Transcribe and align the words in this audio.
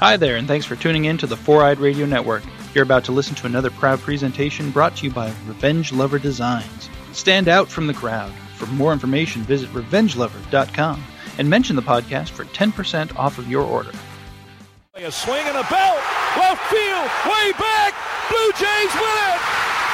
Hi 0.00 0.16
there, 0.16 0.36
and 0.36 0.46
thanks 0.46 0.64
for 0.64 0.76
tuning 0.76 1.06
in 1.06 1.18
to 1.18 1.26
the 1.26 1.36
Four 1.36 1.64
Eyed 1.64 1.80
Radio 1.80 2.06
Network. 2.06 2.44
You're 2.72 2.84
about 2.84 3.04
to 3.06 3.12
listen 3.12 3.34
to 3.36 3.46
another 3.46 3.68
proud 3.70 3.98
presentation 3.98 4.70
brought 4.70 4.94
to 4.96 5.06
you 5.06 5.10
by 5.10 5.26
Revenge 5.46 5.92
Lover 5.92 6.20
Designs. 6.20 6.88
Stand 7.12 7.48
out 7.48 7.68
from 7.68 7.88
the 7.88 7.94
crowd. 7.94 8.32
For 8.56 8.66
more 8.66 8.92
information, 8.92 9.42
visit 9.42 9.68
revengelover.com 9.70 11.02
and 11.38 11.50
mention 11.50 11.74
the 11.74 11.82
podcast 11.82 12.30
for 12.30 12.44
10% 12.44 13.16
off 13.16 13.38
of 13.38 13.48
your 13.50 13.64
order. 13.64 13.90
A 14.94 15.10
swing 15.10 15.42
and 15.46 15.56
a 15.58 15.66
belt, 15.66 15.98
left 16.38 16.62
field, 16.70 17.10
way 17.26 17.50
back. 17.58 17.90
Blue 18.30 18.50
Jays 18.54 18.92
win 18.94 19.18
it. 19.34 19.40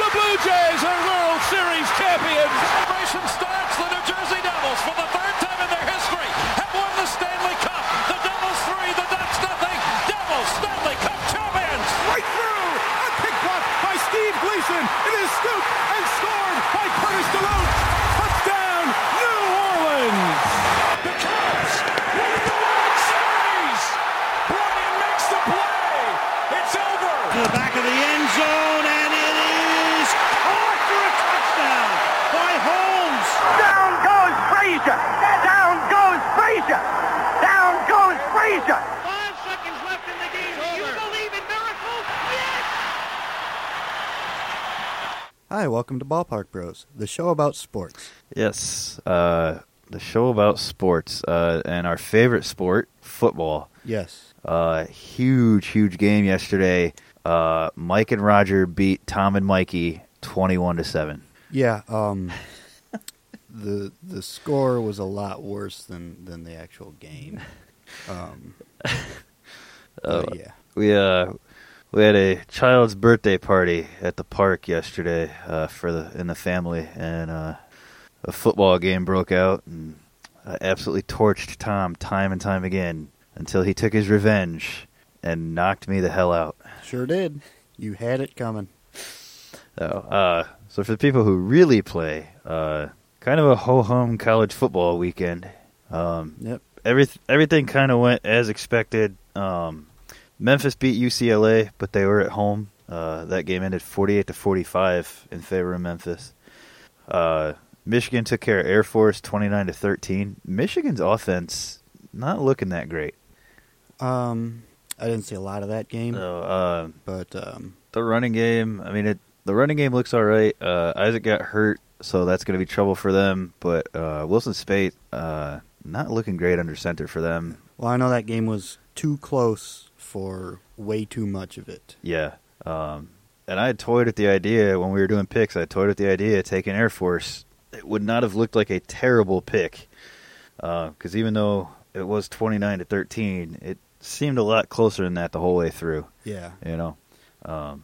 The 0.04 0.10
Blue 0.12 0.36
Jays 0.44 0.80
are 0.84 1.00
World 1.08 1.40
Series 1.48 1.88
champions. 1.96 2.52
Celebration 2.60 3.24
starts. 3.32 3.72
The 3.80 3.88
New 3.88 4.04
Jersey 4.04 4.40
Devils, 4.44 4.80
for 4.84 4.96
the 5.00 5.08
third 5.16 5.36
time 5.40 5.60
in 5.64 5.68
their 5.72 5.86
history, 5.88 6.28
have 6.60 6.72
won 6.76 6.92
the 7.00 7.08
Stanley 7.08 7.56
Cup. 7.64 7.84
The 8.08 8.18
Devils 8.20 8.60
three, 8.68 8.92
the 8.96 9.06
Ducks 9.12 9.38
nothing. 9.44 9.78
Devils 10.08 10.48
Stanley 10.56 10.96
Cup 11.04 11.20
champions. 11.30 11.86
Right 12.08 12.26
through. 12.32 12.68
A 13.04 13.08
pick 13.22 13.36
block 13.44 13.62
by 13.84 13.94
Steve 14.08 14.34
Gleason. 14.40 14.82
It 14.82 15.14
is 15.20 15.30
scooped 15.36 15.68
and 15.94 16.04
scored 16.16 16.58
by 16.72 16.86
Curtis 17.04 17.28
Deloatch. 17.36 17.76
Touchdown, 18.18 18.84
New 19.20 19.36
Orleans. 19.68 20.42
The 21.06 21.14
Cubs 21.22 21.74
win 22.18 22.40
the 22.50 22.56
World 22.56 22.96
Series. 23.04 23.82
Bryant 24.48 24.96
makes 25.04 25.26
the 25.28 25.40
play. 25.44 26.02
It's 26.58 26.74
over. 26.74 27.12
to 27.34 27.38
the 27.46 27.52
back 27.54 27.72
of 27.78 27.82
the 27.84 27.94
end 27.94 28.26
zone, 28.34 28.84
and 28.86 29.10
it 29.10 29.36
is 30.02 30.08
caught 30.44 30.80
for 30.86 31.02
a 31.02 31.12
touchdown 31.18 31.90
by 32.30 32.52
Holmes. 32.62 33.28
Down 33.58 33.90
goes 34.06 34.36
Frazier! 34.54 34.98
Down 35.42 35.74
goes 35.90 36.22
Frazier! 36.38 36.82
Down 37.42 37.72
goes 37.90 38.18
Frazier! 38.30 38.80
Five 39.02 39.34
seconds 39.42 39.78
left 39.82 40.06
in 40.06 40.14
the 40.22 40.30
game. 40.30 40.54
Do 40.54 40.78
you 40.78 40.94
believe 40.94 41.32
in 41.34 41.44
miracles? 41.50 42.06
Yes! 42.30 42.62
Hi, 45.64 45.68
welcome 45.68 45.98
to 45.98 46.04
Ballpark 46.04 46.50
Bros, 46.50 46.84
the 46.94 47.06
show 47.06 47.30
about 47.30 47.56
sports. 47.56 48.10
Yes, 48.36 49.00
uh, 49.06 49.60
the 49.88 49.98
show 49.98 50.28
about 50.28 50.58
sports 50.58 51.24
uh, 51.24 51.62
and 51.64 51.86
our 51.86 51.96
favorite 51.96 52.44
sport, 52.44 52.90
football. 53.00 53.70
Yes. 53.82 54.34
Uh, 54.44 54.84
huge, 54.84 55.68
huge 55.68 55.96
game 55.96 56.26
yesterday. 56.26 56.92
Uh, 57.24 57.70
Mike 57.76 58.12
and 58.12 58.20
Roger 58.22 58.66
beat 58.66 59.06
Tom 59.06 59.36
and 59.36 59.46
Mikey 59.46 60.02
twenty-one 60.20 60.76
to 60.76 60.84
seven. 60.84 61.22
Yeah, 61.50 61.80
um 61.88 62.30
the 63.48 63.90
the 64.02 64.20
score 64.20 64.82
was 64.82 64.98
a 64.98 65.04
lot 65.04 65.42
worse 65.42 65.82
than 65.82 66.26
than 66.26 66.44
the 66.44 66.56
actual 66.56 66.90
game. 67.00 67.40
Um 68.10 68.54
Uh, 70.02 70.26
yeah. 70.34 70.50
We 70.74 70.94
uh, 70.94 71.32
we 71.94 72.02
had 72.02 72.16
a 72.16 72.44
child's 72.46 72.94
birthday 72.96 73.38
party 73.38 73.86
at 74.02 74.16
the 74.16 74.24
park 74.24 74.66
yesterday 74.66 75.30
uh, 75.46 75.68
for 75.68 75.92
the 75.92 76.10
in 76.18 76.26
the 76.26 76.34
family, 76.34 76.88
and 76.96 77.30
uh, 77.30 77.54
a 78.24 78.32
football 78.32 78.78
game 78.80 79.04
broke 79.04 79.30
out, 79.30 79.62
and 79.66 79.96
uh, 80.44 80.56
absolutely 80.60 81.02
torched 81.02 81.56
Tom 81.58 81.94
time 81.94 82.32
and 82.32 82.40
time 82.40 82.64
again 82.64 83.10
until 83.36 83.62
he 83.62 83.72
took 83.74 83.92
his 83.92 84.08
revenge 84.08 84.88
and 85.22 85.54
knocked 85.54 85.86
me 85.86 86.00
the 86.00 86.10
hell 86.10 86.32
out. 86.32 86.56
Sure 86.82 87.06
did. 87.06 87.40
You 87.76 87.92
had 87.94 88.20
it 88.20 88.34
coming. 88.34 88.68
So, 89.78 89.84
uh, 89.84 90.44
so 90.68 90.82
for 90.84 90.92
the 90.92 90.98
people 90.98 91.24
who 91.24 91.36
really 91.36 91.80
play, 91.82 92.28
uh, 92.44 92.88
kind 93.20 93.38
of 93.38 93.46
a 93.46 93.56
ho 93.56 93.82
hum 93.82 94.18
college 94.18 94.52
football 94.52 94.98
weekend. 94.98 95.48
Um, 95.90 96.34
Yep. 96.40 96.62
every 96.84 97.06
everything 97.28 97.66
kind 97.66 97.92
of 97.92 98.00
went 98.00 98.20
as 98.24 98.48
expected. 98.48 99.16
Um, 99.36 99.86
Memphis 100.38 100.74
beat 100.74 101.00
UCLA, 101.00 101.70
but 101.78 101.92
they 101.92 102.04
were 102.04 102.20
at 102.20 102.32
home. 102.32 102.70
Uh, 102.88 103.24
that 103.26 103.44
game 103.44 103.62
ended 103.62 103.82
48 103.82 104.26
to 104.26 104.32
45 104.32 105.28
in 105.30 105.40
favor 105.40 105.74
of 105.74 105.80
Memphis. 105.80 106.34
Uh, 107.08 107.54
Michigan 107.86 108.24
took 108.24 108.40
care 108.40 108.60
of 108.60 108.66
Air 108.66 108.82
Force 108.82 109.20
29 109.20 109.66
to 109.66 109.72
13. 109.72 110.36
Michigan's 110.44 111.00
offense 111.00 111.82
not 112.12 112.40
looking 112.40 112.70
that 112.70 112.88
great. 112.88 113.14
Um 114.00 114.64
I 114.98 115.06
didn't 115.06 115.22
see 115.24 115.34
a 115.34 115.40
lot 115.40 115.62
of 115.62 115.70
that 115.70 115.88
game, 115.88 116.14
So, 116.14 116.38
uh, 116.38 116.88
but 117.04 117.34
um 117.34 117.76
the 117.92 118.02
running 118.02 118.32
game, 118.32 118.80
I 118.80 118.92
mean, 118.92 119.06
it 119.06 119.18
the 119.44 119.54
running 119.54 119.76
game 119.76 119.92
looks 119.92 120.14
all 120.14 120.24
right. 120.24 120.54
Uh, 120.60 120.92
Isaac 120.96 121.22
got 121.22 121.42
hurt, 121.42 121.78
so 122.00 122.24
that's 122.24 122.44
going 122.44 122.58
to 122.58 122.64
be 122.64 122.68
trouble 122.68 122.94
for 122.94 123.12
them. 123.12 123.52
But 123.60 123.94
uh, 123.94 124.24
Wilton 124.26 124.54
Speight, 124.54 124.94
uh, 125.12 125.60
not 125.84 126.10
looking 126.10 126.36
great 126.38 126.58
under 126.58 126.74
center 126.74 127.06
for 127.06 127.20
them. 127.20 127.58
well 127.76 127.90
I 127.90 127.96
know 127.96 128.08
that 128.10 128.26
game 128.26 128.46
was 128.46 128.78
too 128.94 129.18
close 129.18 129.83
for 130.14 130.60
way 130.76 131.04
too 131.04 131.26
much 131.26 131.58
of 131.58 131.68
it. 131.68 131.96
Yeah. 132.00 132.34
Um, 132.64 133.08
and 133.48 133.58
I 133.58 133.66
had 133.66 133.80
toyed 133.80 134.06
at 134.06 134.14
the 134.14 134.28
idea 134.28 134.78
when 134.78 134.92
we 134.92 135.00
were 135.00 135.08
doing 135.08 135.26
picks. 135.26 135.56
I 135.56 135.64
toyed 135.64 135.90
at 135.90 135.96
the 135.96 136.08
idea 136.08 136.38
of 136.38 136.44
taking 136.44 136.72
Air 136.72 136.88
Force. 136.88 137.44
It 137.72 137.82
would 137.84 138.04
not 138.04 138.22
have 138.22 138.36
looked 138.36 138.54
like 138.54 138.70
a 138.70 138.78
terrible 138.78 139.42
pick 139.42 139.88
because 140.56 141.16
even 141.16 141.34
though 141.34 141.70
it 141.94 142.04
was 142.06 142.28
twenty 142.28 142.58
nine 142.58 142.78
to 142.78 142.84
thirteen, 142.84 143.58
it 143.60 143.76
seemed 143.98 144.38
a 144.38 144.44
lot 144.44 144.68
closer 144.68 145.02
than 145.02 145.14
that 145.14 145.32
the 145.32 145.40
whole 145.40 145.56
way 145.56 145.70
through. 145.70 146.06
Yeah. 146.22 146.52
You 146.64 146.76
know, 146.76 146.96
um, 147.44 147.82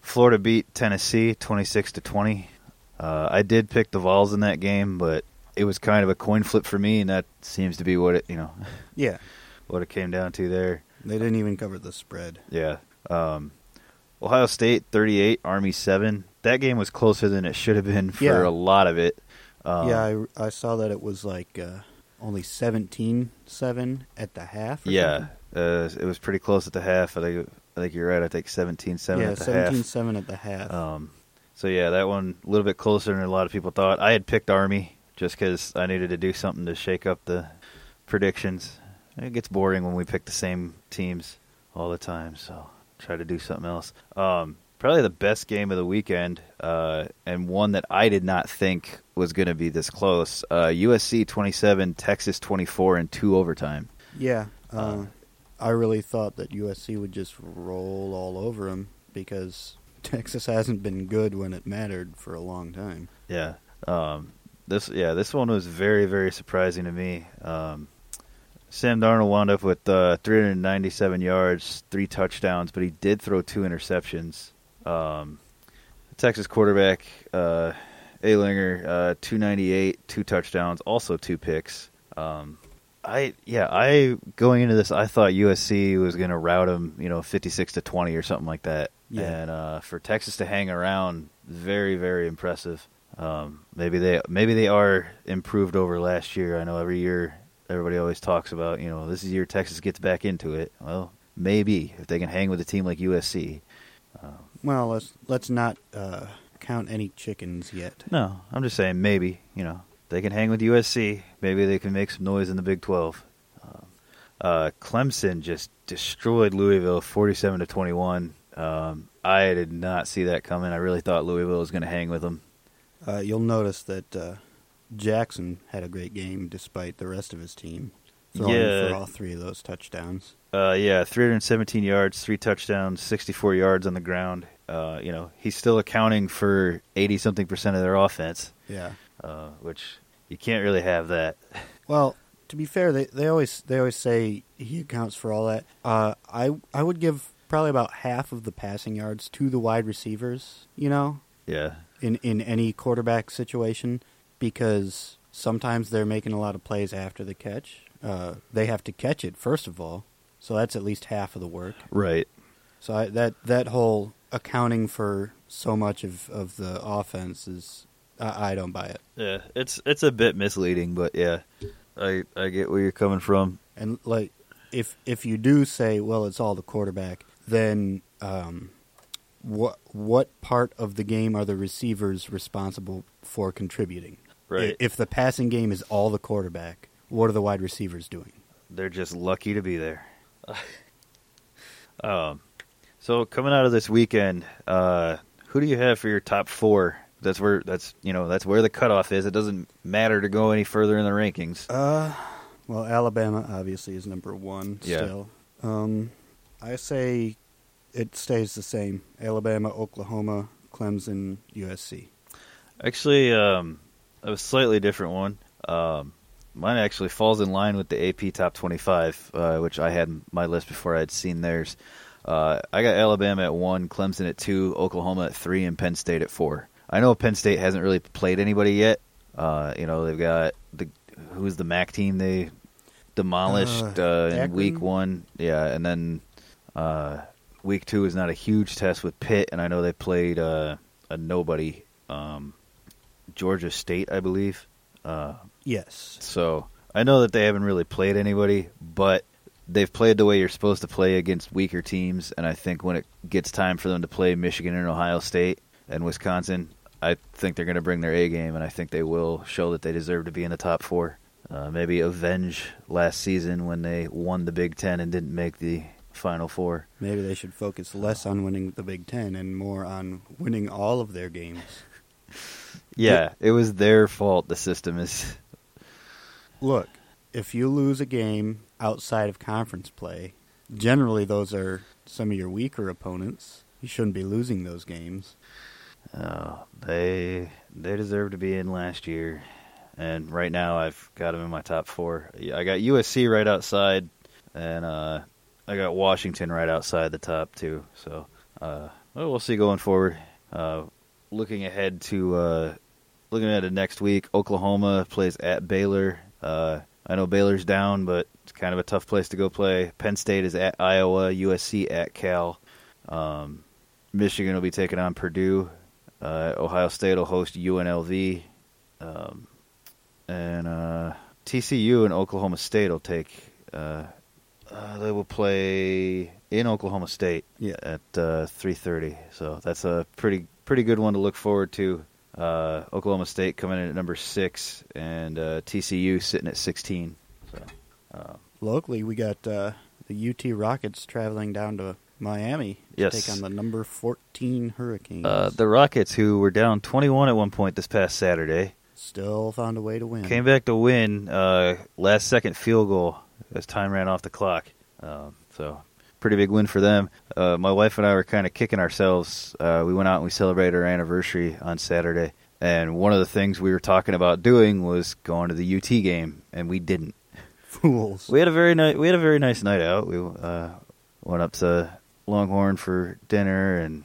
Florida 0.00 0.36
beat 0.36 0.74
Tennessee 0.74 1.36
twenty 1.36 1.64
six 1.64 1.92
to 1.92 2.00
twenty. 2.00 2.50
Uh, 2.98 3.28
I 3.30 3.42
did 3.42 3.70
pick 3.70 3.92
the 3.92 4.00
Vols 4.00 4.32
in 4.32 4.40
that 4.40 4.58
game, 4.58 4.98
but 4.98 5.24
it 5.54 5.64
was 5.64 5.78
kind 5.78 6.02
of 6.02 6.10
a 6.10 6.16
coin 6.16 6.42
flip 6.42 6.64
for 6.66 6.76
me, 6.80 7.00
and 7.00 7.08
that 7.08 7.24
seems 7.42 7.76
to 7.76 7.84
be 7.84 7.96
what 7.96 8.16
it 8.16 8.24
you 8.28 8.34
know 8.36 8.50
Yeah. 8.96 9.18
what 9.68 9.80
it 9.82 9.88
came 9.88 10.10
down 10.10 10.32
to 10.32 10.48
there. 10.48 10.82
They 11.04 11.18
didn't 11.18 11.36
even 11.36 11.56
cover 11.56 11.78
the 11.78 11.92
spread. 11.92 12.40
Yeah. 12.50 12.78
Um, 13.10 13.52
Ohio 14.20 14.46
State 14.46 14.84
38, 14.90 15.40
Army 15.44 15.72
7. 15.72 16.24
That 16.42 16.58
game 16.58 16.76
was 16.76 16.90
closer 16.90 17.28
than 17.28 17.44
it 17.44 17.54
should 17.54 17.76
have 17.76 17.84
been 17.84 18.10
for 18.10 18.24
Yeah. 18.24 18.46
a 18.46 18.50
lot 18.50 18.86
of 18.86 18.98
it. 18.98 19.18
Um, 19.64 19.88
yeah, 19.88 20.02
I, 20.36 20.46
I 20.46 20.48
saw 20.48 20.76
that 20.76 20.90
it 20.90 21.02
was 21.02 21.24
like 21.24 21.58
uh, 21.58 21.80
only 22.20 22.42
17-7 22.42 24.00
at 24.16 24.34
the 24.34 24.44
half. 24.44 24.86
yeah. 24.86 25.26
Uh, 25.54 25.88
it 25.98 26.04
was 26.04 26.18
pretty 26.18 26.38
close 26.38 26.66
at 26.66 26.74
the 26.74 26.80
half. 26.82 27.16
I 27.16 27.22
think 27.22 27.48
I 27.74 27.80
think 27.80 27.94
you're 27.94 28.06
right. 28.08 28.22
I 28.22 28.28
think 28.28 28.46
17-7 28.46 29.18
yeah, 29.18 29.30
at 29.30 29.38
the 29.38 29.52
half. 29.52 29.72
17-7 29.72 30.18
at 30.18 30.26
the 30.26 30.36
half. 30.36 30.70
Um, 30.70 31.10
so 31.54 31.68
yeah, 31.68 31.88
that 31.90 32.06
one 32.06 32.34
a 32.46 32.50
little 32.50 32.64
bit 32.66 32.76
closer 32.76 33.14
than 33.14 33.22
a 33.24 33.28
lot 33.30 33.46
of 33.46 33.52
people 33.52 33.70
thought. 33.70 33.98
I 33.98 34.12
had 34.12 34.26
picked 34.26 34.50
Army 34.50 34.98
just 35.16 35.36
because 35.38 35.72
I 35.74 35.86
needed 35.86 36.10
to 36.10 36.18
do 36.18 36.34
something 36.34 36.66
to 36.66 36.74
shake 36.74 37.06
up 37.06 37.24
the 37.24 37.46
predictions. 38.04 38.78
It 39.18 39.32
gets 39.32 39.48
boring 39.48 39.84
when 39.84 39.94
we 39.94 40.04
pick 40.04 40.24
the 40.24 40.32
same 40.32 40.74
teams 40.90 41.38
all 41.74 41.90
the 41.90 41.98
time, 41.98 42.36
so 42.36 42.68
try 42.98 43.16
to 43.16 43.24
do 43.24 43.38
something 43.38 43.66
else. 43.66 43.92
Um, 44.16 44.56
probably 44.78 45.02
the 45.02 45.10
best 45.10 45.46
game 45.46 45.70
of 45.70 45.76
the 45.76 45.84
weekend, 45.84 46.40
uh, 46.60 47.06
and 47.26 47.48
one 47.48 47.72
that 47.72 47.84
I 47.90 48.08
did 48.08 48.24
not 48.24 48.48
think 48.48 49.00
was 49.14 49.32
going 49.32 49.48
to 49.48 49.54
be 49.54 49.68
this 49.68 49.90
close. 49.90 50.44
Uh, 50.50 50.66
USC 50.66 51.26
27, 51.26 51.94
Texas 51.94 52.38
24 52.40 52.98
in 52.98 53.08
two 53.08 53.36
overtime. 53.36 53.88
Yeah, 54.18 54.46
uh, 54.72 54.76
Uh, 54.76 55.06
I 55.60 55.70
really 55.70 56.02
thought 56.02 56.36
that 56.36 56.50
USC 56.50 57.00
would 57.00 57.12
just 57.12 57.34
roll 57.40 58.14
all 58.14 58.38
over 58.38 58.70
them 58.70 58.88
because 59.12 59.76
Texas 60.02 60.46
hasn't 60.46 60.82
been 60.82 61.06
good 61.06 61.34
when 61.34 61.52
it 61.52 61.66
mattered 61.66 62.16
for 62.16 62.34
a 62.34 62.40
long 62.40 62.72
time. 62.72 63.08
Yeah. 63.28 63.54
Um, 63.86 64.32
this 64.68 64.88
yeah, 64.88 65.14
this 65.14 65.32
one 65.32 65.48
was 65.48 65.66
very 65.66 66.04
very 66.06 66.30
surprising 66.30 66.84
to 66.84 66.92
me. 66.92 67.26
Um, 67.42 67.88
Sam 68.70 69.00
Darnold 69.00 69.28
wound 69.28 69.50
up 69.50 69.62
with 69.62 69.88
uh, 69.88 70.18
397 70.18 71.20
yards, 71.20 71.84
three 71.90 72.06
touchdowns, 72.06 72.70
but 72.70 72.82
he 72.82 72.90
did 72.90 73.22
throw 73.22 73.40
two 73.42 73.60
interceptions. 73.60 74.52
Um, 74.84 75.38
Texas 76.16 76.46
quarterback 76.46 77.04
uh, 77.32 77.72
Ehlinger, 78.22 78.84
uh, 78.84 79.14
298, 79.20 80.06
two 80.08 80.24
touchdowns, 80.24 80.80
also 80.82 81.16
two 81.16 81.38
picks. 81.38 81.90
Um, 82.16 82.58
I 83.04 83.34
yeah, 83.44 83.68
I 83.70 84.16
going 84.36 84.62
into 84.62 84.74
this, 84.74 84.90
I 84.90 85.06
thought 85.06 85.32
USC 85.32 85.98
was 85.98 86.16
going 86.16 86.30
to 86.30 86.36
rout 86.36 86.68
him, 86.68 86.96
you 86.98 87.08
know, 87.08 87.22
56 87.22 87.74
to 87.74 87.80
20 87.80 88.16
or 88.16 88.22
something 88.22 88.46
like 88.46 88.62
that. 88.62 88.90
Yeah. 89.08 89.22
And 89.22 89.50
uh, 89.50 89.80
for 89.80 89.98
Texas 89.98 90.36
to 90.38 90.44
hang 90.44 90.68
around, 90.68 91.30
very 91.46 91.96
very 91.96 92.26
impressive. 92.26 92.86
Um, 93.16 93.64
maybe 93.74 93.98
they 93.98 94.20
maybe 94.28 94.54
they 94.54 94.68
are 94.68 95.10
improved 95.24 95.76
over 95.76 95.98
last 96.00 96.36
year. 96.36 96.58
I 96.58 96.64
know 96.64 96.76
every 96.78 96.98
year 96.98 97.37
everybody 97.68 97.96
always 97.96 98.20
talks 98.20 98.52
about 98.52 98.80
you 98.80 98.88
know 98.88 99.08
this 99.08 99.22
is 99.24 99.32
year 99.32 99.46
Texas 99.46 99.80
gets 99.80 99.98
back 99.98 100.24
into 100.24 100.54
it. 100.54 100.72
Well, 100.80 101.12
maybe 101.36 101.94
if 101.98 102.06
they 102.06 102.18
can 102.18 102.28
hang 102.28 102.50
with 102.50 102.60
a 102.60 102.64
team 102.64 102.84
like 102.84 102.98
USC. 102.98 103.60
Well, 104.62 104.88
let's 104.88 105.12
let's 105.28 105.50
not 105.50 105.78
uh, 105.94 106.26
count 106.60 106.90
any 106.90 107.10
chickens 107.10 107.72
yet. 107.72 108.04
No, 108.10 108.40
I'm 108.52 108.62
just 108.62 108.76
saying 108.76 109.00
maybe 109.00 109.40
you 109.54 109.64
know 109.64 109.82
they 110.08 110.20
can 110.20 110.32
hang 110.32 110.50
with 110.50 110.60
USC. 110.60 111.22
Maybe 111.40 111.64
they 111.66 111.78
can 111.78 111.92
make 111.92 112.10
some 112.10 112.24
noise 112.24 112.50
in 112.50 112.56
the 112.56 112.62
Big 112.62 112.80
12. 112.80 113.24
Um, 113.62 113.86
uh, 114.40 114.70
Clemson 114.80 115.40
just 115.40 115.70
destroyed 115.86 116.54
Louisville 116.54 117.00
47 117.00 117.60
to 117.60 117.66
21. 117.66 118.34
Um, 118.56 119.08
I 119.22 119.54
did 119.54 119.72
not 119.72 120.08
see 120.08 120.24
that 120.24 120.42
coming. 120.42 120.72
I 120.72 120.76
really 120.76 121.00
thought 121.00 121.24
Louisville 121.24 121.60
was 121.60 121.70
going 121.70 121.82
to 121.82 121.88
hang 121.88 122.08
with 122.08 122.22
them. 122.22 122.40
Uh, 123.06 123.18
you'll 123.18 123.38
notice 123.38 123.82
that 123.84 124.16
uh, 124.16 124.34
Jackson 124.94 125.60
had 125.68 125.82
a 125.82 125.88
great 125.88 126.14
game 126.14 126.48
despite 126.48 126.98
the 126.98 127.06
rest 127.06 127.32
of 127.32 127.40
his 127.40 127.54
team 127.54 127.92
throwing 128.36 128.54
Yeah. 128.54 128.88
for 128.88 128.94
all 128.94 129.06
three 129.06 129.32
of 129.32 129.40
those 129.40 129.62
touchdowns. 129.62 130.34
Uh, 130.52 130.74
yeah, 130.78 131.04
317 131.04 131.82
yards, 131.84 132.22
three 132.22 132.38
touchdowns, 132.38 133.00
64 133.02 133.54
yards 133.54 133.86
on 133.86 133.94
the 133.94 134.00
ground. 134.00 134.46
Uh, 134.68 135.00
you 135.02 135.12
know, 135.12 135.30
he's 135.36 135.56
still 135.56 135.78
accounting 135.78 136.28
for 136.28 136.82
80 136.96 137.18
something 137.18 137.46
percent 137.46 137.76
of 137.76 137.82
their 137.82 137.94
offense, 137.96 138.52
Yeah. 138.68 138.92
uh, 139.24 139.48
which 139.60 139.96
you 140.28 140.36
can't 140.36 140.62
really 140.64 140.82
have 140.82 141.08
that. 141.08 141.36
Well, 141.88 142.16
to 142.48 142.56
be 142.56 142.66
fair, 142.66 142.92
they 142.92 143.06
they 143.06 143.26
always 143.28 143.62
they 143.66 143.78
always 143.78 143.96
say 143.96 144.42
he 144.58 144.80
accounts 144.80 145.14
for 145.14 145.32
all 145.32 145.46
that. 145.46 145.64
Uh, 145.82 146.14
I 146.30 146.50
I 146.74 146.82
would 146.82 147.00
give 147.00 147.32
probably 147.48 147.70
about 147.70 147.92
half 148.04 148.30
of 148.30 148.44
the 148.44 148.52
passing 148.52 148.94
yards 148.94 149.30
to 149.30 149.48
the 149.48 149.58
wide 149.58 149.86
receivers. 149.86 150.66
You 150.76 150.90
know, 150.90 151.20
Yeah, 151.46 151.76
in 152.02 152.16
in 152.16 152.42
any 152.42 152.74
quarterback 152.74 153.30
situation, 153.30 154.02
because 154.38 155.18
sometimes 155.32 155.90
they're 155.90 156.06
making 156.06 156.32
a 156.32 156.40
lot 156.40 156.54
of 156.54 156.64
plays 156.64 156.92
after 156.92 157.24
the 157.24 157.34
catch. 157.34 157.82
Uh, 158.02 158.36
they 158.52 158.66
have 158.66 158.84
to 158.84 158.92
catch 158.92 159.24
it 159.24 159.36
first 159.36 159.66
of 159.66 159.80
all, 159.80 160.04
so 160.38 160.54
that's 160.54 160.76
at 160.76 160.84
least 160.84 161.06
half 161.06 161.34
of 161.34 161.40
the 161.40 161.48
work. 161.48 161.74
right. 161.90 162.28
So 162.80 162.94
I, 162.94 163.06
that 163.06 163.34
that 163.44 163.68
whole 163.68 164.12
accounting 164.30 164.86
for 164.86 165.32
so 165.48 165.76
much 165.76 166.04
of, 166.04 166.30
of 166.30 166.56
the 166.56 166.80
offense 166.80 167.48
is 167.48 167.86
I, 168.20 168.52
I 168.52 168.54
don't 168.54 168.72
buy 168.72 168.86
it. 168.86 169.00
Yeah, 169.16 169.38
it's 169.54 169.80
it's 169.84 170.02
a 170.02 170.12
bit 170.12 170.36
misleading, 170.36 170.94
but 170.94 171.14
yeah, 171.14 171.40
I 171.96 172.22
I 172.36 172.48
get 172.48 172.70
where 172.70 172.80
you're 172.80 172.92
coming 172.92 173.20
from. 173.20 173.58
And 173.76 173.98
like, 174.04 174.32
if 174.72 174.96
if 175.06 175.26
you 175.26 175.38
do 175.38 175.64
say, 175.64 176.00
well, 176.00 176.24
it's 176.24 176.40
all 176.40 176.54
the 176.54 176.62
quarterback, 176.62 177.24
then 177.46 178.02
um, 178.20 178.70
what 179.42 179.78
what 179.86 180.40
part 180.40 180.72
of 180.78 180.94
the 180.94 181.04
game 181.04 181.34
are 181.34 181.44
the 181.44 181.56
receivers 181.56 182.30
responsible 182.30 183.04
for 183.22 183.52
contributing? 183.52 184.18
Right. 184.48 184.76
If 184.78 184.96
the 184.96 185.06
passing 185.06 185.48
game 185.48 185.72
is 185.72 185.82
all 185.82 186.10
the 186.10 186.18
quarterback, 186.18 186.88
what 187.08 187.28
are 187.28 187.32
the 187.32 187.42
wide 187.42 187.60
receivers 187.62 188.08
doing? 188.08 188.32
They're 188.70 188.88
just 188.90 189.14
lucky 189.14 189.54
to 189.54 189.62
be 189.62 189.76
there. 189.76 190.06
um, 192.04 192.40
so 192.98 193.24
coming 193.24 193.52
out 193.52 193.66
of 193.66 193.72
this 193.72 193.88
weekend, 193.88 194.44
uh, 194.66 195.16
who 195.48 195.60
do 195.60 195.66
you 195.66 195.76
have 195.76 195.98
for 195.98 196.08
your 196.08 196.20
top 196.20 196.48
four? 196.48 196.98
That's 197.20 197.40
where 197.40 197.62
that's 197.64 197.94
you 198.02 198.12
know 198.12 198.28
that's 198.28 198.46
where 198.46 198.62
the 198.62 198.68
cutoff 198.68 199.10
is. 199.12 199.26
It 199.26 199.32
doesn't 199.32 199.68
matter 199.82 200.20
to 200.20 200.28
go 200.28 200.50
any 200.52 200.64
further 200.64 200.96
in 200.98 201.04
the 201.04 201.10
rankings. 201.10 201.66
Uh, 201.68 202.14
well, 202.68 202.84
Alabama 202.84 203.44
obviously 203.48 203.96
is 203.96 204.06
number 204.06 204.34
one 204.36 204.78
Yeah. 204.84 204.98
still. 204.98 205.28
Um, 205.62 206.10
I 206.62 206.76
say 206.76 207.36
it 207.92 208.14
stays 208.14 208.54
the 208.54 208.62
same: 208.62 209.02
Alabama, 209.20 209.70
Oklahoma, 209.70 210.48
Clemson, 210.72 211.38
USC. 211.56 212.08
Actually, 212.84 213.32
um, 213.32 213.80
a 214.22 214.36
slightly 214.36 214.80
different 214.80 215.12
one. 215.12 215.38
Um, 215.66 216.12
mine 216.54 216.78
actually 216.78 217.08
falls 217.10 217.40
in 217.40 217.50
line 217.50 217.76
with 217.76 217.88
the 217.88 218.08
AP 218.08 218.32
Top 218.32 218.54
25, 218.54 219.30
uh, 219.34 219.58
which 219.58 219.78
I 219.78 219.90
had 219.90 220.08
in 220.08 220.22
my 220.32 220.46
list 220.46 220.68
before 220.68 220.96
I'd 220.96 221.10
seen 221.10 221.40
theirs. 221.40 221.76
Uh, 222.24 222.60
I 222.72 222.82
got 222.82 222.94
Alabama 222.96 223.44
at 223.44 223.54
one, 223.54 223.88
Clemson 223.88 224.28
at 224.28 224.36
two, 224.36 224.74
Oklahoma 224.76 225.26
at 225.26 225.34
three, 225.34 225.64
and 225.64 225.78
Penn 225.78 225.94
State 225.94 226.22
at 226.22 226.30
four. 226.30 226.68
I 226.90 227.00
know 227.00 227.14
Penn 227.14 227.34
State 227.34 227.58
hasn't 227.58 227.82
really 227.82 228.00
played 228.00 228.38
anybody 228.40 228.72
yet. 228.72 229.00
Uh, 229.36 229.72
you 229.78 229.86
know, 229.86 230.04
they've 230.04 230.18
got 230.18 230.54
the 230.72 230.88
who's 231.32 231.56
the 231.56 231.64
MAC 231.64 231.92
team 231.92 232.18
they 232.18 232.50
demolished 233.14 233.98
Uh, 233.98 234.02
uh, 234.02 234.30
in 234.44 234.52
week 234.52 234.80
one. 234.80 235.24
Yeah, 235.38 235.64
and 235.66 235.84
then 235.84 236.20
uh, 236.76 237.18
week 237.62 237.84
two 237.84 238.04
is 238.04 238.14
not 238.14 238.30
a 238.30 238.34
huge 238.34 238.76
test 238.76 239.02
with 239.02 239.18
Pitt, 239.20 239.48
and 239.52 239.60
I 239.60 239.68
know 239.68 239.82
they 239.82 239.92
played 239.92 240.38
uh, 240.38 240.76
a 241.10 241.16
nobody, 241.16 241.82
um, 242.08 242.52
Georgia 243.38 243.70
State, 243.70 244.10
I 244.12 244.20
believe. 244.20 244.66
Uh, 245.04 245.34
Yes. 245.64 246.18
so 246.20 246.66
I 246.94 247.04
know 247.04 247.20
that 247.22 247.32
they 247.32 247.44
haven't 247.44 247.62
really 247.64 247.84
played 247.84 248.16
anybody, 248.16 248.68
but 248.80 249.24
they've 249.68 249.90
played 249.92 250.16
the 250.18 250.24
way 250.24 250.38
you're 250.38 250.48
supposed 250.48 250.82
to 250.82 250.88
play 250.88 251.16
against 251.16 251.52
weaker 251.52 251.80
teams. 251.82 252.32
And 252.32 252.46
I 252.46 252.52
think 252.54 252.82
when 252.82 252.96
it 252.96 253.06
gets 253.28 253.50
time 253.50 253.76
for 253.76 253.88
them 253.88 254.02
to 254.02 254.08
play 254.08 254.34
Michigan 254.34 254.74
and 254.74 254.86
Ohio 254.88 255.20
State 255.20 255.60
and 255.88 256.04
Wisconsin, 256.04 256.70
I 257.00 257.16
think 257.32 257.54
they're 257.56 257.64
going 257.64 257.76
to 257.76 257.80
bring 257.82 258.00
their 258.00 258.12
A 258.14 258.28
game, 258.28 258.54
and 258.56 258.64
I 258.64 258.68
think 258.68 258.90
they 258.90 259.02
will 259.04 259.44
show 259.44 259.70
that 259.72 259.82
they 259.82 259.92
deserve 259.92 260.24
to 260.24 260.32
be 260.32 260.42
in 260.44 260.50
the 260.50 260.56
top 260.56 260.82
four. 260.82 261.18
Uh, 261.48 261.70
maybe 261.70 262.00
avenge 262.00 262.64
last 262.88 263.20
season 263.20 263.66
when 263.66 263.82
they 263.82 264.08
won 264.08 264.44
the 264.44 264.52
Big 264.52 264.74
Ten 264.74 265.00
and 265.00 265.12
didn't 265.12 265.34
make 265.34 265.58
the 265.58 265.84
Final 266.12 266.48
Four. 266.48 266.88
Maybe 266.98 267.22
they 267.22 267.34
should 267.34 267.54
focus 267.54 267.94
less 267.94 268.26
on 268.26 268.42
winning 268.42 268.72
the 268.72 268.82
Big 268.82 269.06
Ten 269.06 269.36
and 269.36 269.56
more 269.56 269.84
on 269.84 270.22
winning 270.38 270.68
all 270.68 271.00
of 271.00 271.12
their 271.12 271.28
games. 271.30 271.60
Yeah, 272.98 273.32
it 273.40 273.52
was 273.52 273.74
their 273.74 274.08
fault. 274.08 274.48
The 274.48 274.56
system 274.56 274.98
is. 274.98 275.36
Look, 276.60 276.88
if 277.32 277.54
you 277.54 277.68
lose 277.68 278.00
a 278.00 278.06
game 278.06 278.60
outside 278.80 279.28
of 279.28 279.38
conference 279.38 279.88
play, 279.90 280.34
generally 280.74 281.24
those 281.24 281.54
are 281.54 281.82
some 282.06 282.32
of 282.32 282.36
your 282.36 282.50
weaker 282.50 282.88
opponents. 282.88 283.62
You 283.80 283.88
shouldn't 283.88 284.14
be 284.14 284.24
losing 284.24 284.64
those 284.64 284.84
games. 284.84 285.36
Oh, 286.12 286.64
they 286.80 287.50
they 287.74 287.96
deserve 287.96 288.32
to 288.32 288.38
be 288.38 288.56
in 288.56 288.72
last 288.72 289.06
year, 289.06 289.44
and 289.96 290.30
right 290.32 290.50
now 290.50 290.78
I've 290.78 291.10
got 291.14 291.32
them 291.32 291.42
in 291.42 291.50
my 291.50 291.62
top 291.62 291.86
four. 291.86 292.30
I 292.34 292.64
got 292.64 292.80
USC 292.80 293.30
right 293.30 293.46
outside, 293.46 294.08
and 294.54 294.84
uh, 294.84 295.20
I 295.68 295.76
got 295.76 295.94
Washington 295.94 296.50
right 296.50 296.68
outside 296.68 297.12
the 297.12 297.18
top 297.18 297.54
two. 297.54 297.84
So 297.94 298.26
uh, 298.60 298.88
well, 299.14 299.30
we'll 299.30 299.38
see 299.38 299.56
going 299.56 299.78
forward. 299.78 300.16
Uh, 300.52 300.84
looking 301.30 301.64
ahead 301.64 302.00
to 302.00 302.34
uh, 302.34 302.74
looking 303.30 303.48
at 303.48 303.64
it 303.64 303.72
next 303.72 304.00
week, 304.00 304.28
Oklahoma 304.34 305.06
plays 305.08 305.36
at 305.38 305.66
Baylor. 305.66 306.18
Uh, 306.42 306.80
I 307.06 307.16
know 307.16 307.26
Baylor's 307.26 307.64
down, 307.64 308.04
but 308.04 308.26
it's 308.42 308.52
kind 308.52 308.72
of 308.72 308.78
a 308.78 308.82
tough 308.82 309.06
place 309.06 309.30
to 309.30 309.36
go 309.36 309.48
play. 309.50 309.92
Penn 309.98 310.16
State 310.16 310.44
is 310.44 310.54
at 310.54 310.76
Iowa, 310.78 311.30
USC 311.32 311.90
at 311.90 312.14
Cal. 312.14 312.60
Um, 313.08 313.64
Michigan 314.12 314.54
will 314.54 314.60
be 314.62 314.70
taking 314.70 314.98
on 314.98 315.14
Purdue. 315.14 315.70
Uh, 316.20 316.54
Ohio 316.56 316.88
State 316.88 317.16
will 317.16 317.24
host 317.24 317.54
UNLV, 317.58 318.42
um, 319.00 319.46
and 320.26 320.66
uh, 320.66 321.12
TCU 321.46 322.04
and 322.04 322.12
Oklahoma 322.12 322.56
State 322.56 322.90
will 322.90 322.98
take. 323.00 323.30
Uh, 323.72 324.04
uh, 324.70 324.98
they 324.98 325.12
will 325.12 325.24
play 325.24 326.32
in 326.50 326.66
Oklahoma 326.66 327.08
State 327.08 327.44
Yeah. 327.58 327.76
at 327.82 328.00
uh, 328.18 328.46
three 328.46 328.74
thirty. 328.74 329.16
So 329.30 329.60
that's 329.62 329.84
a 329.84 330.06
pretty 330.16 330.46
pretty 330.64 330.82
good 330.82 330.98
one 330.98 331.14
to 331.14 331.20
look 331.20 331.36
forward 331.36 331.72
to. 331.72 332.04
Uh, 332.38 332.84
Oklahoma 332.92 333.26
State 333.26 333.56
coming 333.56 333.78
in 333.80 333.88
at 333.88 333.94
number 333.94 334.14
six, 334.14 334.84
and 334.94 335.38
uh, 335.38 335.60
TCU 335.62 336.22
sitting 336.22 336.46
at 336.48 336.56
sixteen. 336.56 337.16
So 337.52 337.62
uh, 338.14 338.32
Locally, 338.60 339.02
we 339.02 339.14
got 339.14 339.44
uh, 339.46 339.72
the 340.06 340.30
UT 340.30 340.56
Rockets 340.56 341.04
traveling 341.06 341.52
down 341.52 341.78
to 341.78 341.96
Miami 342.20 342.74
to 342.96 343.02
Yes. 343.02 343.24
take 343.26 343.32
on 343.34 343.40
the 343.40 343.48
number 343.48 343.84
14 343.84 344.70
Hurricanes. 344.76 345.24
uh, 345.24 345.50
the 345.54 345.66
Rockets, 345.68 346.12
who 346.14 346.38
were 346.38 346.50
down 346.50 346.80
twenty 346.80 347.08
one 347.08 347.28
at 347.28 347.36
one 347.36 347.50
point 347.50 347.76
this 347.76 347.86
past 347.86 348.16
Saturday, 348.16 348.74
Still 348.94 349.52
found 349.52 349.76
a 349.76 349.80
way 349.82 349.98
to 350.00 350.06
win. 350.06 350.24
Came 350.24 350.44
back 350.44 350.64
to 350.64 350.74
win. 350.74 351.28
Uh, 351.28 351.76
last 351.96 352.26
second 352.26 352.56
field 352.56 352.88
goal 352.88 353.16
as 353.54 353.64
time 353.66 353.92
ran 353.92 354.08
off 354.08 354.22
the 354.22 354.30
clock. 354.30 354.66
Um, 355.00 355.36
so 355.56 355.80
pretty 356.18 356.34
big 356.34 356.50
win 356.50 356.66
for 356.66 356.80
them. 356.80 357.08
Uh, 357.36 357.56
my 357.56 357.70
wife 357.70 357.98
and 357.98 358.06
I 358.06 358.14
were 358.14 358.24
kind 358.24 358.44
of 358.44 358.52
kicking 358.54 358.80
ourselves. 358.80 359.54
Uh, 359.60 359.84
we 359.86 359.94
went 359.94 360.08
out 360.08 360.16
and 360.16 360.24
we 360.24 360.30
celebrated 360.30 360.74
our 360.74 360.82
anniversary 360.84 361.56
on 361.62 361.78
Saturday, 361.78 362.32
and 362.60 362.96
one 362.96 363.12
of 363.12 363.18
the 363.18 363.26
things 363.26 363.60
we 363.60 363.70
were 363.70 363.80
talking 363.80 364.14
about 364.14 364.42
doing 364.42 364.84
was 364.84 365.14
going 365.14 365.48
to 365.48 365.54
the 365.54 365.76
UT 365.76 365.88
game, 365.88 366.42
and 366.52 366.68
we 366.68 366.78
didn't. 366.78 367.14
Fools. 367.62 368.28
We 368.28 368.38
had 368.38 368.48
a 368.48 368.52
very 368.52 368.74
nice 368.74 368.96
we 368.96 369.06
had 369.06 369.14
a 369.14 369.20
very 369.20 369.38
nice 369.38 369.62
night 369.62 369.82
out. 369.82 370.06
We 370.06 370.18
uh, 370.18 370.70
went 371.22 371.42
up 371.42 371.52
to 371.52 371.98
Longhorn 372.26 372.76
for 372.76 373.18
dinner 373.28 373.78
and 373.78 374.04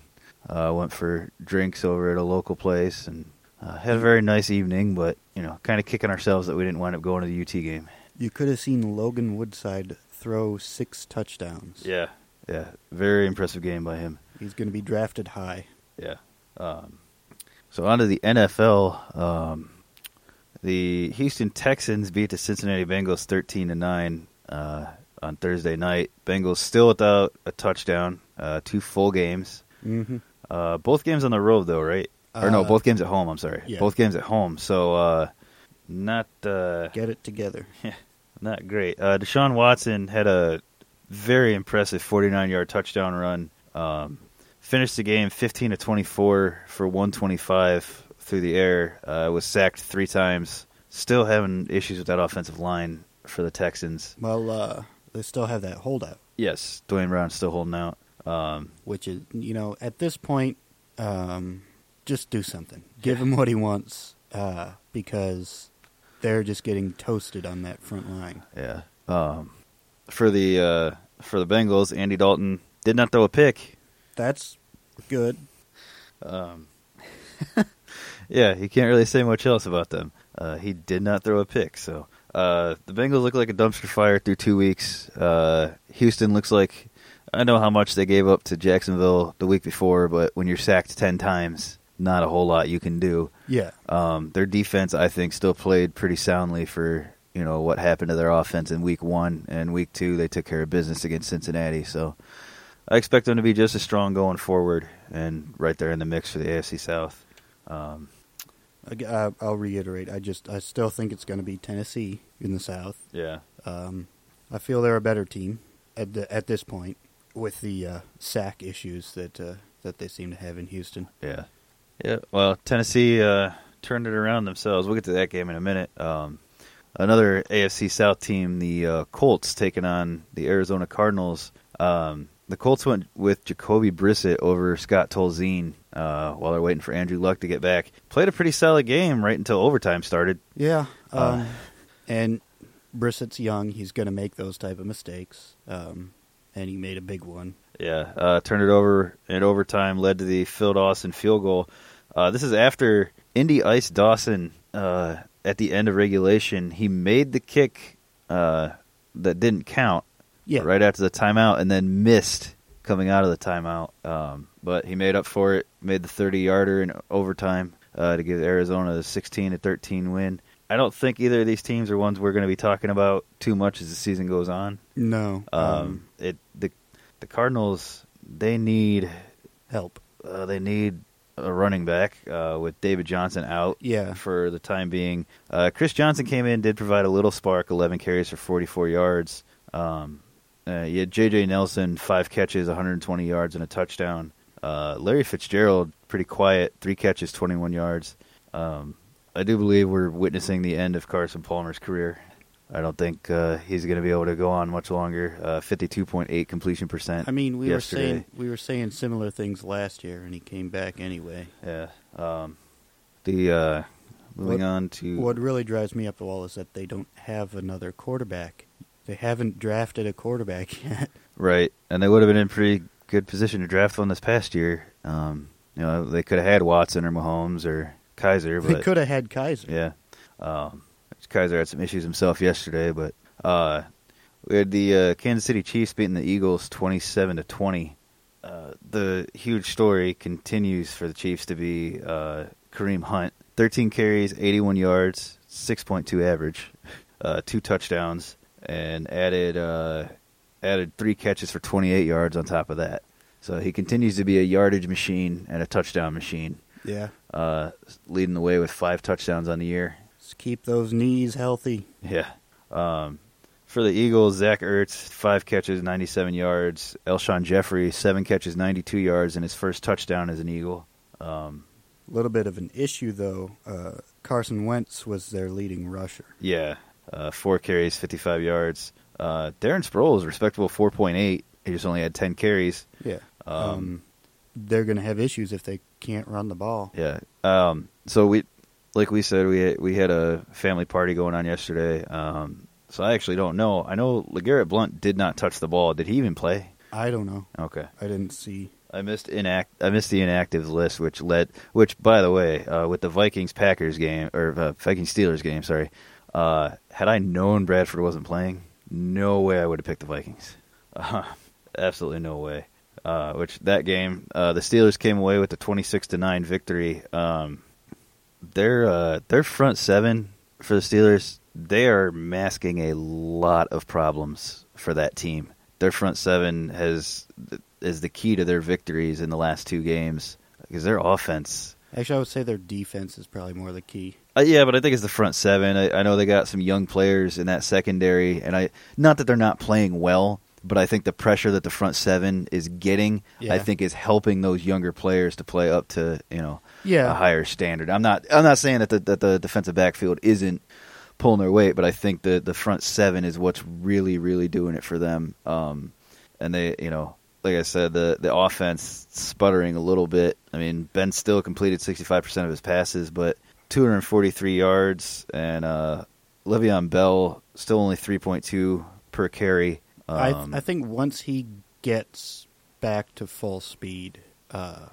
uh, 0.50 0.72
went 0.76 0.92
for 0.92 1.32
drinks 1.44 1.86
over 1.86 2.12
at 2.12 2.18
a 2.18 2.24
local 2.24 2.56
place 2.56 3.08
and 3.08 3.26
uh, 3.62 3.78
had 3.78 3.96
a 3.96 4.00
very 4.00 4.22
nice 4.22 4.50
evening. 4.50 4.96
But 4.96 5.18
you 5.36 5.42
know, 5.42 5.60
kind 5.64 5.80
of 5.80 5.86
kicking 5.86 6.10
ourselves 6.10 6.48
that 6.48 6.56
we 6.56 6.64
didn't 6.66 6.80
wind 6.80 6.96
up 6.96 7.02
going 7.02 7.22
to 7.22 7.28
the 7.28 7.42
UT 7.42 7.52
game. 7.52 7.90
You 8.18 8.30
could 8.30 8.48
have 8.48 8.60
seen 8.60 8.96
Logan 8.96 9.38
Woodside 9.38 9.98
throw 10.12 10.58
six 10.58 11.06
touchdowns. 11.06 11.84
Yeah, 11.86 12.08
yeah, 12.48 12.72
very 12.92 13.26
impressive 13.26 13.64
game 13.64 13.84
by 13.84 13.98
him. 13.98 14.20
He's 14.40 14.54
going 14.54 14.68
to 14.68 14.74
be 14.74 14.82
drafted 14.82 15.30
high. 15.30 15.68
Yeah. 15.98 16.16
Um, 16.58 17.00
so 17.74 17.88
on 17.88 17.98
to 17.98 18.06
the 18.06 18.20
NFL. 18.24 19.18
Um, 19.18 19.72
the 20.62 21.10
Houston 21.10 21.50
Texans 21.50 22.12
beat 22.12 22.30
the 22.30 22.38
Cincinnati 22.38 22.86
Bengals 22.86 23.26
thirteen 23.26 23.70
to 23.70 23.76
nine 23.76 24.28
uh, 24.48 24.86
on 25.22 25.36
Thursday 25.38 25.76
night. 25.76 26.12
Bengals 26.26 26.58
still 26.58 26.88
without 26.88 27.34
a 27.48 27.52
touchdown. 27.52 28.22
Uh, 28.38 28.62
two 28.64 28.80
full 28.80 29.12
games. 29.12 29.64
Mm-hmm. 29.86 30.18
Uh, 30.50 30.78
both 30.78 31.04
games 31.04 31.24
on 31.24 31.32
the 31.32 31.42
road 31.42 31.64
though, 31.64 31.82
right? 31.82 32.10
or 32.36 32.52
no, 32.52 32.62
Uh, 32.62 32.68
both 32.68 32.84
games 32.84 33.02
at 33.02 33.08
home. 33.08 33.28
I'm 33.28 33.38
sorry, 33.40 33.64
yeah. 33.66 33.80
both 33.80 33.96
games 33.96 34.16
at 34.16 34.22
home. 34.24 34.58
So 34.60 34.94
uh, 34.96 35.28
not 35.88 36.28
uh, 36.46 36.90
Get 36.90 37.10
it 37.10 37.24
together. 37.24 37.68
not 38.42 38.68
great. 38.68 39.00
Uh, 39.00 39.18
Deshaun 39.18 39.56
Watson 39.56 40.08
had 40.08 40.28
a 40.28 40.62
very 41.10 41.56
impressive 41.56 42.02
49 42.04 42.50
yard 42.52 42.70
touchdown 42.70 43.14
run. 43.16 43.50
Um, 43.74 44.20
finished 44.74 44.96
the 44.98 45.04
game 45.04 45.30
15 45.30 45.70
to 45.70 45.78
24 45.78 46.64
for 46.66 46.88
125 46.88 48.08
through 48.18 48.42
the 48.42 48.56
air. 48.56 49.00
Uh, 49.04 49.30
was 49.32 49.46
sacked 49.46 49.80
three 49.80 50.08
times. 50.08 50.66
Still 50.90 51.26
having 51.26 51.68
issues 51.70 52.00
with 52.00 52.08
that 52.08 52.18
offensive 52.18 52.58
line 52.58 53.04
for 53.28 53.44
the 53.44 53.52
Texans. 53.52 54.16
Well, 54.20 54.50
uh, 54.50 54.84
they 55.14 55.22
still 55.22 55.46
have 55.46 55.62
that 55.62 55.78
holdout. 55.78 56.18
Yes, 56.38 56.82
Duane 56.88 57.10
Brown's 57.10 57.36
still 57.36 57.52
holding 57.52 57.76
out. 57.76 58.00
Um, 58.26 58.72
which 58.84 59.08
is 59.08 59.22
you 59.32 59.54
know 59.54 59.76
at 59.80 60.00
this 60.00 60.18
point, 60.18 60.58
um, 60.98 61.62
just 62.08 62.32
do 62.32 62.42
something. 62.42 62.84
Give 63.00 63.20
him 63.20 63.36
what 63.36 63.48
he 63.48 63.54
wants 63.54 64.16
uh, 64.32 64.72
because 64.92 65.70
they're 66.22 66.42
just 66.42 66.64
getting 66.64 66.94
toasted 66.94 67.46
on 67.46 67.62
that 67.62 67.80
front 67.84 68.10
line. 68.10 68.42
yeah. 68.58 68.82
Um, 69.08 69.52
for 70.10 70.32
the 70.32 70.60
uh, 70.60 70.92
for 71.22 71.40
the 71.40 71.46
Bengals, 71.46 71.96
Andy 71.96 72.18
Dalton 72.18 72.60
did 72.84 72.96
not 72.96 73.12
throw 73.12 73.22
a 73.22 73.30
pick. 73.30 73.78
That's 74.16 74.58
good. 75.10 75.38
Um, 76.22 76.68
yeah, 78.30 78.56
you 78.56 78.70
can't 78.70 78.88
really 78.88 79.06
say 79.06 79.24
much 79.24 79.46
else 79.46 79.66
about 79.66 79.90
them. 79.90 80.12
Uh, 80.38 80.58
he 80.58 80.74
did 80.74 81.02
not 81.02 81.24
throw 81.24 81.40
a 81.40 81.46
pick, 81.46 81.78
so 81.78 82.08
uh, 82.34 82.76
the 82.86 82.94
Bengals 82.94 83.22
look 83.24 83.34
like 83.36 83.50
a 83.50 83.54
dumpster 83.54 83.88
fire 83.88 84.20
through 84.20 84.36
two 84.36 84.58
weeks. 84.58 85.10
Uh, 85.10 85.76
Houston 85.94 86.34
looks 86.34 86.52
like 86.52 86.88
I 87.34 87.44
know 87.44 87.60
how 87.60 87.70
much 87.70 87.96
they 87.96 88.06
gave 88.06 88.28
up 88.28 88.44
to 88.46 88.58
Jacksonville 88.58 89.36
the 89.40 89.48
week 89.48 89.64
before, 89.64 90.08
but 90.08 90.32
when 90.36 90.48
you're 90.48 90.58
sacked 90.58 90.98
ten 90.98 91.18
times, 91.18 91.78
not 92.00 92.24
a 92.24 92.28
whole 92.28 92.48
lot 92.48 92.70
you 92.70 92.80
can 92.80 93.00
do. 93.00 93.30
Yeah, 93.48 93.72
Um, 93.90 94.32
their 94.34 94.46
defense, 94.46 94.94
I 94.94 95.08
think, 95.08 95.34
still 95.34 95.54
played 95.54 95.94
pretty 95.96 96.16
soundly 96.16 96.66
for 96.66 97.14
you 97.34 97.44
know 97.44 97.62
what 97.62 97.80
happened 97.80 98.10
to 98.10 98.16
their 98.16 98.32
offense 98.32 98.72
in 98.72 98.82
week 98.82 99.04
one 99.04 99.46
and 99.48 99.74
week 99.74 99.92
two. 99.94 100.18
They 100.18 100.28
took 100.28 100.46
care 100.46 100.62
of 100.64 100.70
business 100.70 101.04
against 101.06 101.30
Cincinnati, 101.30 101.84
so 101.84 102.16
I 102.88 102.98
expect 102.98 103.26
them 103.26 103.38
to 103.38 103.44
be 103.44 103.54
just 103.54 103.76
as 103.76 103.82
strong 103.82 104.14
going 104.14 104.38
forward 104.38 104.88
and 105.12 105.54
right 105.58 105.78
there 105.78 105.92
in 105.92 106.00
the 106.00 106.06
mix 106.06 106.32
for 106.32 106.40
the 106.40 106.46
AFC 106.46 106.80
South. 106.80 107.26
Um, 107.68 108.10
I, 108.90 109.32
I'll 109.40 109.56
reiterate. 109.56 110.10
I 110.10 110.20
just 110.20 110.50
I 110.50 110.60
still 110.60 110.90
think 110.90 111.12
it's 111.14 111.26
going 111.26 111.40
to 111.40 111.46
be 111.46 111.58
Tennessee 111.58 112.22
in 112.42 112.54
the 112.54 112.60
South. 112.60 112.98
yeah, 113.12 113.40
Um, 113.66 114.08
I 114.52 114.58
feel 114.58 114.82
they're 114.82 114.98
a 114.98 115.02
better 115.02 115.24
team 115.26 115.60
at 115.96 116.14
the, 116.14 116.32
at 116.32 116.48
this 116.48 116.64
point 116.64 116.98
with 117.34 117.62
the 117.62 117.88
uh, 117.88 118.00
sack 118.20 118.62
issues 118.62 119.14
that 119.14 119.40
uh, 119.40 119.56
that 119.84 119.98
they 120.00 120.08
seem 120.10 120.32
to 120.32 120.36
have 120.38 120.58
in 120.58 120.68
Houston. 120.68 121.08
yeah, 121.22 121.46
yeah. 122.04 122.18
Well, 122.32 122.58
Tennessee 122.66 123.22
uh, 123.22 123.52
turned 123.82 124.08
it 124.08 124.14
around 124.14 124.46
themselves. 124.46 124.86
We'll 124.88 124.96
get 124.96 125.06
to 125.06 125.14
that 125.14 125.30
game 125.30 125.50
in 125.50 125.56
a 125.56 125.62
minute. 125.62 125.90
Um, 125.98 126.40
another 126.96 127.44
AFC 127.50 127.90
South 127.90 128.20
team, 128.20 128.60
the 128.60 128.86
uh, 128.88 129.06
Colts, 129.06 129.56
taking 129.56 129.86
on 129.86 130.24
the 130.34 130.48
Arizona 130.50 130.86
Cardinals. 130.88 131.54
Um, 131.80 132.28
the 132.50 132.58
Colts 132.58 132.86
went 132.86 133.08
with 133.16 133.46
Jacoby 133.46 133.92
Brissett 133.92 134.38
over 134.42 134.76
Scott 134.78 135.10
Tolzien 135.10 135.74
uh, 135.94 136.34
while 136.34 136.52
they're 136.52 136.62
waiting 136.62 136.82
for 136.82 136.94
Andrew 136.94 137.20
Luck 137.20 137.40
to 137.42 137.48
get 137.48 137.62
back. 137.62 137.92
Played 138.10 138.28
a 138.28 138.32
pretty 138.32 138.52
solid 138.52 138.86
game 138.86 139.24
right 139.24 139.38
until 139.38 139.60
overtime 139.60 140.04
started. 140.04 140.40
Yeah, 140.56 140.86
um, 141.12 141.42
Uh, 141.42 141.46
and 142.08 142.42
Brissett's 142.98 143.40
young. 143.40 143.70
He's 143.72 143.92
going 143.92 144.06
to 144.08 144.12
make 144.12 144.36
those 144.36 144.58
type 144.58 144.80
of 144.80 144.86
mistakes, 144.86 145.56
um, 145.68 146.14
and 146.54 146.70
he 146.70 146.76
made 146.78 146.98
a 146.98 147.02
big 147.02 147.24
one. 147.24 147.56
Yeah, 147.80 148.12
uh, 148.16 148.40
turned 148.42 148.62
it 148.62 148.70
over 148.70 149.18
in 149.28 149.42
overtime, 149.42 149.98
led 149.98 150.20
to 150.20 150.26
the 150.26 150.46
Phil 150.46 150.74
Dawson 150.74 151.12
field 151.12 151.42
goal. 151.42 151.70
Uh, 152.16 152.30
this 152.30 152.44
is 152.44 152.54
after 152.54 153.12
Indy 153.34 153.64
Ice 153.64 153.90
Dawson 153.90 154.54
uh, 154.74 155.16
at 155.44 155.58
the 155.58 155.74
end 155.74 155.88
of 155.88 155.96
regulation. 155.96 156.70
He 156.72 156.88
made 156.88 157.32
the 157.32 157.40
kick 157.40 157.98
uh, 158.30 158.70
that 159.16 159.40
didn't 159.40 159.66
count 159.66 160.04
Yeah, 160.46 160.62
right 160.62 160.82
after 160.82 161.02
the 161.02 161.10
timeout, 161.12 161.60
and 161.60 161.70
then 161.72 162.04
missed 162.04 162.56
coming 162.84 163.10
out 163.10 163.24
of 163.24 163.30
the 163.30 163.38
timeout. 163.38 163.92
Um, 164.06 164.48
but 164.62 164.86
he 164.86 164.96
made 164.96 165.16
up 165.16 165.26
for 165.26 165.56
it, 165.56 165.68
made 165.82 166.04
the 166.04 166.10
30 166.10 166.40
yarder 166.40 166.82
in 166.82 166.92
overtime 167.10 167.74
uh, 167.96 168.18
to 168.18 168.24
give 168.24 168.42
Arizona 168.42 168.94
the 168.94 169.04
16 169.04 169.52
to 169.52 169.58
13 169.58 170.12
win. 170.12 170.42
I 170.70 170.76
don't 170.76 170.94
think 170.94 171.20
either 171.20 171.42
of 171.42 171.48
these 171.48 171.62
teams 171.62 171.92
are 171.92 171.98
ones 171.98 172.20
we're 172.20 172.32
going 172.32 172.42
to 172.44 172.48
be 172.48 172.56
talking 172.56 172.90
about 172.90 173.26
too 173.40 173.56
much 173.56 173.82
as 173.82 173.90
the 173.90 173.96
season 173.96 174.28
goes 174.28 174.50
on. 174.50 174.80
No, 174.96 175.44
Um, 175.54 176.06
it 176.20 176.38
the 176.56 176.72
the 177.20 177.28
Cardinals 177.28 178.06
they 178.38 178.58
need 178.58 179.10
help. 179.70 180.00
uh, 180.26 180.46
they 180.46 180.60
need 180.60 181.00
a 181.38 181.52
running 181.52 181.84
back 181.86 182.18
uh, 182.30 182.58
with 182.60 182.80
David 182.82 183.06
Johnson 183.06 183.44
out 183.44 183.78
Yeah. 183.82 184.14
for 184.14 184.50
the 184.50 184.60
time 184.60 184.90
being. 184.90 185.26
Uh, 185.50 185.72
Chris 185.74 185.94
Johnson 185.94 186.26
came 186.26 186.46
in, 186.46 186.62
did 186.62 186.78
provide 186.78 187.06
a 187.06 187.10
little 187.10 187.32
spark, 187.32 187.70
11 187.72 187.98
carries 188.00 188.30
for 188.30 188.38
44 188.38 188.88
yards. 188.88 189.44
Um, 189.74 190.22
uh, 190.68 190.82
you 190.84 191.00
had 191.02 191.12
J.J. 191.12 191.46
Nelson, 191.48 191.98
five 191.98 192.30
catches, 192.30 192.68
120 192.68 193.26
yards, 193.26 193.56
and 193.56 193.64
a 193.64 193.68
touchdown. 193.68 194.32
Uh, 194.62 194.96
Larry 195.00 195.24
Fitzgerald, 195.24 195.92
pretty 196.08 196.26
quiet, 196.26 196.74
three 196.80 196.96
catches, 196.96 197.32
21 197.32 197.74
yards. 197.74 198.16
Um, 198.54 198.96
I 199.36 199.44
do 199.44 199.58
believe 199.58 199.90
we're 199.90 200.10
witnessing 200.10 200.62
the 200.62 200.78
end 200.78 200.96
of 200.96 201.08
Carson 201.08 201.42
Palmer's 201.42 201.80
career. 201.80 202.20
I 202.72 202.82
don't 202.82 202.98
think 202.98 203.30
uh, 203.30 203.58
he's 203.58 203.86
going 203.86 203.98
to 203.98 204.02
be 204.02 204.10
able 204.12 204.26
to 204.26 204.36
go 204.36 204.50
on 204.50 204.70
much 204.70 204.90
longer. 204.90 205.38
Uh, 205.44 205.60
52.8 205.60 206.48
completion 206.48 206.88
percent. 206.88 207.28
I 207.28 207.32
mean, 207.32 207.58
we 207.58 207.70
yesterday. 207.70 208.02
were 208.02 208.08
saying 208.08 208.26
we 208.38 208.50
were 208.50 208.58
saying 208.58 208.92
similar 208.92 209.30
things 209.32 209.64
last 209.64 210.04
year, 210.04 210.24
and 210.24 210.34
he 210.34 210.40
came 210.40 210.70
back 210.70 211.00
anyway. 211.00 211.48
Yeah. 211.66 211.88
Um, 212.16 212.58
the 213.26 213.52
uh, 213.52 213.84
moving 214.36 214.60
What- 214.62 214.66
on 214.66 214.90
to 214.90 215.20
What 215.20 215.38
really 215.38 215.64
drives 215.64 215.94
me 215.94 216.08
up 216.08 216.18
the 216.18 216.26
wall 216.26 216.46
is 216.46 216.56
that 216.56 216.74
they 216.74 216.86
don't 216.86 217.08
have 217.16 217.54
another 217.54 217.92
quarterback. 217.92 218.66
They 219.06 219.16
haven't 219.16 219.60
drafted 219.60 220.06
a 220.08 220.14
quarterback 220.14 220.84
yet. 220.86 221.10
right, 221.38 221.72
and 221.90 222.02
they 222.02 222.08
would 222.08 222.22
have 222.22 222.30
been 222.30 222.38
in 222.38 222.48
pretty 222.50 222.84
good 223.08 223.28
position 223.28 223.62
to 223.62 223.68
draft 223.68 223.98
one 223.98 224.08
this 224.08 224.20
past 224.20 224.56
year. 224.56 224.88
Um, 225.04 225.50
you 225.76 225.82
know, 225.82 226.06
they 226.06 226.24
could 226.24 226.38
have 226.38 226.48
had 226.48 226.62
Watson 226.62 227.06
or 227.06 227.12
Mahomes 227.12 227.66
or 227.66 227.94
Kizer, 228.16 228.62
They 228.62 228.82
could 228.82 228.98
have 228.98 229.08
had 229.08 229.30
Kizer. 229.30 229.70
yeah, 229.70 229.92
um, 230.40 230.84
Kizer 231.30 231.58
had 231.58 231.68
some 231.68 231.82
issues 231.82 232.04
himself 232.04 232.42
yesterday. 232.42 232.92
But 232.92 233.14
uh, 233.44 233.82
we 234.48 234.56
had 234.58 234.72
the 234.72 234.96
uh, 234.98 235.14
Kansas 235.16 235.46
City 235.46 235.64
Chiefs 235.64 235.94
beating 235.94 236.14
the 236.14 236.24
Eagles 236.24 236.70
twenty-seven 236.70 237.38
to 237.38 237.44
twenty. 237.44 237.98
Uh, 238.44 238.74
the 238.90 239.28
huge 239.34 239.72
story 239.72 240.14
continues 240.14 240.94
for 240.94 241.08
the 241.08 241.14
Chiefs 241.14 241.46
to 241.48 241.56
be 241.56 242.00
uh, 242.06 242.46
Kareem 242.72 243.02
Hunt, 243.04 243.34
thirteen 243.58 243.90
carries, 243.90 244.34
eighty-one 244.38 244.76
yards, 244.76 245.40
six 245.48 245.84
point 245.84 246.08
two 246.08 246.24
average, 246.24 246.72
uh, 247.22 247.42
two 247.46 247.60
touchdowns, 247.62 248.38
and 248.66 249.12
added 249.12 249.58
uh, 249.58 250.08
added 250.62 250.96
three 250.98 251.16
catches 251.16 251.52
for 251.52 251.60
twenty-eight 251.60 252.06
yards 252.08 252.36
on 252.38 252.46
top 252.46 252.70
of 252.70 252.78
that. 252.78 253.04
So 253.42 253.60
he 253.60 253.72
continues 253.72 254.16
to 254.18 254.24
be 254.24 254.40
a 254.40 254.44
yardage 254.44 254.88
machine 254.88 255.46
and 255.50 255.62
a 255.62 255.66
touchdown 255.68 256.14
machine, 256.14 256.60
Yeah. 256.86 257.10
uh, 257.34 257.72
leading 258.08 258.36
the 258.36 258.40
way 258.42 258.58
with 258.60 258.72
five 258.72 259.02
touchdowns 259.02 259.50
on 259.50 259.60
the 259.60 259.66
year. 259.66 259.98
Just 260.20 260.38
keep 260.38 260.64
those 260.64 260.94
knees 260.94 261.36
healthy. 261.36 261.86
Yeah. 262.02 262.28
Um, 262.72 263.20
for 263.66 263.84
the 263.84 263.90
Eagles, 263.92 264.36
Zach 264.38 264.62
Ertz, 264.62 264.96
five 265.10 265.46
catches, 265.46 265.84
97 265.84 266.34
yards. 266.34 266.96
Alshon 267.06 267.44
Jeffery, 267.44 267.92
seven 267.92 268.24
catches, 268.24 268.56
92 268.56 268.98
yards, 269.00 269.36
and 269.36 269.44
his 269.44 269.54
first 269.54 269.84
touchdown 269.84 270.30
as 270.30 270.40
an 270.40 270.48
Eagle. 270.48 270.88
Um, 271.20 271.66
A 272.10 272.14
little 272.14 272.30
bit 272.32 272.48
of 272.48 272.58
an 272.58 272.72
issue 272.74 273.12
though. 273.12 273.52
Uh, 273.66 273.94
Carson 274.22 274.66
Wentz 274.66 275.06
was 275.06 275.32
their 275.32 275.50
leading 275.50 275.88
rusher. 275.90 276.26
yeah. 276.40 276.76
Uh, 277.14 277.32
four 277.32 277.60
carries, 277.60 277.96
55 277.96 278.42
yards. 278.42 278.94
Uh, 279.20 279.52
Darren 279.62 279.88
Sproles, 279.88 280.26
respectable 280.26 280.70
4.8. 280.70 281.16
He 281.66 281.72
just 281.72 281.86
only 281.86 282.02
had 282.02 282.14
10 282.16 282.34
carries. 282.36 282.86
Yeah. 283.06 283.20
Um, 283.46 283.58
Um, 283.70 284.02
they're 284.56 284.84
going 284.84 284.98
to 284.98 285.04
have 285.04 285.20
issues 285.20 285.54
if 285.54 285.64
they 285.64 285.80
can't 286.00 286.28
run 286.28 286.48
the 286.48 286.56
ball. 286.56 286.92
Yeah. 286.96 287.20
Um, 287.44 287.90
so 288.06 288.28
we, 288.28 288.44
like 288.96 289.10
we 289.12 289.22
said, 289.22 289.48
we 289.48 289.76
we 289.80 289.96
had 289.96 290.12
a 290.12 290.46
family 290.52 290.86
party 290.86 291.14
going 291.16 291.34
on 291.34 291.46
yesterday. 291.46 292.04
Um, 292.06 292.68
so 292.90 293.04
I 293.04 293.14
actually 293.14 293.38
don't 293.38 293.56
know. 293.58 293.84
I 293.84 293.96
know 293.96 294.24
LeGarrette 294.24 294.68
Blount 294.68 295.02
did 295.02 295.18
not 295.18 295.38
touch 295.38 295.60
the 295.60 295.68
ball. 295.68 295.94
Did 295.96 296.08
he 296.08 296.18
even 296.18 296.36
play? 296.36 296.70
I 296.92 297.10
don't 297.10 297.26
know. 297.26 297.48
Okay. 297.58 297.86
I 298.00 298.08
didn't 298.08 298.32
see. 298.32 298.70
I 298.94 299.02
missed 299.02 299.28
inact. 299.28 299.66
I 299.82 299.90
missed 299.90 300.12
the 300.12 300.22
inactive 300.22 300.70
list, 300.70 301.00
which 301.00 301.20
led. 301.22 301.50
Which, 301.72 301.98
by 301.98 302.22
the 302.22 302.30
way, 302.30 302.64
uh, 302.66 302.88
with 302.88 303.02
the 303.02 303.10
Vikings 303.10 303.52
Packers 303.54 303.98
game 303.98 304.30
or 304.34 304.54
uh, 304.56 304.74
Vikings 304.74 305.12
Steelers 305.12 305.42
game, 305.42 305.64
sorry. 305.64 305.90
Uh, 306.34 306.72
had 306.92 307.08
I 307.08 307.20
known 307.20 307.66
Bradford 307.66 308.02
wasn't 308.02 308.26
playing, 308.26 308.64
no 308.90 309.42
way 309.42 309.60
I 309.60 309.66
would 309.66 309.80
have 309.80 309.86
picked 309.86 310.02
the 310.02 310.08
Vikings. 310.08 310.56
Uh, 310.96 311.24
absolutely 311.78 312.20
no 312.20 312.38
way. 312.38 312.66
Uh, 313.06 313.34
which 313.34 313.60
that 313.60 313.86
game, 313.86 314.28
uh, 314.34 314.54
the 314.54 314.62
Steelers 314.62 314.98
came 314.98 315.18
away 315.18 315.38
with 315.38 315.52
a 315.52 315.58
twenty-six 315.58 316.08
to 316.08 316.18
nine 316.18 316.46
victory. 316.46 317.02
Um, 317.12 317.62
their 318.42 318.90
uh, 318.90 319.20
their 319.28 319.44
front 319.44 319.78
seven 319.78 320.30
for 320.62 320.76
the 320.76 320.80
Steelers, 320.80 321.40
they 321.54 321.88
are 321.88 322.12
masking 322.12 322.90
a 322.92 322.96
lot 322.96 323.68
of 323.70 323.88
problems 323.88 324.66
for 324.76 324.94
that 324.94 325.16
team. 325.16 325.52
Their 325.80 325.92
front 325.92 326.18
seven 326.18 326.70
has 326.70 327.28
is 327.82 328.02
the 328.02 328.10
key 328.10 328.38
to 328.38 328.46
their 328.46 328.62
victories 328.62 329.20
in 329.20 329.30
the 329.30 329.38
last 329.38 329.68
two 329.68 329.82
games 329.82 330.38
because 330.68 330.84
their 330.84 331.00
offense. 331.00 331.76
Actually, 331.96 332.16
I 332.16 332.20
would 332.20 332.28
say 332.28 332.44
their 332.44 332.58
defense 332.58 333.18
is 333.18 333.28
probably 333.28 333.54
more 333.54 333.72
the 333.72 333.82
key. 333.82 334.18
Uh, 334.36 334.42
yeah, 334.42 334.66
but 334.66 334.76
I 334.76 334.80
think 334.80 334.94
it's 334.94 335.02
the 335.04 335.10
front 335.10 335.36
seven. 335.36 335.78
I, 335.78 336.00
I 336.00 336.04
know 336.04 336.16
they 336.16 336.26
got 336.26 336.48
some 336.48 336.60
young 336.62 336.88
players 336.88 337.38
in 337.38 337.48
that 337.48 337.64
secondary, 337.64 338.42
and 338.42 338.56
I 338.56 338.70
not 338.98 339.18
that 339.18 339.26
they're 339.26 339.36
not 339.36 339.60
playing 339.60 340.00
well, 340.00 340.42
but 340.64 340.78
I 340.78 340.86
think 340.88 341.04
the 341.04 341.14
pressure 341.14 341.52
that 341.52 341.64
the 341.64 341.70
front 341.70 341.96
seven 341.96 342.48
is 342.52 342.68
getting, 342.68 343.22
Yeah. 343.40 343.54
I 343.54 343.60
think, 343.60 343.82
is 343.82 343.94
helping 343.94 344.42
those 344.42 344.66
younger 344.66 344.92
players 344.92 345.36
to 345.36 345.44
play 345.44 345.70
up 345.70 345.90
to 345.90 346.20
you 346.32 346.38
know 346.42 346.62
Yeah. 346.84 347.12
a 347.12 347.14
higher 347.14 347.46
standard. 347.46 347.90
I'm 347.92 348.02
not 348.02 348.26
I'm 348.32 348.44
not 348.44 348.58
saying 348.58 348.80
that 348.80 348.90
the 348.90 349.00
that 349.02 349.20
the 349.20 349.38
defensive 349.40 349.76
backfield 349.76 350.20
isn't 350.24 350.62
pulling 351.20 351.40
their 351.40 351.52
weight, 351.52 351.76
but 351.76 351.86
I 351.86 351.92
think 351.92 352.24
the 352.24 352.40
the 352.40 352.56
front 352.56 352.82
seven 352.82 353.26
is 353.26 353.38
what's 353.38 353.64
really 353.64 354.18
really 354.18 354.48
doing 354.48 354.74
it 354.76 354.84
for 354.84 354.98
them. 354.98 355.36
Um, 355.46 355.94
and 356.40 356.56
they, 356.56 356.76
you 356.80 356.90
know, 356.90 357.16
like 357.44 357.56
I 357.56 357.62
said, 357.62 357.94
the 357.94 358.18
the 358.20 358.34
offense 358.34 359.06
sputtering 359.12 359.76
a 359.76 359.80
little 359.80 360.08
bit. 360.08 360.40
I 360.52 360.58
mean, 360.58 360.90
Ben 360.92 361.12
still 361.12 361.42
completed 361.44 361.80
65% 361.82 362.44
of 362.46 362.50
his 362.50 362.62
passes, 362.62 363.12
but 363.12 363.38
243 363.74 364.56
yards, 364.56 365.26
and 365.34 365.66
uh, 365.66 366.06
Le'Veon 366.46 366.92
Bell 366.92 367.42
still 367.56 367.80
only 367.80 367.96
3.2 367.96 368.86
per 369.12 369.28
carry. 369.30 369.82
I 370.08 370.32
Um, 370.32 370.54
I 370.54 370.60
think 370.60 370.86
once 370.86 371.22
he 371.22 371.48
gets 371.82 372.46
back 372.82 373.16
to 373.16 373.26
full 373.26 373.62
speed, 373.62 374.20
uh, 374.52 374.90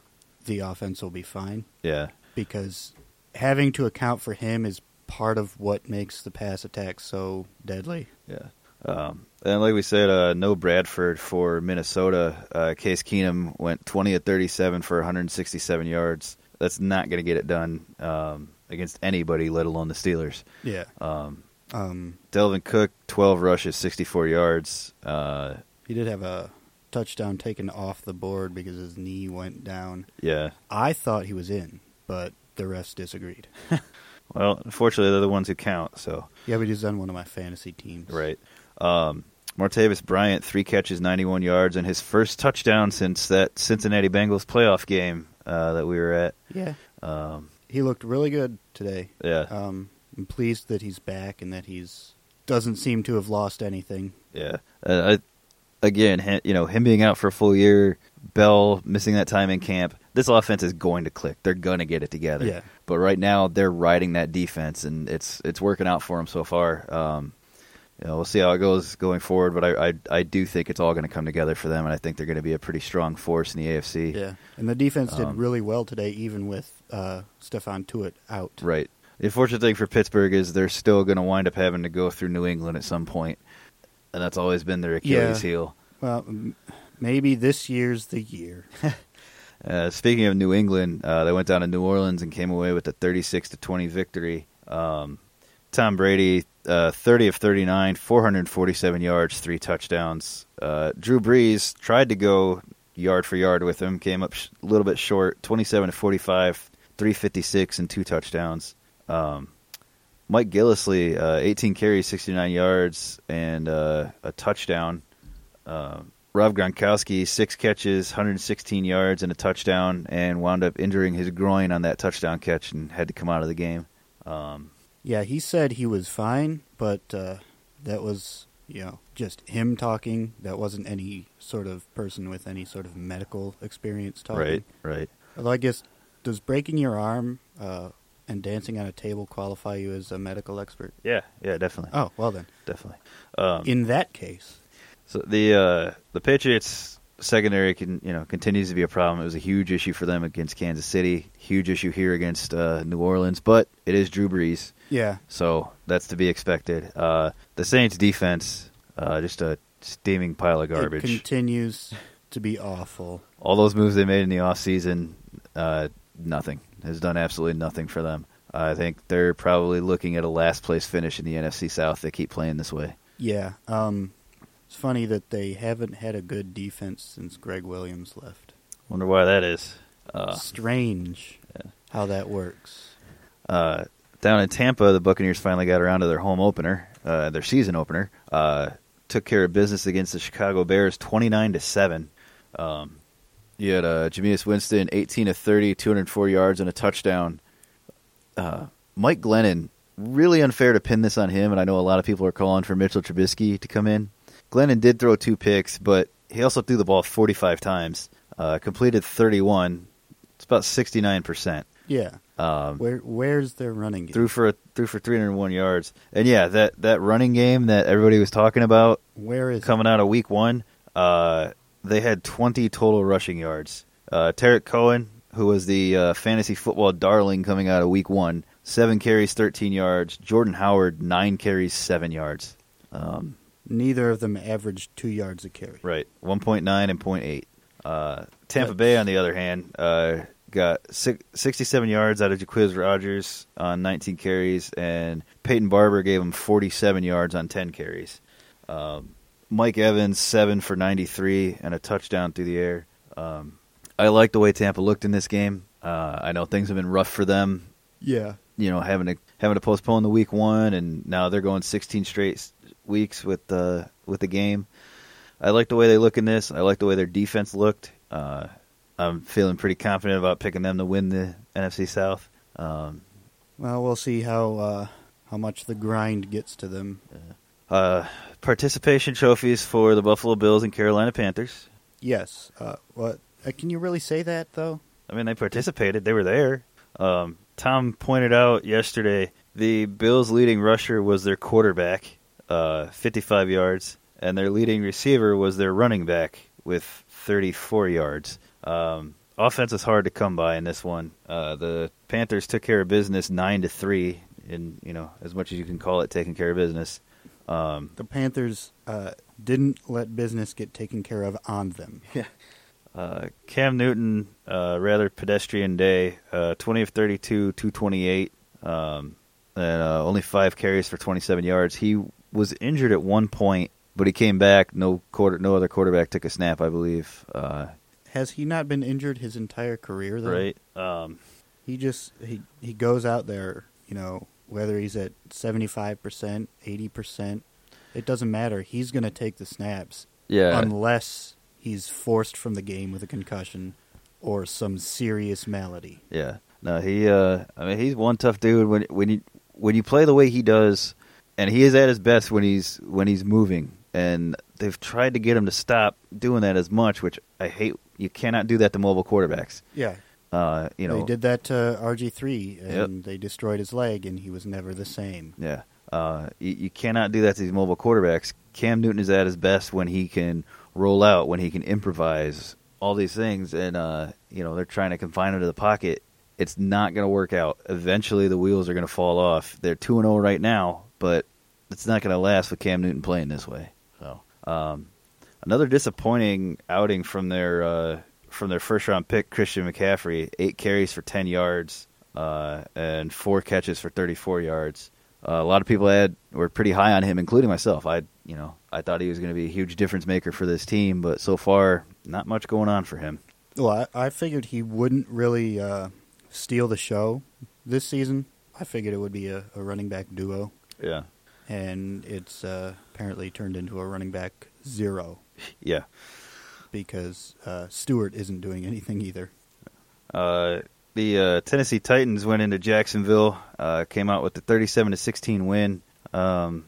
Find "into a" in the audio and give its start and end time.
413.57-413.87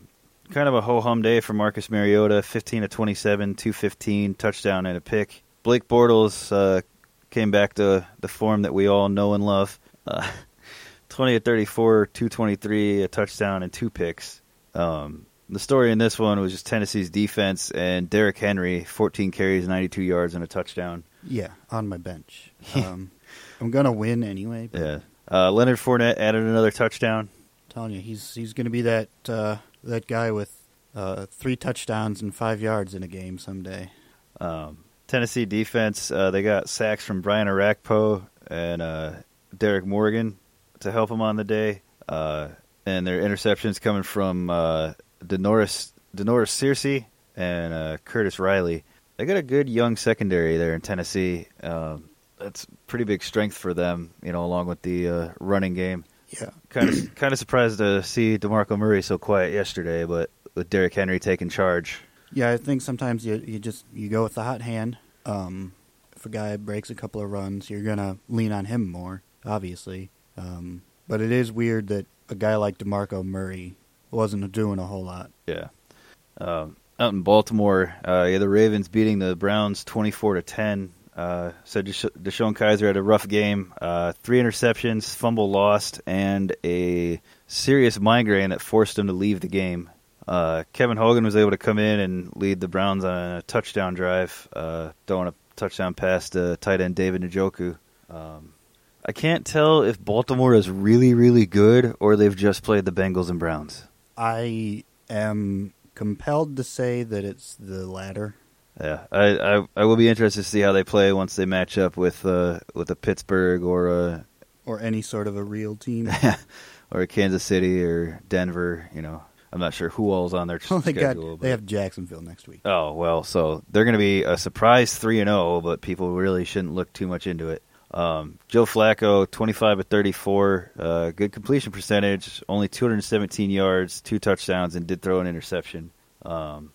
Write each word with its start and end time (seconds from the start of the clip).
kind 0.51 0.69
of 0.69 0.75
a 0.75 0.81
ho 0.81 1.01
hum 1.01 1.23
day 1.23 1.39
for 1.39 1.53
Marcus 1.53 1.89
Mariota, 1.89 2.43
15 2.43 2.83
to 2.83 2.89
27, 2.89 3.55
215, 3.55 4.35
touchdown 4.35 4.87
and 4.87 4.97
a 4.97 5.01
pick. 5.01 5.45
Blake 5.63 5.87
Bortles 5.87 6.51
uh, 6.51 6.83
came 7.31 7.53
back 7.53 7.75
to 7.75 8.05
the 8.19 8.29
form 8.29 8.63
that 8.63 8.75
we 8.75 8.89
all 8.89 9.09
know 9.09 9.35
and 9.35 9.47
love. 9.47 9.79
Uh, 10.05 10.29
20 11.09 11.35
to 11.35 11.41
34, 11.41 12.07
223, 12.07 13.03
a 13.03 13.09
touchdown 13.09 13.63
and 13.63 13.73
two 13.73 13.91
picks. 13.91 14.42
Um, 14.75 15.27
the 15.49 15.59
story 15.59 15.93
in 15.93 15.99
this 15.99 16.19
one 16.19 16.41
was 16.41 16.53
just 16.53 16.67
Tennessee's 16.67 17.11
defense 17.11 17.71
and 17.71 18.09
Derrick 18.09 18.39
Henry, 18.39 18.85
14 18.85 19.31
carries, 19.31 19.69
92 19.69 20.03
yards, 20.03 20.35
and 20.35 20.43
a 20.43 20.47
touchdown. 20.47 21.05
Yeah, 21.25 21.49
on 21.71 21.89
my 21.89 21.99
bench. 21.99 22.51
Um, 22.75 23.11
I'm 23.61 23.71
gonna 23.71 23.93
win 23.93 24.25
anyway. 24.25 24.69
But 24.71 24.81
Yeah. 24.81 24.99
Uh, 25.31 25.51
Leonard 25.53 25.79
Fournette 25.79 26.19
added 26.19 26.43
another 26.43 26.71
touchdown. 26.71 27.29
telling 27.69 27.93
you, 27.93 28.01
he's 28.01 28.35
he's 28.35 28.53
gonna 28.55 28.71
be 28.71 28.83
that 28.83 29.09
uh, 29.29 29.57
that 29.85 30.07
guy 30.07 30.31
with 30.33 30.53
uh, 30.95 31.27
three 31.31 31.57
touchdowns 31.57 32.21
and 32.23 32.35
five 32.35 32.61
yards 32.61 32.95
in 32.95 33.03
a 33.03 33.07
game 33.07 33.39
someday. 33.39 33.91
Um, 34.41 34.85
Tennessee 35.07 35.45
defense, 35.45 36.11
uh, 36.11 36.31
they 36.31 36.43
got 36.43 36.69
sacks 36.69 37.05
from 37.05 37.21
Brian 37.21 37.47
Orakpo 37.47 38.27
and 38.49 38.83
uh, 38.83 39.13
Derrick 39.57 39.87
Morgan 39.87 40.39
to 40.81 40.91
help 40.91 41.09
them 41.09 41.21
on 41.21 41.37
the 41.37 41.45
day. 41.45 41.83
And 42.85 43.07
their 43.07 43.23
interceptions 43.23 43.81
coming 43.81 44.03
from 44.03 44.51
uh, 44.51 44.95
Da'Norris, 45.25 45.93
Da'Norris 46.17 46.51
Searcy 46.51 47.07
and 47.37 47.73
uh, 47.73 47.97
Curtis 48.05 48.39
Riley. 48.39 48.85
They 49.17 49.25
got 49.25 49.37
a 49.37 49.43
good 49.43 49.69
young 49.69 49.97
secondary 49.97 50.57
there 50.57 50.75
in 50.75 50.81
Tennessee. 50.81 51.47
Um, 51.63 52.11
that's 52.39 52.67
pretty 52.89 53.05
big 53.05 53.23
strength 53.23 53.57
for 53.57 53.73
them, 53.73 54.13
you 54.23 54.33
know, 54.33 54.45
along 54.45 54.67
with 54.67 54.83
the 54.83 55.09
uh, 55.09 55.29
running 55.39 55.75
game. 55.75 56.05
Yeah, 56.31 56.51
Kind 56.71 56.89
of, 56.89 57.15
kind 57.15 57.33
of 57.33 57.39
surprised 57.39 57.79
to 57.79 58.03
see 58.03 58.39
Demarco 58.39 58.77
Murray 58.79 59.03
so 59.03 59.19
quiet 59.19 59.53
yesterday, 59.53 60.05
but 60.05 60.31
with 60.55 60.69
Derrick 60.71 60.95
Henry 60.95 61.21
taking 61.21 61.49
charge, 61.51 62.01
yeah. 62.33 62.51
I 62.51 62.57
think 62.57 62.81
sometimes 62.83 63.25
you 63.25 63.37
you 63.47 63.59
just 63.59 63.85
you 63.93 64.09
go 64.09 64.23
with 64.23 64.35
the 64.35 64.43
hot 64.43 64.63
hand. 64.63 64.97
Um, 65.27 65.73
if 66.17 66.25
a 66.27 66.31
guy 66.31 66.57
breaks 66.57 66.89
a 66.91 66.95
couple 66.95 67.21
of 67.23 67.31
runs, 67.31 67.69
you're 67.69 67.83
gonna 67.83 68.17
lean 68.29 68.51
on 68.53 68.65
him 68.65 68.91
more, 68.91 69.23
obviously. 69.45 70.11
Um, 70.37 70.83
but 71.07 71.21
it 71.21 71.31
is 71.31 71.53
weird 71.53 71.89
that 71.89 72.07
a 72.29 72.35
guy 72.35 72.57
like 72.57 72.79
Demarco 72.79 73.25
Murray 73.25 73.75
wasn't 74.11 74.51
doing 74.53 74.79
a 74.79 74.87
whole 74.87 75.05
lot. 75.05 75.31
Yeah. 75.47 75.69
Um, 76.41 76.77
out 76.99 77.13
in 77.13 77.23
Baltimore, 77.23 77.95
uh, 78.07 78.27
yeah, 78.31 78.39
the 78.39 78.49
Ravens 78.49 78.89
beating 78.89 79.19
the 79.19 79.37
Browns 79.37 79.85
twenty-four 79.85 80.35
to 80.35 80.43
ten. 80.43 80.93
Uh, 81.15 81.53
so 81.65 81.83
Desha- 81.83 82.11
DeShone 82.11 82.55
Kizer 82.55 82.87
had 82.87 82.97
a 82.97 83.03
rough 83.03 83.29
game. 83.29 83.75
Uh, 83.81 84.13
three 84.23 84.41
interceptions, 84.41 85.15
fumble 85.15 85.51
lost, 85.51 86.01
and 86.07 86.57
a 86.65 87.21
serious 87.47 88.01
migraine 88.01 88.51
that 88.51 88.63
forced 88.63 88.99
him 88.99 89.09
to 89.09 89.13
leave 89.13 89.41
the 89.41 89.49
game. 89.49 89.91
Uh, 90.27 90.65
Kevin 90.73 90.97
Hogan 90.97 91.25
was 91.25 91.37
able 91.37 91.51
to 91.51 91.59
come 91.59 91.79
in 91.79 92.01
and 92.01 92.35
lead 92.37 92.61
the 92.61 92.69
Browns 92.69 93.05
on 93.05 93.15
a 93.15 93.43
touchdown 93.43 93.93
drive, 93.93 94.49
uh, 94.55 94.93
throwing 95.07 95.29
a 95.29 95.35
touchdown 95.57 95.93
pass 95.93 96.31
to 96.31 96.57
tight 96.57 96.81
end 96.81 96.95
David 96.95 97.23
Njoku. 97.23 97.77
Um, 98.09 98.52
I 99.05 99.13
can't 99.13 99.45
tell 99.45 99.83
if 99.83 100.03
Baltimore 100.03 100.55
is 100.55 100.71
really, 100.71 101.15
really 101.15 101.47
good 101.47 101.95
or 101.99 102.17
they've 102.17 102.37
just 102.37 102.63
played 102.63 102.85
the 102.85 102.93
Bengals 102.93 103.31
and 103.31 103.39
Browns. 103.39 103.85
I 104.17 104.85
am 105.11 105.73
compelled 105.95 106.57
to 106.57 106.65
say 106.65 107.03
that 107.03 107.25
it's 107.25 107.57
the 107.57 107.87
latter. 107.87 108.37
Yeah, 108.81 109.07
I, 109.13 109.57
I 109.59 109.67
I 109.77 109.85
will 109.85 109.97
be 109.97 110.09
interested 110.09 110.43
to 110.43 110.49
see 110.49 110.61
how 110.61 110.73
they 110.73 110.85
play 110.85 111.13
once 111.13 111.37
they 111.37 111.45
match 111.45 111.77
up 111.77 111.97
with 111.97 112.25
uh, 112.25 112.61
with 112.75 112.91
a 112.91 112.97
Pittsburgh 112.97 113.63
or 113.63 113.89
a 113.89 114.27
or 114.65 114.81
any 114.81 115.03
sort 115.03 115.27
of 115.27 115.37
a 115.37 115.43
real 115.43 115.77
team. 115.77 116.09
or 116.93 117.01
a 117.01 117.07
Kansas 117.07 117.43
City 117.43 117.83
or 117.85 118.21
Denver. 118.29 118.89
You 118.95 119.03
know, 119.03 119.23
I'm 119.53 119.61
not 119.61 119.75
sure 119.75 119.89
who 119.89 120.11
all's 120.11 120.35
on 120.35 120.47
their 120.47 120.61
well, 120.71 120.81
they 120.81 120.93
got 120.93 121.01
schedule. 121.01 121.37
they 121.37 121.51
have 121.51 121.67
Jacksonville 121.67 122.21
next 122.21 122.47
week. 122.47 122.61
Oh 122.65 122.93
well, 122.93 123.23
so 123.25 123.63
they're 123.71 123.85
going 123.85 123.95
to 123.95 123.99
be 123.99 124.23
a 124.23 124.37
surprise 124.37 124.97
three 124.97 125.21
and 125.21 125.29
zero, 125.29 125.61
but 125.61 125.81
people 125.81 126.13
really 126.13 126.45
shouldn't 126.45 126.75
look 126.75 126.93
too 126.93 127.07
much 127.07 127.27
into 127.27 127.49
it. 127.51 127.63
Um, 127.95 128.39
Joe 128.49 128.65
Flacco, 128.65 129.31
25 129.31 129.81
of 129.81 129.87
34, 129.87 130.73
uh, 130.79 131.11
good 131.11 131.33
completion 131.33 131.73
percentage, 131.73 132.43
only 132.49 132.69
217 132.69 133.51
yards, 133.51 134.01
two 134.01 134.19
touchdowns, 134.19 134.75
and 134.77 134.87
did 134.87 135.03
throw 135.03 135.21
an 135.21 135.27
interception. 135.27 135.91
Um, 136.25 136.73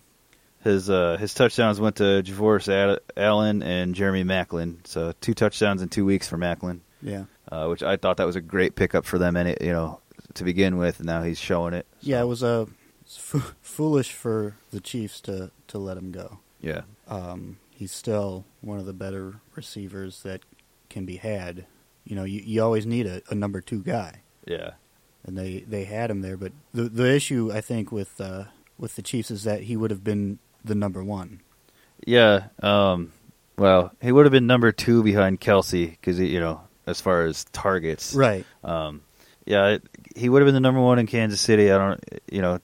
his 0.62 0.90
uh, 0.90 1.16
his 1.18 1.34
touchdowns 1.34 1.80
went 1.80 1.96
to 1.96 2.22
Javorius 2.22 2.98
Allen 3.16 3.62
and 3.62 3.94
Jeremy 3.94 4.24
Maclin, 4.24 4.86
so 4.86 5.12
two 5.20 5.34
touchdowns 5.34 5.82
in 5.82 5.88
two 5.88 6.04
weeks 6.04 6.28
for 6.28 6.36
Maclin, 6.36 6.80
Yeah, 7.00 7.24
uh, 7.50 7.66
which 7.68 7.82
I 7.82 7.96
thought 7.96 8.16
that 8.18 8.26
was 8.26 8.36
a 8.36 8.40
great 8.40 8.74
pickup 8.74 9.04
for 9.04 9.18
them, 9.18 9.36
and 9.36 9.48
it, 9.48 9.62
you 9.62 9.72
know 9.72 10.00
to 10.34 10.44
begin 10.44 10.76
with. 10.76 10.98
And 10.98 11.06
now 11.06 11.22
he's 11.22 11.38
showing 11.38 11.74
it. 11.74 11.86
yeah. 12.00 12.20
It 12.20 12.26
was 12.26 12.42
a 12.42 12.66
foolish 13.60 14.12
for 14.12 14.56
the 14.70 14.80
Chiefs 14.80 15.20
to 15.22 15.50
to 15.68 15.78
let 15.78 15.96
him 15.96 16.10
go. 16.12 16.40
Yeah. 16.60 16.82
Um, 17.06 17.58
he's 17.70 17.92
still 17.92 18.44
one 18.60 18.78
of 18.78 18.86
the 18.86 18.92
better 18.92 19.40
receivers 19.54 20.22
that 20.24 20.42
can 20.98 21.06
be 21.06 21.16
had. 21.16 21.64
You 22.04 22.16
know, 22.16 22.24
you, 22.24 22.42
you 22.44 22.62
always 22.62 22.86
need 22.86 23.06
a, 23.06 23.22
a 23.30 23.34
number 23.34 23.60
two 23.60 23.82
guy, 23.82 24.22
Yeah. 24.46 24.72
and 25.26 25.36
they, 25.38 25.60
they 25.60 25.84
had 25.84 26.10
him 26.10 26.22
there. 26.22 26.36
But 26.36 26.52
the 26.72 26.84
the 26.84 27.14
issue 27.14 27.50
I 27.52 27.60
think 27.60 27.92
with 27.92 28.20
uh, 28.20 28.44
with 28.78 28.96
the 28.96 29.02
Chiefs 29.02 29.30
is 29.30 29.44
that 29.44 29.62
he 29.64 29.76
would 29.76 29.90
have 29.90 30.02
been 30.04 30.38
the 30.64 30.74
number 30.74 31.04
one. 31.04 31.40
Yeah. 32.06 32.44
Um, 32.62 33.12
well, 33.56 33.92
he 34.00 34.10
would 34.12 34.24
have 34.24 34.32
been 34.32 34.46
number 34.46 34.72
two 34.72 35.02
behind 35.02 35.40
Kelce 35.40 35.90
because 35.90 36.18
you 36.18 36.40
know, 36.40 36.62
as 36.86 37.00
far 37.00 37.26
as 37.26 37.44
targets, 37.52 38.14
Right. 38.14 38.44
Um, 38.64 39.02
yeah, 39.44 39.78
he 40.16 40.28
would 40.28 40.40
have 40.42 40.46
been 40.46 40.54
the 40.54 40.60
number 40.60 40.80
one 40.80 40.98
in 40.98 41.06
Kansas 41.06 41.40
City. 41.40 41.70
I 41.72 41.78
don't, 41.78 42.04
you 42.30 42.42
know, 42.42 42.58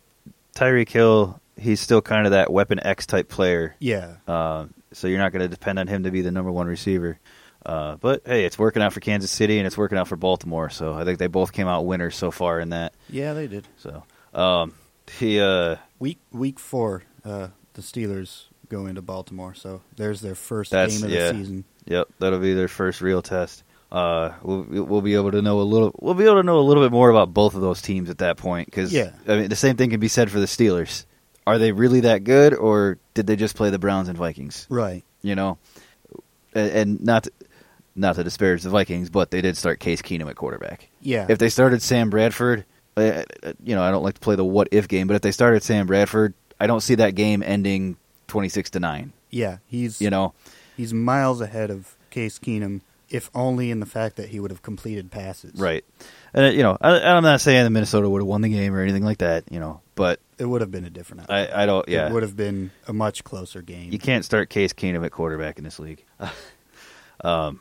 Tyreek 0.54 0.88
Hill. 0.88 1.40
He's 1.58 1.80
still 1.80 2.02
kind 2.02 2.26
of 2.26 2.32
that 2.32 2.52
weapon 2.52 2.78
X 2.84 3.06
type 3.06 3.28
player. 3.28 3.74
Yeah. 3.78 4.14
Uh, 4.26 4.66
so 4.92 5.06
you're 5.08 5.18
not 5.18 5.32
going 5.32 5.42
to 5.42 5.48
depend 5.48 5.78
on 5.78 5.86
him 5.86 6.02
to 6.04 6.10
be 6.10 6.20
the 6.20 6.30
number 6.30 6.50
one 6.52 6.66
receiver. 6.66 7.18
Uh, 7.64 7.96
but 7.96 8.22
hey, 8.26 8.44
it's 8.44 8.58
working 8.58 8.82
out 8.82 8.92
for 8.92 9.00
Kansas 9.00 9.30
City 9.30 9.58
and 9.58 9.66
it's 9.66 9.78
working 9.78 9.96
out 9.96 10.08
for 10.08 10.16
Baltimore. 10.16 10.70
So 10.70 10.94
I 10.94 11.04
think 11.04 11.18
they 11.18 11.28
both 11.28 11.52
came 11.52 11.66
out 11.66 11.86
winners 11.86 12.14
so 12.16 12.30
far 12.30 12.60
in 12.60 12.70
that. 12.70 12.94
Yeah, 13.08 13.32
they 13.32 13.46
did. 13.46 13.66
So 13.78 14.04
um, 14.34 14.74
he, 15.18 15.40
uh, 15.40 15.76
Week 15.98 16.18
week 16.32 16.58
four, 16.60 17.04
uh, 17.24 17.48
the 17.72 17.82
Steelers 17.82 18.44
go 18.68 18.86
into 18.86 19.00
Baltimore, 19.00 19.54
so 19.54 19.80
there's 19.96 20.20
their 20.20 20.34
first 20.34 20.72
game 20.72 21.02
of 21.02 21.10
yeah. 21.10 21.32
the 21.32 21.38
season. 21.38 21.64
Yep, 21.86 22.08
that'll 22.18 22.40
be 22.40 22.54
their 22.54 22.68
first 22.68 23.00
real 23.00 23.22
test. 23.22 23.62
Uh, 23.90 24.32
we'll 24.42 24.84
we'll 24.84 25.00
be 25.02 25.14
able 25.14 25.30
to 25.30 25.40
know 25.40 25.60
a 25.60 25.62
little. 25.62 25.94
We'll 26.00 26.14
be 26.14 26.24
able 26.24 26.36
to 26.36 26.42
know 26.42 26.58
a 26.58 26.66
little 26.66 26.82
bit 26.82 26.92
more 26.92 27.10
about 27.10 27.32
both 27.32 27.54
of 27.54 27.60
those 27.60 27.80
teams 27.80 28.10
at 28.10 28.18
that 28.18 28.36
point. 28.36 28.66
Because 28.66 28.92
Yeah. 28.92 29.12
I 29.28 29.36
mean, 29.36 29.48
the 29.48 29.56
same 29.56 29.76
thing 29.76 29.90
can 29.90 30.00
be 30.00 30.08
said 30.08 30.30
for 30.30 30.40
the 30.40 30.46
Steelers. 30.46 31.06
Are 31.46 31.58
they 31.58 31.72
really 31.72 32.00
that 32.00 32.24
good, 32.24 32.54
or 32.54 32.98
did 33.12 33.26
they 33.26 33.36
just 33.36 33.54
play 33.54 33.70
the 33.70 33.78
Browns 33.78 34.08
and 34.08 34.18
Vikings? 34.18 34.66
Right. 34.68 35.04
You 35.22 35.36
know, 35.36 35.58
and, 36.54 36.70
and 36.70 37.00
not 37.02 37.24
to, 37.24 37.32
not 37.96 38.16
to 38.16 38.24
disparage 38.24 38.62
the 38.62 38.70
Vikings, 38.70 39.10
but 39.10 39.30
they 39.30 39.40
did 39.40 39.56
start 39.56 39.80
Case 39.80 40.02
Keenum 40.02 40.28
at 40.28 40.36
quarterback. 40.36 40.88
Yeah. 41.00 41.26
If 41.28 41.38
they 41.38 41.48
started 41.48 41.80
Sam 41.82 42.10
Bradford, 42.10 42.64
uh, 42.96 43.22
you 43.62 43.74
know, 43.74 43.82
I 43.82 43.90
don't 43.90 44.02
like 44.02 44.14
to 44.14 44.20
play 44.20 44.36
the 44.36 44.44
what 44.44 44.68
if 44.70 44.88
game, 44.88 45.06
but 45.06 45.14
if 45.14 45.22
they 45.22 45.32
started 45.32 45.62
Sam 45.62 45.86
Bradford, 45.86 46.34
I 46.60 46.66
don't 46.66 46.80
see 46.80 46.94
that 46.96 47.14
game 47.14 47.42
ending 47.42 47.96
twenty 48.28 48.48
six 48.48 48.70
to 48.70 48.80
nine. 48.80 49.12
yeah, 49.30 49.58
he's 49.66 50.00
You 50.00 50.10
know, 50.10 50.32
he's 50.76 50.94
miles 50.94 51.40
ahead 51.40 51.70
of 51.70 51.96
Case 52.10 52.38
Keenum, 52.38 52.80
if 53.10 53.30
only 53.34 53.70
in 53.70 53.80
the 53.80 53.86
fact 53.86 54.16
that 54.16 54.28
he 54.28 54.38
would 54.40 54.50
have 54.52 54.62
completed 54.62 55.10
passes. 55.10 55.58
Right. 55.60 55.84
And 56.32 56.46
uh, 56.46 56.48
you 56.50 56.62
know, 56.62 56.76
I, 56.80 57.00
I'm 57.00 57.22
not 57.24 57.40
saying 57.40 57.64
that 57.64 57.70
Minnesota 57.70 58.08
would 58.08 58.20
have 58.20 58.26
won 58.28 58.40
the 58.40 58.48
game 58.48 58.74
or 58.74 58.80
anything 58.80 59.04
like 59.04 59.18
that. 59.18 59.44
You 59.50 59.58
know, 59.60 59.80
but 59.96 60.20
It 60.38 60.44
would 60.46 60.60
have 60.60 60.70
been 60.70 60.84
a 60.84 60.90
different. 60.90 61.28
I, 61.30 61.62
I 61.62 61.66
don't. 61.66 61.88
Yeah, 61.88 62.08
It 62.08 62.12
would 62.12 62.22
have 62.22 62.36
been 62.36 62.70
a 62.86 62.92
much 62.92 63.24
closer 63.24 63.60
game. 63.62 63.92
you 63.92 63.98
can't 63.98 64.24
start 64.24 64.50
Case 64.50 64.72
Keenum 64.72 65.04
at 65.04 65.10
quarterback 65.10 65.58
in 65.58 65.64
this 65.64 65.78
league. 65.80 66.04
um, 67.24 67.60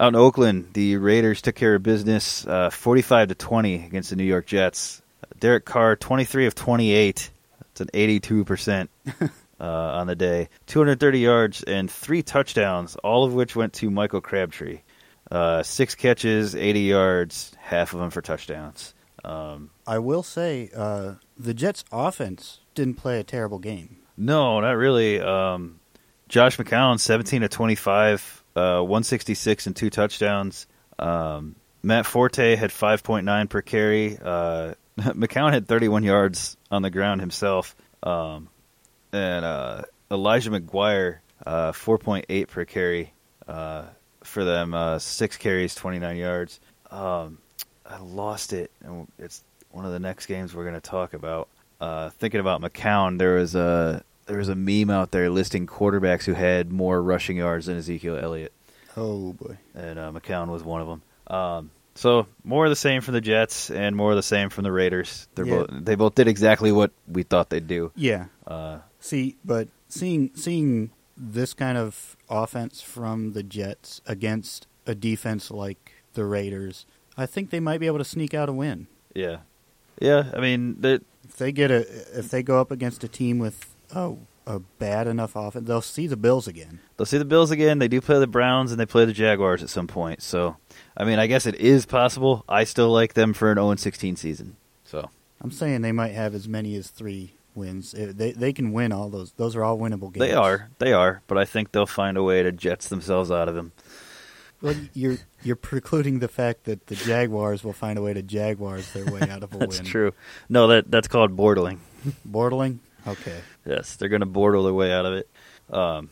out 0.00 0.08
in 0.08 0.16
Oakland, 0.16 0.70
the 0.72 0.96
Raiders 0.96 1.42
took 1.42 1.54
care 1.54 1.74
of 1.74 1.82
business, 1.82 2.46
uh, 2.46 2.70
45 2.70 3.28
to 3.28 3.34
20 3.34 3.86
against 3.86 4.10
the 4.10 4.16
New 4.16 4.24
York 4.24 4.46
Jets. 4.46 5.02
Derek 5.38 5.64
Carr, 5.64 5.96
23 5.96 6.46
of 6.46 6.54
28. 6.54 7.30
That's 7.58 7.80
an 7.80 7.88
82 7.92 8.44
percent 8.44 8.90
uh, 9.20 9.28
on 9.60 10.06
the 10.06 10.16
day. 10.16 10.48
230 10.66 11.18
yards 11.18 11.62
and 11.62 11.90
three 11.90 12.22
touchdowns, 12.22 12.96
all 12.96 13.24
of 13.24 13.34
which 13.34 13.56
went 13.56 13.72
to 13.74 13.90
Michael 13.90 14.20
Crabtree. 14.20 14.80
Uh, 15.30 15.62
six 15.62 15.94
catches, 15.94 16.54
80 16.54 16.80
yards, 16.80 17.56
half 17.58 17.94
of 17.94 18.00
them 18.00 18.10
for 18.10 18.20
touchdowns. 18.20 18.92
Um, 19.24 19.70
I 19.86 19.98
will 19.98 20.22
say 20.22 20.70
uh, 20.76 21.14
the 21.38 21.54
Jets' 21.54 21.84
offense 21.90 22.60
didn't 22.74 22.94
play 22.94 23.18
a 23.20 23.24
terrible 23.24 23.58
game. 23.58 23.98
No, 24.16 24.60
not 24.60 24.72
really. 24.72 25.20
Um, 25.20 25.80
Josh 26.28 26.56
McCown, 26.56 27.00
17 27.00 27.42
to 27.42 27.48
25, 27.48 28.41
uh, 28.56 28.80
166 28.80 29.66
and 29.66 29.76
two 29.76 29.90
touchdowns. 29.90 30.66
Um, 30.98 31.56
Matt 31.82 32.06
Forte 32.06 32.56
had 32.56 32.70
5.9 32.70 33.48
per 33.48 33.62
carry. 33.62 34.18
Uh, 34.18 34.74
McCown 34.98 35.52
had 35.52 35.66
31 35.66 36.04
yards 36.04 36.56
on 36.70 36.82
the 36.82 36.90
ground 36.90 37.20
himself. 37.20 37.74
Um, 38.02 38.48
and 39.12 39.44
uh, 39.44 39.82
Elijah 40.10 40.50
McGuire, 40.50 41.18
uh, 41.44 41.72
4.8 41.72 42.48
per 42.48 42.64
carry 42.64 43.12
uh, 43.48 43.84
for 44.22 44.44
them, 44.44 44.98
six 45.00 45.36
carries, 45.36 45.74
29 45.74 46.16
yards. 46.16 46.60
Um, 46.90 47.38
I 47.84 47.98
lost 47.98 48.52
it, 48.52 48.70
and 48.84 49.08
it's 49.18 49.42
one 49.70 49.84
of 49.84 49.92
the 49.92 49.98
next 49.98 50.26
games 50.26 50.54
we're 50.54 50.64
going 50.64 50.74
to 50.74 50.80
talk 50.80 51.14
about. 51.14 51.48
Thinking 52.18 52.40
about 52.40 52.60
McCown, 52.60 53.18
there 53.18 53.34
was 53.34 53.54
a 53.54 54.04
there 54.26 54.38
was 54.38 54.48
a 54.48 54.54
meme 54.54 54.90
out 54.90 55.10
there 55.10 55.28
listing 55.30 55.66
quarterbacks 55.66 56.24
who 56.24 56.32
had 56.34 56.70
more 56.72 57.02
rushing 57.02 57.36
yards 57.38 57.66
than 57.66 57.76
Ezekiel 57.78 58.18
Elliott, 58.20 58.52
Oh 58.96 59.32
boy. 59.32 59.58
and 59.74 59.98
uh, 59.98 60.12
McCown 60.12 60.48
was 60.48 60.62
one 60.62 60.80
of 60.80 60.88
them. 60.88 61.02
Um, 61.26 61.70
so 61.94 62.26
more 62.44 62.64
of 62.64 62.70
the 62.70 62.76
same 62.76 63.00
from 63.02 63.14
the 63.14 63.20
Jets, 63.20 63.70
and 63.70 63.94
more 63.96 64.10
of 64.10 64.16
the 64.16 64.22
same 64.22 64.48
from 64.48 64.64
the 64.64 64.72
Raiders. 64.72 65.28
They're 65.34 65.46
Yeah. 65.46 65.58
both 65.66 65.84
they 65.84 65.94
both 65.94 66.14
did 66.14 66.28
exactly 66.28 66.72
what 66.72 66.90
we 67.06 67.22
thought 67.22 67.50
they'd 67.50 67.66
do. 67.66 67.92
Yeah. 67.94 68.26
Uh, 68.46 68.78
See, 69.00 69.36
but 69.44 69.68
seeing 69.88 70.30
seeing 70.34 70.90
this 71.16 71.52
kind 71.54 71.76
of 71.76 72.16
offense 72.30 72.80
from 72.80 73.32
the 73.32 73.42
Jets 73.42 74.00
against 74.06 74.66
a 74.86 74.94
defense 74.94 75.50
like 75.50 75.92
the 76.14 76.24
Raiders, 76.24 76.86
I 77.16 77.26
think 77.26 77.50
they 77.50 77.60
might 77.60 77.78
be 77.78 77.86
able 77.86 77.98
to 77.98 78.04
sneak 78.04 78.32
out 78.32 78.48
a 78.48 78.52
win. 78.52 78.86
yeah, 79.14 79.38
yeah. 80.00 80.30
I 80.34 80.40
mean, 80.40 80.78
If 80.82 81.36
they 81.36 81.52
get 81.52 81.70
a 81.70 81.80
if 82.18 82.30
they 82.30 82.42
go 82.42 82.60
up 82.60 82.70
against 82.70 83.04
a 83.04 83.08
team 83.08 83.38
with 83.38 83.71
a, 83.92 84.14
a 84.46 84.58
bad 84.58 85.06
enough 85.06 85.36
offense, 85.36 85.66
they'll 85.68 85.80
see 85.82 86.06
the 86.06 86.16
Bills 86.16 86.48
again. 86.48 86.80
they'll 86.96 87.06
see 87.06 87.18
the 87.18 87.24
Bills 87.24 87.50
again. 87.50 87.78
They 87.78 87.88
do 87.88 88.00
play 88.00 88.18
the 88.18 88.26
Browns, 88.26 88.70
and 88.72 88.80
they 88.80 88.86
play 88.86 89.04
the 89.04 89.12
Jaguars 89.12 89.62
at 89.62 89.70
some 89.70 89.86
point. 89.86 90.22
So, 90.22 90.56
I 90.96 91.04
mean, 91.04 91.18
I 91.18 91.26
guess 91.26 91.46
it 91.46 91.54
is 91.56 91.86
possible. 91.86 92.44
I 92.48 92.64
still 92.64 92.90
like 92.90 93.14
them 93.14 93.32
for 93.32 93.50
an 93.50 93.56
0 93.56 93.74
16 93.76 94.16
season. 94.16 94.56
So. 94.84 95.10
I'm 95.40 95.50
saying 95.50 95.82
they 95.82 95.90
might 95.92 96.12
have 96.12 96.34
as 96.36 96.46
many 96.48 96.76
as 96.76 96.88
three 96.88 97.34
wins. 97.54 97.94
Eh, 97.94 98.12
They 98.14 98.30
they 98.32 98.52
can 98.52 98.72
win 98.72 98.92
all 98.92 99.08
those. 99.08 99.32
Those 99.32 99.56
are 99.56 99.64
all 99.64 99.76
winnable 99.76 100.12
games. 100.12 100.18
They 100.20 100.32
are, 100.32 100.70
they 100.78 100.92
are, 100.92 101.22
but 101.26 101.36
I 101.36 101.44
think 101.44 101.72
they'll 101.72 101.84
find 101.84 102.16
a 102.16 102.22
way 102.22 102.44
to 102.44 102.52
jets 102.52 102.88
themselves 102.88 103.30
out 103.30 103.48
of 103.48 103.54
them. 103.56 103.72
Well, 104.60 104.76
you're 104.94 105.16
you're 105.42 105.56
precluding 105.56 106.20
the 106.20 106.28
fact 106.28 106.64
that 106.64 106.86
the 106.86 106.94
Jaguars 106.94 107.64
will 107.64 107.72
find 107.72 107.98
a 107.98 108.02
way 108.02 108.14
to 108.14 108.22
Jaguars 108.22 108.92
their 108.92 109.04
way 109.04 109.22
out 109.22 109.42
of 109.42 109.52
a 109.52 109.58
That's 109.58 109.76
win. 109.78 109.78
That's 109.78 109.88
true. 109.88 110.12
No, 110.48 110.68
that 110.68 110.88
that's 110.88 111.08
called 111.08 111.36
bortling. 111.36 111.78
Bortling. 112.30 112.78
Okay. 113.06 113.38
Yes, 113.66 113.96
they're 113.96 114.08
going 114.08 114.20
to 114.20 114.26
bortle 114.26 114.64
their 114.64 114.74
way 114.74 114.92
out 114.92 115.06
of 115.06 115.14
it. 115.14 115.28
Um, 115.70 116.10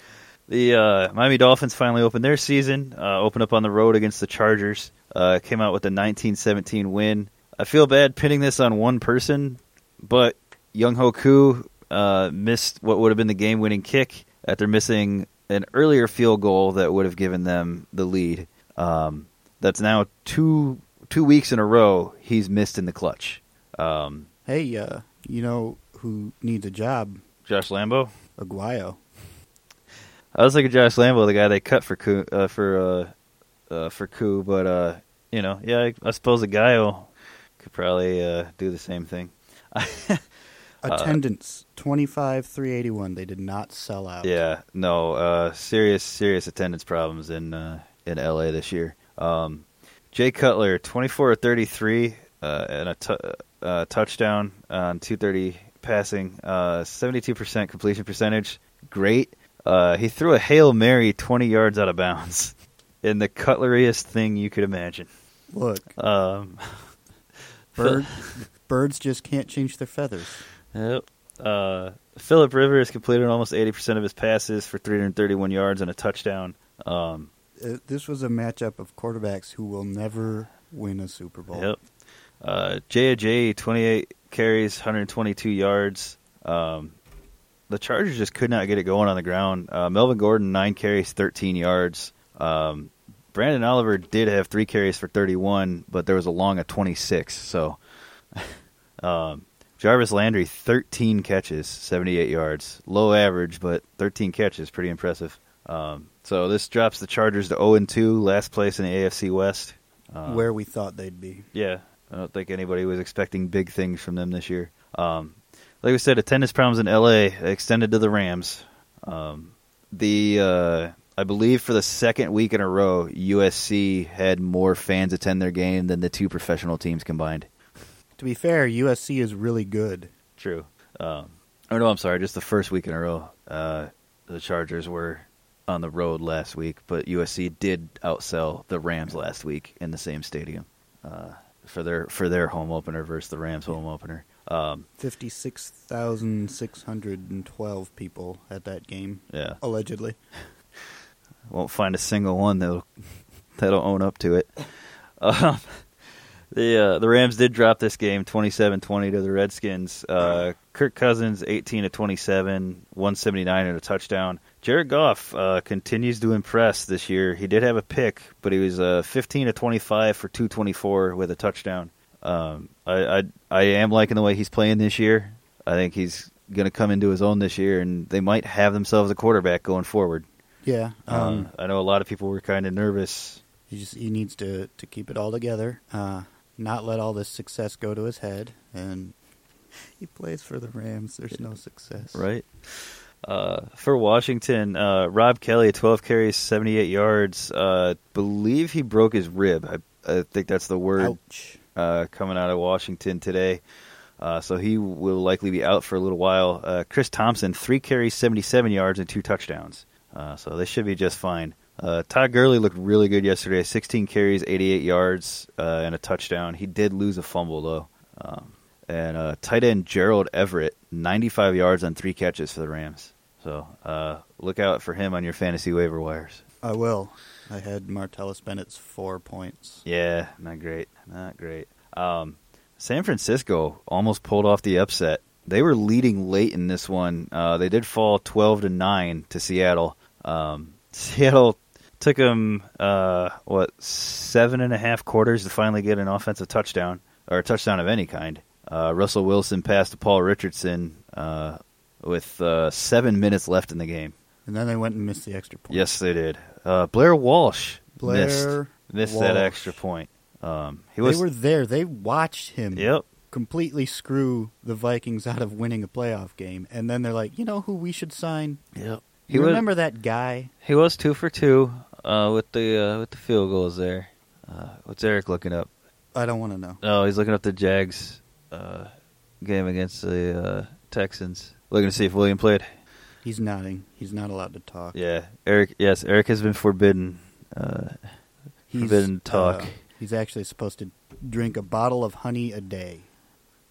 the 0.48 0.74
uh, 0.74 1.12
Miami 1.12 1.38
Dolphins 1.38 1.74
finally 1.74 2.02
opened 2.02 2.24
their 2.24 2.36
season, 2.36 2.94
uh, 2.96 3.20
opened 3.20 3.42
up 3.42 3.52
on 3.52 3.62
the 3.62 3.70
road 3.70 3.96
against 3.96 4.20
the 4.20 4.26
Chargers. 4.26 4.92
Uh, 5.14 5.40
came 5.42 5.60
out 5.60 5.72
with 5.72 5.84
a 5.84 5.90
19-17 5.90 6.86
win. 6.86 7.28
I 7.58 7.64
feel 7.64 7.86
bad 7.86 8.16
pinning 8.16 8.40
this 8.40 8.60
on 8.60 8.76
one 8.76 8.98
person, 8.98 9.58
but 10.02 10.36
Younghoe 10.74 11.14
Koo 11.14 11.68
uh, 11.90 12.30
missed 12.32 12.82
what 12.82 12.98
would 12.98 13.10
have 13.10 13.18
been 13.18 13.26
the 13.26 13.34
game-winning 13.34 13.82
kick 13.82 14.24
after 14.46 14.66
missing 14.66 15.26
an 15.50 15.66
earlier 15.74 16.08
field 16.08 16.40
goal 16.40 16.72
that 16.72 16.92
would 16.92 17.04
have 17.04 17.14
given 17.16 17.44
them 17.44 17.86
the 17.92 18.06
lead. 18.06 18.48
Um, 18.76 19.28
that's 19.60 19.80
now 19.80 20.06
two 20.24 20.80
two 21.10 21.24
weeks 21.24 21.52
in 21.52 21.58
a 21.58 21.64
row 21.64 22.14
he's 22.20 22.48
missed 22.48 22.78
in 22.78 22.86
the 22.86 22.92
clutch. 22.92 23.42
Um, 23.78 24.26
Hey, 24.46 24.76
uh, 24.76 25.00
you 25.28 25.42
know 25.42 25.76
who 26.02 26.32
needs 26.42 26.66
a 26.66 26.70
job? 26.70 27.18
Josh 27.44 27.68
Lambo. 27.70 28.08
Aguayo. 28.38 28.96
I 30.34 30.44
was 30.44 30.54
thinking 30.54 30.72
Josh 30.72 30.96
Lambo, 30.96 31.26
the 31.26 31.32
guy 31.32 31.48
they 31.48 31.60
cut 31.60 31.84
for 31.84 31.94
Koo, 31.94 32.24
uh, 32.32 32.48
for 32.48 33.12
uh, 33.70 33.74
uh, 33.74 33.88
for 33.88 34.06
Koo, 34.06 34.42
but 34.42 34.66
uh, 34.66 34.96
you 35.30 35.42
know, 35.42 35.60
yeah, 35.62 35.78
I, 35.78 35.94
I 36.02 36.10
suppose 36.10 36.44
guy 36.46 36.76
could 37.58 37.72
probably 37.72 38.24
uh, 38.24 38.46
do 38.58 38.70
the 38.70 38.78
same 38.78 39.04
thing. 39.04 39.30
Attendance 40.82 41.66
twenty 41.76 42.06
five 42.06 42.46
three 42.46 42.72
eighty 42.72 42.90
one. 42.90 43.14
They 43.14 43.24
did 43.24 43.38
not 43.38 43.72
sell 43.72 44.08
out. 44.08 44.24
Yeah, 44.24 44.62
no, 44.74 45.12
uh, 45.12 45.52
serious 45.52 46.02
serious 46.02 46.48
attendance 46.48 46.82
problems 46.82 47.30
in 47.30 47.54
uh, 47.54 47.80
in 48.04 48.18
LA 48.18 48.50
this 48.50 48.72
year. 48.72 48.96
Um, 49.16 49.66
Jay 50.10 50.32
Cutler, 50.32 50.78
twenty 50.78 51.06
four 51.06 51.34
thirty 51.36 51.66
three, 51.66 52.16
uh, 52.42 52.66
and 52.68 52.88
a 52.88 52.94
t- 52.96 53.16
uh, 53.62 53.84
touchdown 53.84 54.50
on 54.68 54.98
two 54.98 55.16
thirty 55.16 55.56
passing, 55.82 56.38
two 56.42 57.34
percent 57.34 57.70
completion 57.70 58.04
percentage. 58.04 58.60
Great. 58.90 59.34
Uh, 59.66 59.96
he 59.96 60.08
threw 60.08 60.34
a 60.34 60.38
hail 60.38 60.72
mary 60.72 61.12
twenty 61.12 61.46
yards 61.46 61.78
out 61.78 61.88
of 61.88 61.96
bounds, 61.96 62.54
in 63.02 63.18
the 63.18 63.28
cutleriest 63.28 64.02
thing 64.02 64.36
you 64.36 64.50
could 64.50 64.64
imagine. 64.64 65.08
Look, 65.52 65.80
Um, 66.02 66.58
bird, 67.74 68.06
birds 68.68 68.98
just 68.98 69.22
can't 69.22 69.48
change 69.48 69.76
their 69.76 69.86
feathers. 69.86 70.26
Yep. 70.74 71.04
Uh, 71.38 71.90
Philip 72.18 72.54
Rivers 72.54 72.90
completed 72.90 73.26
almost 73.26 73.52
80% 73.52 73.96
of 73.96 74.02
his 74.02 74.12
passes 74.12 74.66
for 74.66 74.78
331 74.78 75.50
yards 75.50 75.80
and 75.80 75.90
a 75.90 75.94
touchdown. 75.94 76.54
Um, 76.86 77.30
Uh, 77.64 77.76
this 77.86 78.08
was 78.08 78.22
a 78.22 78.28
matchup 78.28 78.78
of 78.78 78.94
quarterbacks 78.96 79.52
who 79.52 79.64
will 79.64 79.84
never 79.84 80.48
win 80.70 81.00
a 81.00 81.08
Super 81.08 81.42
Bowl. 81.42 81.60
yep. 81.62 81.78
Uh, 82.40 82.80
J. 82.88 83.52
28 83.52 84.14
carries, 84.32 84.78
122 84.78 85.48
yards. 85.48 86.18
Um, 86.44 86.92
the 87.68 87.78
Chargers 87.78 88.18
just 88.18 88.34
could 88.34 88.50
not 88.50 88.66
get 88.66 88.78
it 88.78 88.82
going 88.82 89.08
on 89.08 89.16
the 89.16 89.22
ground. 89.22 89.68
Uh, 89.72 89.88
Melvin 89.88 90.18
Gordon, 90.18 90.52
nine 90.52 90.74
carries, 90.74 91.12
13 91.12 91.56
yards. 91.56 92.12
Um, 92.36 92.90
Branden 93.32 93.66
Oliver 93.66 93.96
did 93.96 94.28
have 94.28 94.48
three 94.48 94.66
carries 94.66 94.98
for 94.98 95.08
31, 95.08 95.84
but 95.88 96.04
there 96.04 96.16
was 96.16 96.26
a 96.26 96.30
long 96.30 96.58
of 96.58 96.66
26. 96.66 97.34
So, 97.34 97.78
um, 99.02 99.46
Jarvis 99.78 100.12
Landry, 100.12 100.44
13 100.44 101.22
catches, 101.22 101.66
78 101.66 102.28
yards. 102.28 102.82
Low 102.86 103.14
average, 103.14 103.58
but 103.60 103.82
13 103.98 104.32
catches, 104.32 104.70
pretty 104.70 104.90
impressive. 104.90 105.38
Um, 105.66 106.08
so 106.24 106.48
this 106.48 106.68
drops 106.68 106.98
the 106.98 107.06
Chargers 107.06 107.48
to 107.48 107.56
0 107.56 107.78
2, 107.86 108.20
last 108.20 108.52
place 108.52 108.78
in 108.78 108.84
the 108.84 108.92
AFC 108.92 109.30
West. 109.32 109.74
Um, 110.14 110.34
Where 110.34 110.52
we 110.52 110.64
thought 110.64 110.96
they'd 110.96 111.20
be. 111.20 111.44
yeah, 111.52 111.78
I 112.12 112.16
don't 112.16 112.32
think 112.32 112.50
anybody 112.50 112.84
was 112.84 113.00
expecting 113.00 113.48
big 113.48 113.70
things 113.70 114.00
from 114.00 114.14
them 114.16 114.30
this 114.30 114.50
year. 114.50 114.70
Um, 114.96 115.34
like 115.82 115.92
we 115.92 115.98
said, 115.98 116.18
attendance 116.18 116.52
problems 116.52 116.78
in 116.78 116.86
LA 116.86 117.30
extended 117.48 117.90
to 117.92 117.98
the 117.98 118.10
Rams. 118.10 118.62
Um, 119.04 119.54
the 119.90 120.38
uh, 120.40 120.90
I 121.16 121.24
believe 121.24 121.62
for 121.62 121.72
the 121.72 121.82
second 121.82 122.32
week 122.32 122.52
in 122.52 122.60
a 122.60 122.68
row, 122.68 123.06
USC 123.06 124.06
had 124.06 124.40
more 124.40 124.74
fans 124.74 125.12
attend 125.12 125.40
their 125.40 125.50
game 125.50 125.86
than 125.86 126.00
the 126.00 126.10
two 126.10 126.28
professional 126.28 126.76
teams 126.76 127.02
combined. 127.02 127.46
To 128.18 128.24
be 128.24 128.34
fair, 128.34 128.68
USC 128.68 129.20
is 129.20 129.34
really 129.34 129.64
good. 129.64 130.10
True. 130.36 130.66
Um, 131.00 131.30
oh 131.70 131.78
no, 131.78 131.86
I'm 131.86 131.96
sorry. 131.96 132.18
Just 132.20 132.34
the 132.34 132.40
first 132.42 132.70
week 132.70 132.86
in 132.86 132.92
a 132.92 133.00
row, 133.00 133.30
uh, 133.48 133.86
the 134.26 134.38
Chargers 134.38 134.88
were 134.88 135.20
on 135.66 135.80
the 135.80 135.90
road 135.90 136.20
last 136.20 136.56
week, 136.56 136.78
but 136.86 137.06
USC 137.06 137.58
did 137.58 137.92
outsell 137.96 138.66
the 138.68 138.78
Rams 138.78 139.14
last 139.14 139.44
week 139.44 139.74
in 139.80 139.90
the 139.90 139.98
same 139.98 140.22
stadium 140.22 140.66
uh, 141.04 141.32
for 141.66 141.82
their 141.82 142.06
for 142.06 142.28
their 142.28 142.46
home 142.48 142.72
opener 142.72 143.04
versus 143.04 143.30
the 143.30 143.38
Rams 143.38 143.66
home 143.66 143.86
opener. 143.86 144.24
Um, 144.48 144.86
56,612 144.98 147.96
people 147.96 148.38
at 148.50 148.64
that 148.64 148.86
game, 148.86 149.20
yeah, 149.32 149.54
allegedly. 149.62 150.14
won't 151.50 151.70
find 151.70 151.94
a 151.94 151.98
single 151.98 152.38
one 152.38 152.58
that'll 152.58 152.86
that'll 153.58 153.82
own 153.82 154.02
up 154.02 154.18
to 154.18 154.34
it. 154.36 154.48
Um, 155.22 155.60
the 156.50 156.76
uh, 156.76 156.98
the 156.98 157.08
Rams 157.08 157.36
did 157.36 157.52
drop 157.52 157.78
this 157.78 157.96
game 157.96 158.24
27-20 158.24 159.12
to 159.12 159.22
the 159.22 159.30
Redskins. 159.30 160.04
Uh, 160.08 160.54
Kirk 160.72 160.96
Cousins 160.96 161.44
18 161.46 161.84
to 161.84 161.88
27, 161.88 162.84
179 162.90 163.66
and 163.66 163.76
a 163.76 163.80
touchdown. 163.80 164.40
Jared 164.62 164.88
Goff 164.88 165.34
uh, 165.34 165.60
continues 165.60 166.20
to 166.20 166.32
impress 166.32 166.84
this 166.84 167.10
year. 167.10 167.34
He 167.34 167.46
did 167.48 167.62
have 167.64 167.76
a 167.76 167.82
pick, 167.82 168.22
but 168.42 168.52
he 168.52 168.58
was 168.60 168.78
uh, 168.78 169.02
15 169.02 169.48
to 169.48 169.52
25 169.52 170.16
for 170.16 170.28
224 170.28 171.16
with 171.16 171.30
a 171.32 171.36
touchdown. 171.36 171.90
Um, 172.22 172.68
I, 172.86 173.18
I 173.18 173.22
I 173.50 173.62
am 173.62 173.90
liking 173.90 174.14
the 174.14 174.22
way 174.22 174.36
he's 174.36 174.48
playing 174.48 174.78
this 174.78 175.00
year. 175.00 175.34
I 175.66 175.72
think 175.72 175.94
he's 175.94 176.30
going 176.52 176.66
to 176.66 176.70
come 176.70 176.92
into 176.92 177.08
his 177.08 177.22
own 177.22 177.40
this 177.40 177.58
year, 177.58 177.80
and 177.80 178.08
they 178.08 178.20
might 178.20 178.44
have 178.44 178.72
themselves 178.72 179.10
a 179.10 179.16
quarterback 179.16 179.64
going 179.64 179.82
forward. 179.84 180.24
Yeah. 180.64 180.92
Um, 181.08 181.20
Um, 181.20 181.48
I 181.58 181.66
know 181.66 181.80
a 181.80 181.82
lot 181.82 182.00
of 182.00 182.06
people 182.08 182.28
were 182.28 182.40
kind 182.40 182.64
of 182.66 182.72
nervous. 182.72 183.42
he 183.68 183.78
just 183.80 183.96
he 183.96 184.10
needs 184.10 184.36
to, 184.36 184.68
to 184.78 184.86
keep 184.86 185.10
it 185.10 185.16
all 185.16 185.32
together, 185.32 185.80
uh, 185.92 186.22
not 186.56 186.84
let 186.84 187.00
all 187.00 187.12
this 187.12 187.28
success 187.28 187.74
go 187.74 187.94
to 187.94 188.04
his 188.04 188.18
head, 188.18 188.52
and 188.72 189.14
he 189.98 190.06
plays 190.06 190.42
for 190.44 190.60
the 190.60 190.68
Rams. 190.68 191.16
There's 191.16 191.40
no 191.40 191.54
success. 191.54 192.14
Right. 192.14 192.44
Uh, 193.26 193.66
for 193.76 193.96
Washington, 193.96 194.74
uh, 194.74 195.06
Rob 195.06 195.38
Kelley, 195.38 195.70
12 195.72 196.02
carries, 196.02 196.36
78 196.36 196.84
yards. 196.84 197.52
Uh, 197.52 197.94
believe 198.14 198.72
he 198.72 198.82
broke 198.82 199.12
his 199.12 199.28
rib. 199.28 199.64
I, 199.64 199.78
I 200.12 200.22
think 200.22 200.48
that's 200.48 200.66
the 200.66 200.78
word 200.78 201.18
uh, 201.76 202.06
coming 202.10 202.36
out 202.36 202.50
of 202.50 202.58
Washington 202.58 203.20
today. 203.20 203.60
Uh, 204.18 204.40
so 204.40 204.56
he 204.56 204.78
will 204.78 205.20
likely 205.20 205.50
be 205.50 205.64
out 205.64 205.82
for 205.82 205.96
a 205.96 206.00
little 206.00 206.18
while. 206.18 206.60
Uh, 206.62 206.84
Chris 206.88 207.10
Thompson, 207.10 207.54
three 207.54 207.80
carries, 207.80 208.14
77 208.14 208.70
yards, 208.70 208.98
and 208.98 209.08
two 209.08 209.22
touchdowns. 209.22 209.86
Uh, 210.14 210.36
so 210.36 210.56
they 210.56 210.64
should 210.64 210.84
be 210.84 210.94
just 210.94 211.18
fine. 211.18 211.54
Uh, 211.78 212.02
Todd 212.08 212.32
Gurley 212.32 212.58
looked 212.58 212.76
really 212.76 213.08
good 213.08 213.24
yesterday. 213.24 213.62
16 213.62 214.06
carries, 214.06 214.44
88 214.46 214.82
yards, 214.82 215.48
uh, 215.58 215.82
and 215.84 215.94
a 215.94 215.98
touchdown. 215.98 216.54
He 216.54 216.66
did 216.66 216.92
lose 216.92 217.18
a 217.18 217.22
fumble, 217.22 217.62
though. 217.62 217.88
Um, 218.20 218.52
and 218.88 219.16
uh, 219.16 219.36
tight 219.40 219.64
end 219.64 219.86
Gerald 219.86 220.28
Everett, 220.32 220.76
95 220.90 221.56
yards 221.56 221.82
on 221.82 221.94
three 221.94 222.14
catches 222.14 222.52
for 222.52 222.60
the 222.60 222.68
Rams. 222.68 223.11
So 223.42 223.66
uh, 223.84 224.18
look 224.38 224.58
out 224.58 224.82
for 224.82 224.94
him 224.94 225.14
on 225.14 225.24
your 225.24 225.32
fantasy 225.32 225.72
waiver 225.72 226.00
wires. 226.00 226.42
I 226.62 226.72
will. 226.72 227.10
I 227.50 227.58
had 227.58 227.88
Martellus 227.88 228.42
Bennett's 228.42 228.76
four 228.76 229.18
points. 229.18 229.82
Yeah, 229.84 230.28
not 230.38 230.60
great. 230.60 230.88
Not 231.06 231.36
great. 231.36 231.66
Um, 231.96 232.36
San 232.78 233.02
Francisco 233.02 233.80
almost 233.86 234.22
pulled 234.22 234.46
off 234.46 234.62
the 234.62 234.78
upset. 234.78 235.20
They 235.46 235.62
were 235.62 235.74
leading 235.74 236.30
late 236.30 236.52
in 236.52 236.68
this 236.68 236.88
one. 236.88 237.28
Uh, 237.32 237.58
they 237.58 237.68
did 237.68 237.84
fall 237.84 238.20
12 238.20 238.62
to 238.62 238.68
9 238.68 239.24
to 239.30 239.40
Seattle. 239.40 239.96
Um, 240.24 240.74
Seattle 240.92 241.58
took 241.98 242.16
them, 242.16 242.62
uh, 242.78 243.30
what, 243.44 243.70
seven 243.82 244.60
and 244.60 244.72
a 244.72 244.78
half 244.78 245.04
quarters 245.04 245.44
to 245.44 245.50
finally 245.50 245.82
get 245.82 245.98
an 245.98 246.08
offensive 246.08 246.48
touchdown, 246.48 247.00
or 247.28 247.38
a 247.38 247.42
touchdown 247.42 247.80
of 247.80 247.88
any 247.88 248.06
kind. 248.06 248.40
Uh, 248.70 248.92
Russell 248.94 249.24
Wilson 249.24 249.62
passed 249.62 249.90
to 249.92 249.96
Paul 249.96 250.22
Richardson 250.22 251.02
uh, 251.14 251.58
with 252.02 252.40
uh, 252.40 252.70
seven 252.70 253.20
minutes 253.20 253.48
left 253.48 253.72
in 253.72 253.78
the 253.78 253.86
game. 253.86 254.12
And 254.46 254.56
then 254.56 254.66
they 254.66 254.76
went 254.76 254.94
and 254.96 255.06
missed 255.06 255.24
the 255.24 255.34
extra 255.34 255.58
point. 255.58 255.76
Yes, 255.76 255.98
they 255.98 256.12
did. 256.12 256.36
Uh, 256.64 256.86
Blair 256.86 257.14
Walsh 257.14 257.76
Blair 257.96 258.26
missed, 258.26 259.12
missed 259.12 259.20
that 259.20 259.36
extra 259.36 259.72
point. 259.72 260.08
Um, 260.42 260.82
he 260.94 261.02
They 261.02 261.16
were 261.16 261.30
there. 261.30 261.66
They 261.66 261.84
watched 261.84 262.50
him 262.50 262.76
Yep. 262.76 263.04
completely 263.30 263.86
screw 263.86 264.50
the 264.64 264.74
Vikings 264.74 265.26
out 265.26 265.40
of 265.40 265.52
winning 265.52 265.84
a 265.84 265.88
playoff 265.88 266.34
game. 266.36 266.66
And 266.72 266.90
then 266.90 267.02
they're 267.02 267.12
like, 267.12 267.38
you 267.38 267.44
know 267.44 267.60
who 267.60 267.74
we 267.74 267.92
should 267.92 268.12
sign? 268.12 268.58
Yep. 268.74 269.00
He 269.28 269.34
You 269.34 269.40
was 269.42 269.48
remember 269.48 269.76
that 269.76 270.02
guy? 270.02 270.50
he 270.60 270.74
was 270.74 270.96
two 270.96 271.14
for 271.14 271.30
two 271.30 271.72
uh, 272.04 272.32
with 272.34 272.50
the 272.50 272.76
uh, 272.78 272.98
with 272.98 273.10
the 273.10 273.16
field 273.18 273.50
goals 273.50 273.76
there. 273.76 274.08
Uh, 274.48 274.70
what's 274.84 275.04
Eric 275.04 275.28
looking 275.28 275.52
up? 275.52 275.70
I 276.16 276.26
don't 276.26 276.40
want 276.40 276.52
to 276.52 276.58
know. 276.58 276.76
Oh, 276.82 277.04
he's 277.04 277.16
looking 277.16 277.32
up 277.32 277.42
the 277.42 277.52
Jags 277.52 278.20
uh, 278.50 278.86
game 279.44 279.68
against 279.68 280.02
the 280.02 280.42
uh, 280.44 280.66
Texans. 280.90 281.54
Looking 281.72 281.88
to 281.88 281.92
see 281.96 282.04
if 282.04 282.12
William 282.12 282.36
played. 282.36 282.62
He's 283.24 283.40
nodding. 283.40 283.84
He's 283.94 284.12
not 284.12 284.28
allowed 284.28 284.52
to 284.52 284.60
talk. 284.60 284.94
Yeah, 284.94 285.24
Eric. 285.46 285.74
Yes, 285.78 286.04
Eric 286.04 286.28
has 286.28 286.42
been 286.42 286.52
forbidden. 286.52 287.18
Uh, 287.56 287.94
He's, 288.66 288.82
forbidden 288.82 289.20
talk. 289.24 289.62
uh, 289.62 289.66
he's 289.98 290.12
actually 290.12 290.44
supposed 290.44 290.78
to 290.80 290.90
drink 291.26 291.56
a 291.56 291.62
bottle 291.62 292.04
of 292.04 292.12
honey 292.14 292.52
a 292.52 292.60
day. 292.60 293.00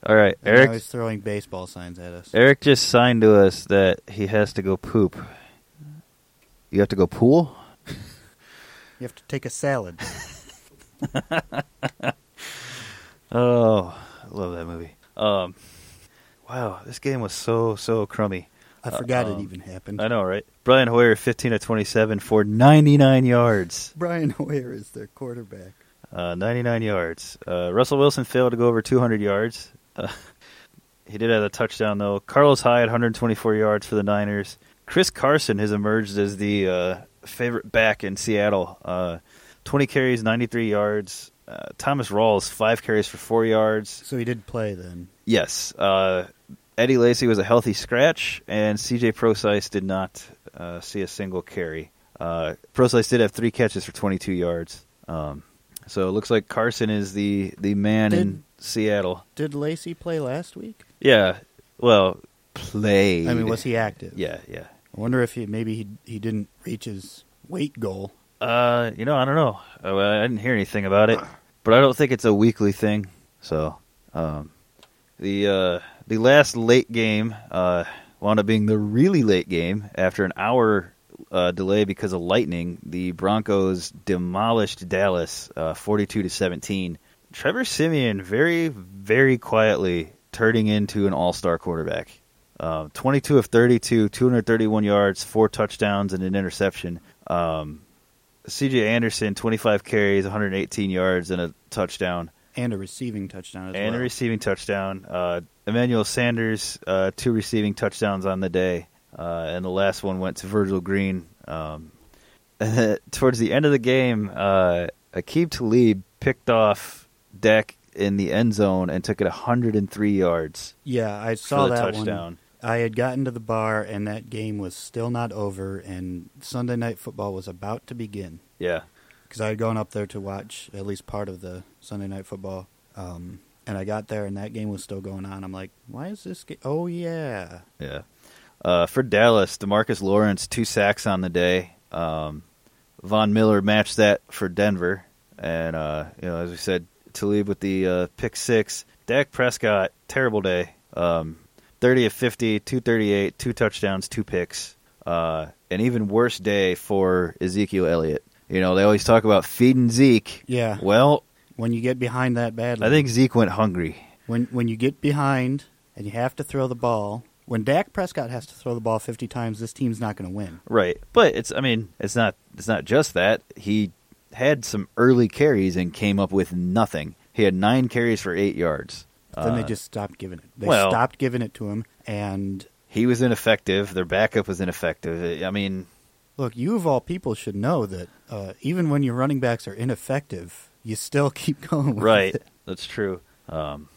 all 0.05 0.15
right, 0.15 0.35
And 0.43 0.55
now 0.55 0.61
Eric. 0.61 0.71
he's 0.73 0.87
throwing 0.87 1.19
baseball 1.19 1.67
signs 1.67 1.99
at 1.99 2.11
us. 2.13 2.31
Eric 2.33 2.61
just 2.61 2.89
signed 2.89 3.21
to 3.21 3.35
us 3.35 3.65
that 3.65 3.99
he 4.09 4.25
has 4.27 4.51
to 4.53 4.63
go 4.63 4.77
poop. 4.77 5.15
You 6.71 6.79
have 6.79 6.89
to 6.89 6.95
go 6.95 7.05
pool. 7.07 7.55
You 8.99 9.05
have 9.05 9.15
to 9.15 9.23
take 9.27 9.45
a 9.45 9.49
salad. 9.49 9.99
Oh, 13.31 13.97
I 14.23 14.27
love 14.29 14.53
that 14.55 14.65
movie. 14.65 14.91
Um, 15.15 15.55
wow, 16.51 16.81
this 16.85 16.99
game 16.99 17.21
was 17.21 17.33
so 17.33 17.75
so 17.75 18.05
crummy. 18.05 18.49
I 18.83 18.89
forgot 18.89 19.27
um, 19.27 19.33
it 19.39 19.43
even 19.43 19.59
happened. 19.59 20.01
I 20.01 20.07
know, 20.07 20.23
right? 20.23 20.45
Brian 20.63 20.87
Hoyer, 20.87 21.15
fifteen 21.15 21.51
to 21.51 21.59
twenty-seven 21.59 22.19
for 22.19 22.43
ninety-nine 22.43 23.25
yards. 23.25 23.93
Brian 23.95 24.31
Hoyer 24.31 24.73
is 24.73 24.89
their 24.89 25.07
quarterback. 25.07 25.73
Uh, 26.11 26.35
ninety-nine 26.35 26.81
yards. 26.81 27.37
Uh, 27.47 27.71
Russell 27.73 27.97
Wilson 27.97 28.23
failed 28.23 28.51
to 28.51 28.57
go 28.57 28.67
over 28.67 28.81
two 28.81 28.99
hundred 28.99 29.21
yards. 29.21 29.71
Uh, 29.95 30.07
he 31.05 31.17
did 31.17 31.29
have 31.29 31.43
a 31.43 31.49
touchdown 31.49 31.97
though. 31.97 32.19
Carlos 32.19 32.61
Hyde, 32.61 32.83
one 32.83 32.89
hundred 32.89 33.15
twenty-four 33.15 33.55
yards 33.55 33.85
for 33.85 33.95
the 33.95 34.03
Niners. 34.03 34.57
Chris 34.85 35.09
Carson 35.09 35.57
has 35.59 35.71
emerged 35.71 36.17
as 36.17 36.35
the 36.35 36.67
uh, 36.67 36.95
favorite 37.25 37.71
back 37.71 38.03
in 38.03 38.17
Seattle. 38.17 38.77
Uh, 38.83 39.19
Twenty 39.63 39.87
carries, 39.87 40.23
ninety-three 40.23 40.69
yards. 40.69 41.31
Uh, 41.47 41.67
Thomas 41.77 42.09
Rawls, 42.09 42.49
five 42.49 42.81
carries 42.81 43.07
for 43.07 43.17
four 43.17 43.45
yards. 43.45 43.89
So 43.89 44.17
he 44.17 44.23
did 44.23 44.45
play 44.45 44.73
then. 44.73 45.07
Yes. 45.25 45.73
Uh, 45.77 46.27
Eddie 46.77 46.97
Lacy 46.97 47.27
was 47.27 47.37
a 47.37 47.43
healthy 47.43 47.73
scratch, 47.73 48.41
and 48.47 48.77
CJ 48.77 49.15
Prosise 49.15 49.69
did 49.69 49.83
not 49.83 50.25
uh, 50.55 50.79
see 50.79 51.01
a 51.01 51.07
single 51.07 51.41
carry. 51.41 51.91
Uh, 52.19 52.55
Prosise 52.73 53.07
did 53.07 53.19
have 53.19 53.31
three 53.31 53.51
catches 53.51 53.83
for 53.85 53.91
22 53.91 54.31
yards. 54.31 54.85
Um, 55.07 55.43
so 55.87 56.07
it 56.07 56.11
looks 56.11 56.29
like 56.29 56.47
Carson 56.47 56.89
is 56.89 57.13
the, 57.13 57.53
the 57.59 57.75
man 57.75 58.13
in 58.13 58.43
Seattle. 58.57 59.25
Did 59.35 59.53
Lacy 59.53 59.93
play 59.93 60.19
last 60.19 60.55
week? 60.55 60.83
Yeah. 60.99 61.39
Well, 61.79 62.19
play. 62.53 63.27
I 63.27 63.33
mean, 63.33 63.47
was 63.47 63.63
he 63.63 63.75
active? 63.75 64.13
Yeah, 64.15 64.39
yeah. 64.47 64.67
I 64.95 64.99
wonder 64.99 65.21
if 65.21 65.33
he 65.33 65.45
maybe 65.45 65.75
he 65.75 65.87
he 66.05 66.19
didn't 66.19 66.49
reach 66.65 66.85
his 66.85 67.23
weight 67.47 67.79
goal. 67.79 68.11
Uh, 68.39 68.91
you 68.95 69.05
know, 69.05 69.15
I 69.15 69.25
don't 69.25 69.35
know. 69.35 69.59
Uh, 69.77 69.95
well, 69.95 70.19
I 70.19 70.21
didn't 70.21 70.39
hear 70.39 70.53
anything 70.53 70.85
about 70.85 71.09
it, 71.09 71.19
but 71.63 71.73
I 71.73 71.79
don't 71.79 71.95
think 71.95 72.11
it's 72.11 72.25
a 72.25 72.33
weekly 72.33 72.71
thing. 72.71 73.07
So, 73.39 73.77
um, 74.13 74.51
the 75.19 75.47
uh, 75.47 75.79
the 76.07 76.17
last 76.17 76.55
late 76.55 76.91
game 76.91 77.35
uh, 77.49 77.83
wound 78.19 78.39
up 78.39 78.45
being 78.45 78.65
the 78.65 78.77
really 78.77 79.23
late 79.23 79.49
game 79.49 79.89
after 79.95 80.25
an 80.25 80.33
hour 80.37 80.93
uh, 81.31 81.51
delay 81.51 81.85
because 81.85 82.13
of 82.13 82.21
lightning. 82.21 82.79
The 82.85 83.11
Broncos 83.11 83.89
demolished 83.89 84.87
Dallas, 84.87 85.49
uh, 85.55 85.73
forty-two 85.73 86.23
to 86.23 86.29
seventeen. 86.29 86.97
Trevor 87.31 87.63
Siemian 87.63 88.21
very, 88.21 88.67
very 88.67 89.37
quietly 89.37 90.11
turning 90.31 90.67
into 90.67 91.07
an 91.07 91.13
all 91.13 91.33
star 91.33 91.57
quarterback. 91.57 92.11
Uh, 92.59 92.89
22 92.93 93.39
of 93.39 93.47
32, 93.47 94.09
231 94.09 94.83
yards, 94.83 95.23
four 95.23 95.49
touchdowns, 95.49 96.13
and 96.13 96.21
an 96.21 96.35
interception. 96.35 96.99
Um, 97.25 97.81
CJ 98.47 98.83
Anderson, 98.85 99.33
25 99.33 99.83
carries, 99.83 100.25
118 100.25 100.91
yards, 100.91 101.31
and 101.31 101.41
a 101.41 101.53
touchdown. 101.71 102.29
And 102.55 102.71
a 102.73 102.77
receiving 102.77 103.29
touchdown 103.29 103.69
as 103.69 103.75
and 103.75 103.93
well. 103.93 103.99
a 103.99 104.03
receiving 104.03 104.37
touchdown. 104.37 105.05
Uh, 105.09 105.41
Emmanuel 105.67 106.03
Sanders, 106.03 106.79
uh, 106.87 107.11
two 107.15 107.31
receiving 107.31 107.73
touchdowns 107.73 108.25
on 108.25 108.39
the 108.39 108.49
day, 108.49 108.87
uh, 109.17 109.45
and 109.49 109.63
the 109.63 109.69
last 109.69 110.03
one 110.03 110.19
went 110.19 110.37
to 110.37 110.47
Virgil 110.47 110.81
Green. 110.81 111.27
Um, 111.47 111.91
towards 113.11 113.39
the 113.39 113.53
end 113.53 113.65
of 113.65 113.71
the 113.71 113.79
game, 113.79 114.31
uh, 114.33 114.87
Aqib 115.13 115.51
Talib 115.51 116.03
picked 116.19 116.49
off 116.49 117.07
Dak 117.37 117.77
in 117.95 118.17
the 118.17 118.31
end 118.31 118.53
zone 118.53 118.89
and 118.89 119.03
took 119.03 119.19
it 119.19 119.25
103 119.25 120.11
yards 120.11 120.75
yeah, 120.83 121.21
I 121.21 121.35
saw 121.35 121.67
that 121.67 121.93
touchdown. 121.93 122.23
one. 122.23 122.37
I 122.63 122.77
had 122.77 122.95
gotten 122.95 123.25
to 123.25 123.31
the 123.31 123.39
bar, 123.39 123.81
and 123.81 124.07
that 124.07 124.29
game 124.29 124.59
was 124.59 124.75
still 124.75 125.09
not 125.09 125.31
over, 125.31 125.79
and 125.79 126.29
Sunday 126.41 126.75
night 126.75 126.99
football 126.99 127.33
was 127.33 127.47
about 127.47 127.87
to 127.87 127.95
begin. 127.95 128.39
Yeah, 128.59 128.81
because 129.23 129.41
I 129.41 129.49
had 129.49 129.57
gone 129.57 129.77
up 129.77 129.91
there 129.91 130.05
to 130.07 130.19
watch 130.19 130.69
at 130.73 130.85
least 130.85 131.07
part 131.07 131.27
of 131.27 131.41
the 131.41 131.63
Sunday 131.79 132.07
night 132.07 132.27
football. 132.27 132.67
Um, 132.95 133.39
and 133.67 133.77
I 133.77 133.83
got 133.83 134.07
there, 134.07 134.25
and 134.25 134.37
that 134.37 134.53
game 134.53 134.69
was 134.69 134.83
still 134.83 135.01
going 135.01 135.25
on. 135.25 135.43
I'm 135.43 135.51
like, 135.51 135.71
why 135.87 136.07
is 136.07 136.23
this 136.23 136.43
game? 136.43 136.57
Oh, 136.63 136.87
yeah. 136.87 137.61
yeah. 137.79 138.01
Uh, 138.63 138.85
for 138.85 139.03
Dallas, 139.03 139.57
Demarcus 139.57 140.01
Lawrence 140.01 140.47
two 140.47 140.65
sacks 140.65 141.07
on 141.07 141.21
the 141.21 141.29
day. 141.29 141.75
Um, 141.91 142.43
Von 143.03 143.33
Miller 143.33 143.61
matched 143.61 143.97
that 143.97 144.21
for 144.29 144.47
Denver, 144.47 145.05
and 145.37 145.75
uh, 145.75 146.05
you 146.21 146.27
know, 146.27 146.37
as 146.37 146.51
we 146.51 146.57
said, 146.57 146.85
Talib 147.13 147.47
with 147.47 147.59
the 147.59 147.87
uh, 147.87 148.07
pick 148.17 148.35
six. 148.35 148.85
Dak 149.07 149.31
Prescott, 149.31 149.91
terrible 150.07 150.41
day. 150.41 150.75
Um, 150.93 151.37
30 151.81 152.05
of 152.05 152.13
50, 152.13 152.59
238, 152.59 153.37
two 153.37 153.53
touchdowns, 153.53 154.07
two 154.07 154.23
picks. 154.23 154.77
Uh, 155.05 155.47
an 155.71 155.81
even 155.81 156.07
worse 156.07 156.37
day 156.37 156.75
for 156.75 157.35
Ezekiel 157.41 157.87
Elliott. 157.87 158.23
You 158.47 158.61
know, 158.61 158.75
they 158.75 158.83
always 158.83 159.03
talk 159.03 159.23
about 159.23 159.45
feeding 159.45 159.89
Zeke. 159.89 160.43
Yeah. 160.45 160.77
Well, 160.81 161.23
When 161.55 161.73
you 161.73 161.81
get 161.81 161.99
behind 161.99 162.37
that 162.37 162.55
badly. 162.55 162.85
I 162.87 162.89
think 162.89 163.07
Zeke 163.07 163.35
went 163.35 163.51
hungry. 163.51 163.95
when 164.27 164.47
when 164.51 164.67
you 164.67 164.75
get 164.77 165.01
behind 165.01 165.65
and 165.95 166.05
you 166.05 166.11
have 166.11 166.35
to 166.37 166.43
throw 166.43 166.67
the 166.67 166.75
ball, 166.75 167.23
when 167.45 167.63
Dak 167.63 167.91
Prescott 167.93 168.29
has 168.29 168.45
to 168.47 168.53
throw 168.55 168.73
the 168.73 168.79
ball 168.81 168.99
50 168.99 169.27
times, 169.27 169.59
this 169.59 169.73
team's 169.73 169.99
not 169.99 170.15
going 170.15 170.29
to 170.29 170.35
win. 170.35 170.61
Right. 170.69 170.97
But 171.13 171.35
it's 171.35 171.51
I 171.51 171.59
mean, 171.61 171.89
it's 171.99 172.15
not 172.15 172.35
it's 172.57 172.67
not 172.67 172.85
just 172.85 173.13
that. 173.13 173.41
He 173.55 173.91
had 174.33 174.63
some 174.63 174.87
early 174.95 175.27
carries 175.27 175.75
and 175.75 175.93
came 175.93 176.19
up 176.19 176.31
with 176.31 176.53
nothing. 176.53 177.15
He 177.33 177.43
had 177.43 177.53
9 177.53 177.87
carries 177.89 178.21
for 178.21 178.35
8 178.35 178.55
yards. 178.55 179.05
then 179.35 179.55
they 179.55 179.63
Uh, 179.63 179.67
just 179.67 179.83
stopped 179.83 180.17
giving 180.17 180.39
it. 180.39 180.45
They 180.57 180.67
well- 180.67 180.89
stopped 180.91 181.17
giving 181.17 181.41
it 181.41 181.53
to 181.55 181.69
him. 181.69 181.85
And 182.07 182.65
he 182.87 183.05
was 183.05 183.21
ineffective. 183.21 183.93
Their 183.93 184.05
backup 184.05 184.47
was 184.47 184.59
ineffective. 184.61 185.43
I 185.43 185.51
mean, 185.51 185.87
look, 186.37 186.55
you 186.57 186.75
of 186.75 186.85
all 186.87 186.99
people 187.01 187.35
should 187.35 187.55
know 187.55 187.85
that 187.85 188.09
uh, 188.29 188.53
even 188.61 188.89
when 188.89 189.03
your 189.03 189.13
running 189.15 189.39
backs 189.39 189.67
are 189.67 189.73
ineffective, 189.73 190.69
you 190.83 190.95
still 190.95 191.29
keep 191.31 191.61
going. 191.69 191.97
Right. 191.97 192.35
it. 192.35 192.43
That's 192.65 192.85
true. 192.85 193.21
Um, 193.49 193.89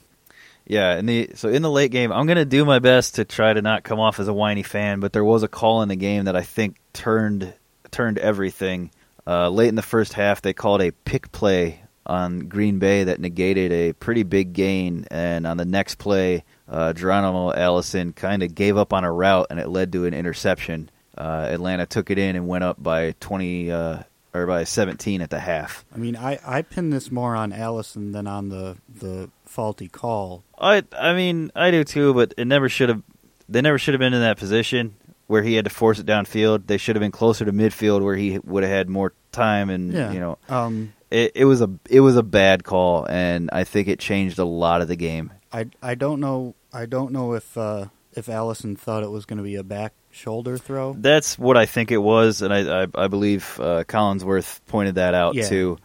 yeah, 0.67 0.97
in 0.97 1.07
the 1.07 1.31
so 1.35 1.49
in 1.49 1.63
the 1.63 1.71
late 1.71 1.91
game, 1.91 2.11
I'm 2.11 2.27
going 2.27 2.39
to 2.39 2.47
do 2.47 2.65
my 2.65 2.79
best 2.79 3.17
to 3.17 3.25
try 3.25 3.53
to 3.53 3.61
not 3.61 3.85
come 3.85 4.01
off 4.01 4.19
as 4.19 4.29
a 4.29 4.33
whiny 4.33 4.63
fan, 4.63 5.01
but 5.01 5.13
there 5.13 5.25
was 5.25 5.43
a 5.43 5.49
call 5.49 5.83
in 5.83 5.89
the 5.89 5.97
game 5.97 6.25
that 6.25 6.37
I 6.37 6.43
think 6.43 6.77
turned 6.93 7.53
turned 7.91 8.19
everything. 8.19 8.91
Uh, 9.27 9.51
late 9.51 9.69
in 9.69 9.75
the 9.75 9.83
first 9.83 10.15
half, 10.15 10.43
they 10.43 10.53
called 10.53 10.81
a 10.81 10.91
pick 10.91 11.31
play 11.33 11.81
on 12.07 12.49
Green 12.49 12.79
Bay 12.79 13.05
that 13.05 13.21
negated 13.21 13.73
a 13.73 13.93
pretty 13.93 14.23
big 14.23 14.53
gain, 14.53 15.07
and 15.11 15.47
on 15.47 15.57
the 15.57 15.65
next 15.65 15.97
play, 15.97 16.45
uh, 16.69 16.93
Geronimo 16.93 17.53
Allison 17.53 18.13
kind 18.13 18.43
of 18.43 18.55
gave 18.55 18.77
up 18.77 18.93
on 18.93 19.05
a 19.05 19.13
route, 19.13 19.47
and 19.51 19.59
it 19.59 19.69
led 19.69 19.93
to 19.93 20.05
an 20.07 20.15
interception. 20.15 20.91
Uh, 21.17 21.49
Atlanta 21.51 21.87
took 21.87 22.11
it 22.11 22.19
in 22.19 22.37
and 22.37 22.49
went 22.49 22.65
up 22.65 22.83
by 22.83 23.15
20 23.21 23.71
uh, 23.71 24.03
or 24.35 24.47
by 24.47 24.65
17 24.65 25.21
at 25.21 25.31
the 25.31 25.39
half. 25.39 25.85
I 25.95 25.99
mean, 25.99 26.17
I, 26.17 26.39
I 26.45 26.63
pin 26.63 26.91
this 26.91 27.11
more 27.11 27.37
on 27.37 27.53
Allison 27.53 28.13
than 28.13 28.27
on 28.27 28.49
the, 28.49 28.77
the 29.01 29.31
faulty 29.47 29.89
call. 29.89 30.43
I 30.59 30.83
I 30.99 31.15
mean 31.15 31.51
I 31.55 31.71
do 31.71 31.85
too, 31.85 32.13
but 32.15 32.35
it 32.37 32.47
never 32.47 32.69
should 32.69 32.89
have. 32.89 33.03
They 33.49 33.61
never 33.63 33.79
should 33.79 33.95
have 33.95 34.01
been 34.01 34.15
in 34.15 34.21
that 34.21 34.39
position 34.39 34.95
where 35.27 35.43
he 35.43 35.55
had 35.55 35.65
to 35.65 35.71
force 35.71 35.99
it 35.99 36.07
downfield. 36.07 36.67
They 36.67 36.77
should 36.77 36.97
have 36.97 37.01
been 37.01 37.11
closer 37.13 37.45
to 37.45 37.53
midfield 37.53 38.03
where 38.03 38.17
he 38.17 38.39
would 38.41 38.63
have 38.63 38.73
had 38.73 38.89
more 38.89 39.13
time. 39.33 39.71
And 39.71 39.93
Yeah. 39.93 40.13
you 40.13 40.21
know, 40.21 40.39
Um, 40.49 40.93
it, 41.11 41.33
it 41.35 41.45
was 41.45 41.61
a 41.61 41.71
it 41.89 42.01
was 42.01 42.17
a 42.17 42.23
bad 42.23 42.65
call, 42.65 43.07
and 43.09 43.49
I 43.53 43.65
think 43.65 43.89
it 43.89 43.99
changed 44.01 44.39
a 44.39 44.45
lot 44.45 44.83
of 44.83 44.89
the 44.89 44.97
game. 44.97 45.33
I, 45.53 45.67
I 45.83 45.95
don't 45.95 46.19
know 46.21 46.55
I 46.73 46.87
don't 46.87 47.13
know 47.13 47.35
if 47.35 47.57
uh, 47.57 47.87
if 48.15 48.29
Allison 48.29 48.75
thought 48.75 49.03
it 49.05 49.11
was 49.11 49.25
going 49.27 49.37
to 49.39 49.45
be 49.45 49.55
a 49.55 49.63
back 49.63 49.93
shoulder 50.15 50.57
throw. 50.59 50.95
That's 50.95 51.39
what 51.39 51.57
I 51.57 51.67
think 51.67 51.91
it 51.91 51.99
was, 51.99 52.41
and 52.43 52.53
I 52.55 52.83
I, 52.85 52.87
I 52.95 53.09
believe 53.09 53.59
uh, 53.61 53.85
Collinsworth 53.85 54.61
pointed 54.67 54.95
that 54.97 55.15
out 55.15 55.35
Yeah. 55.35 55.49
too. 55.49 55.79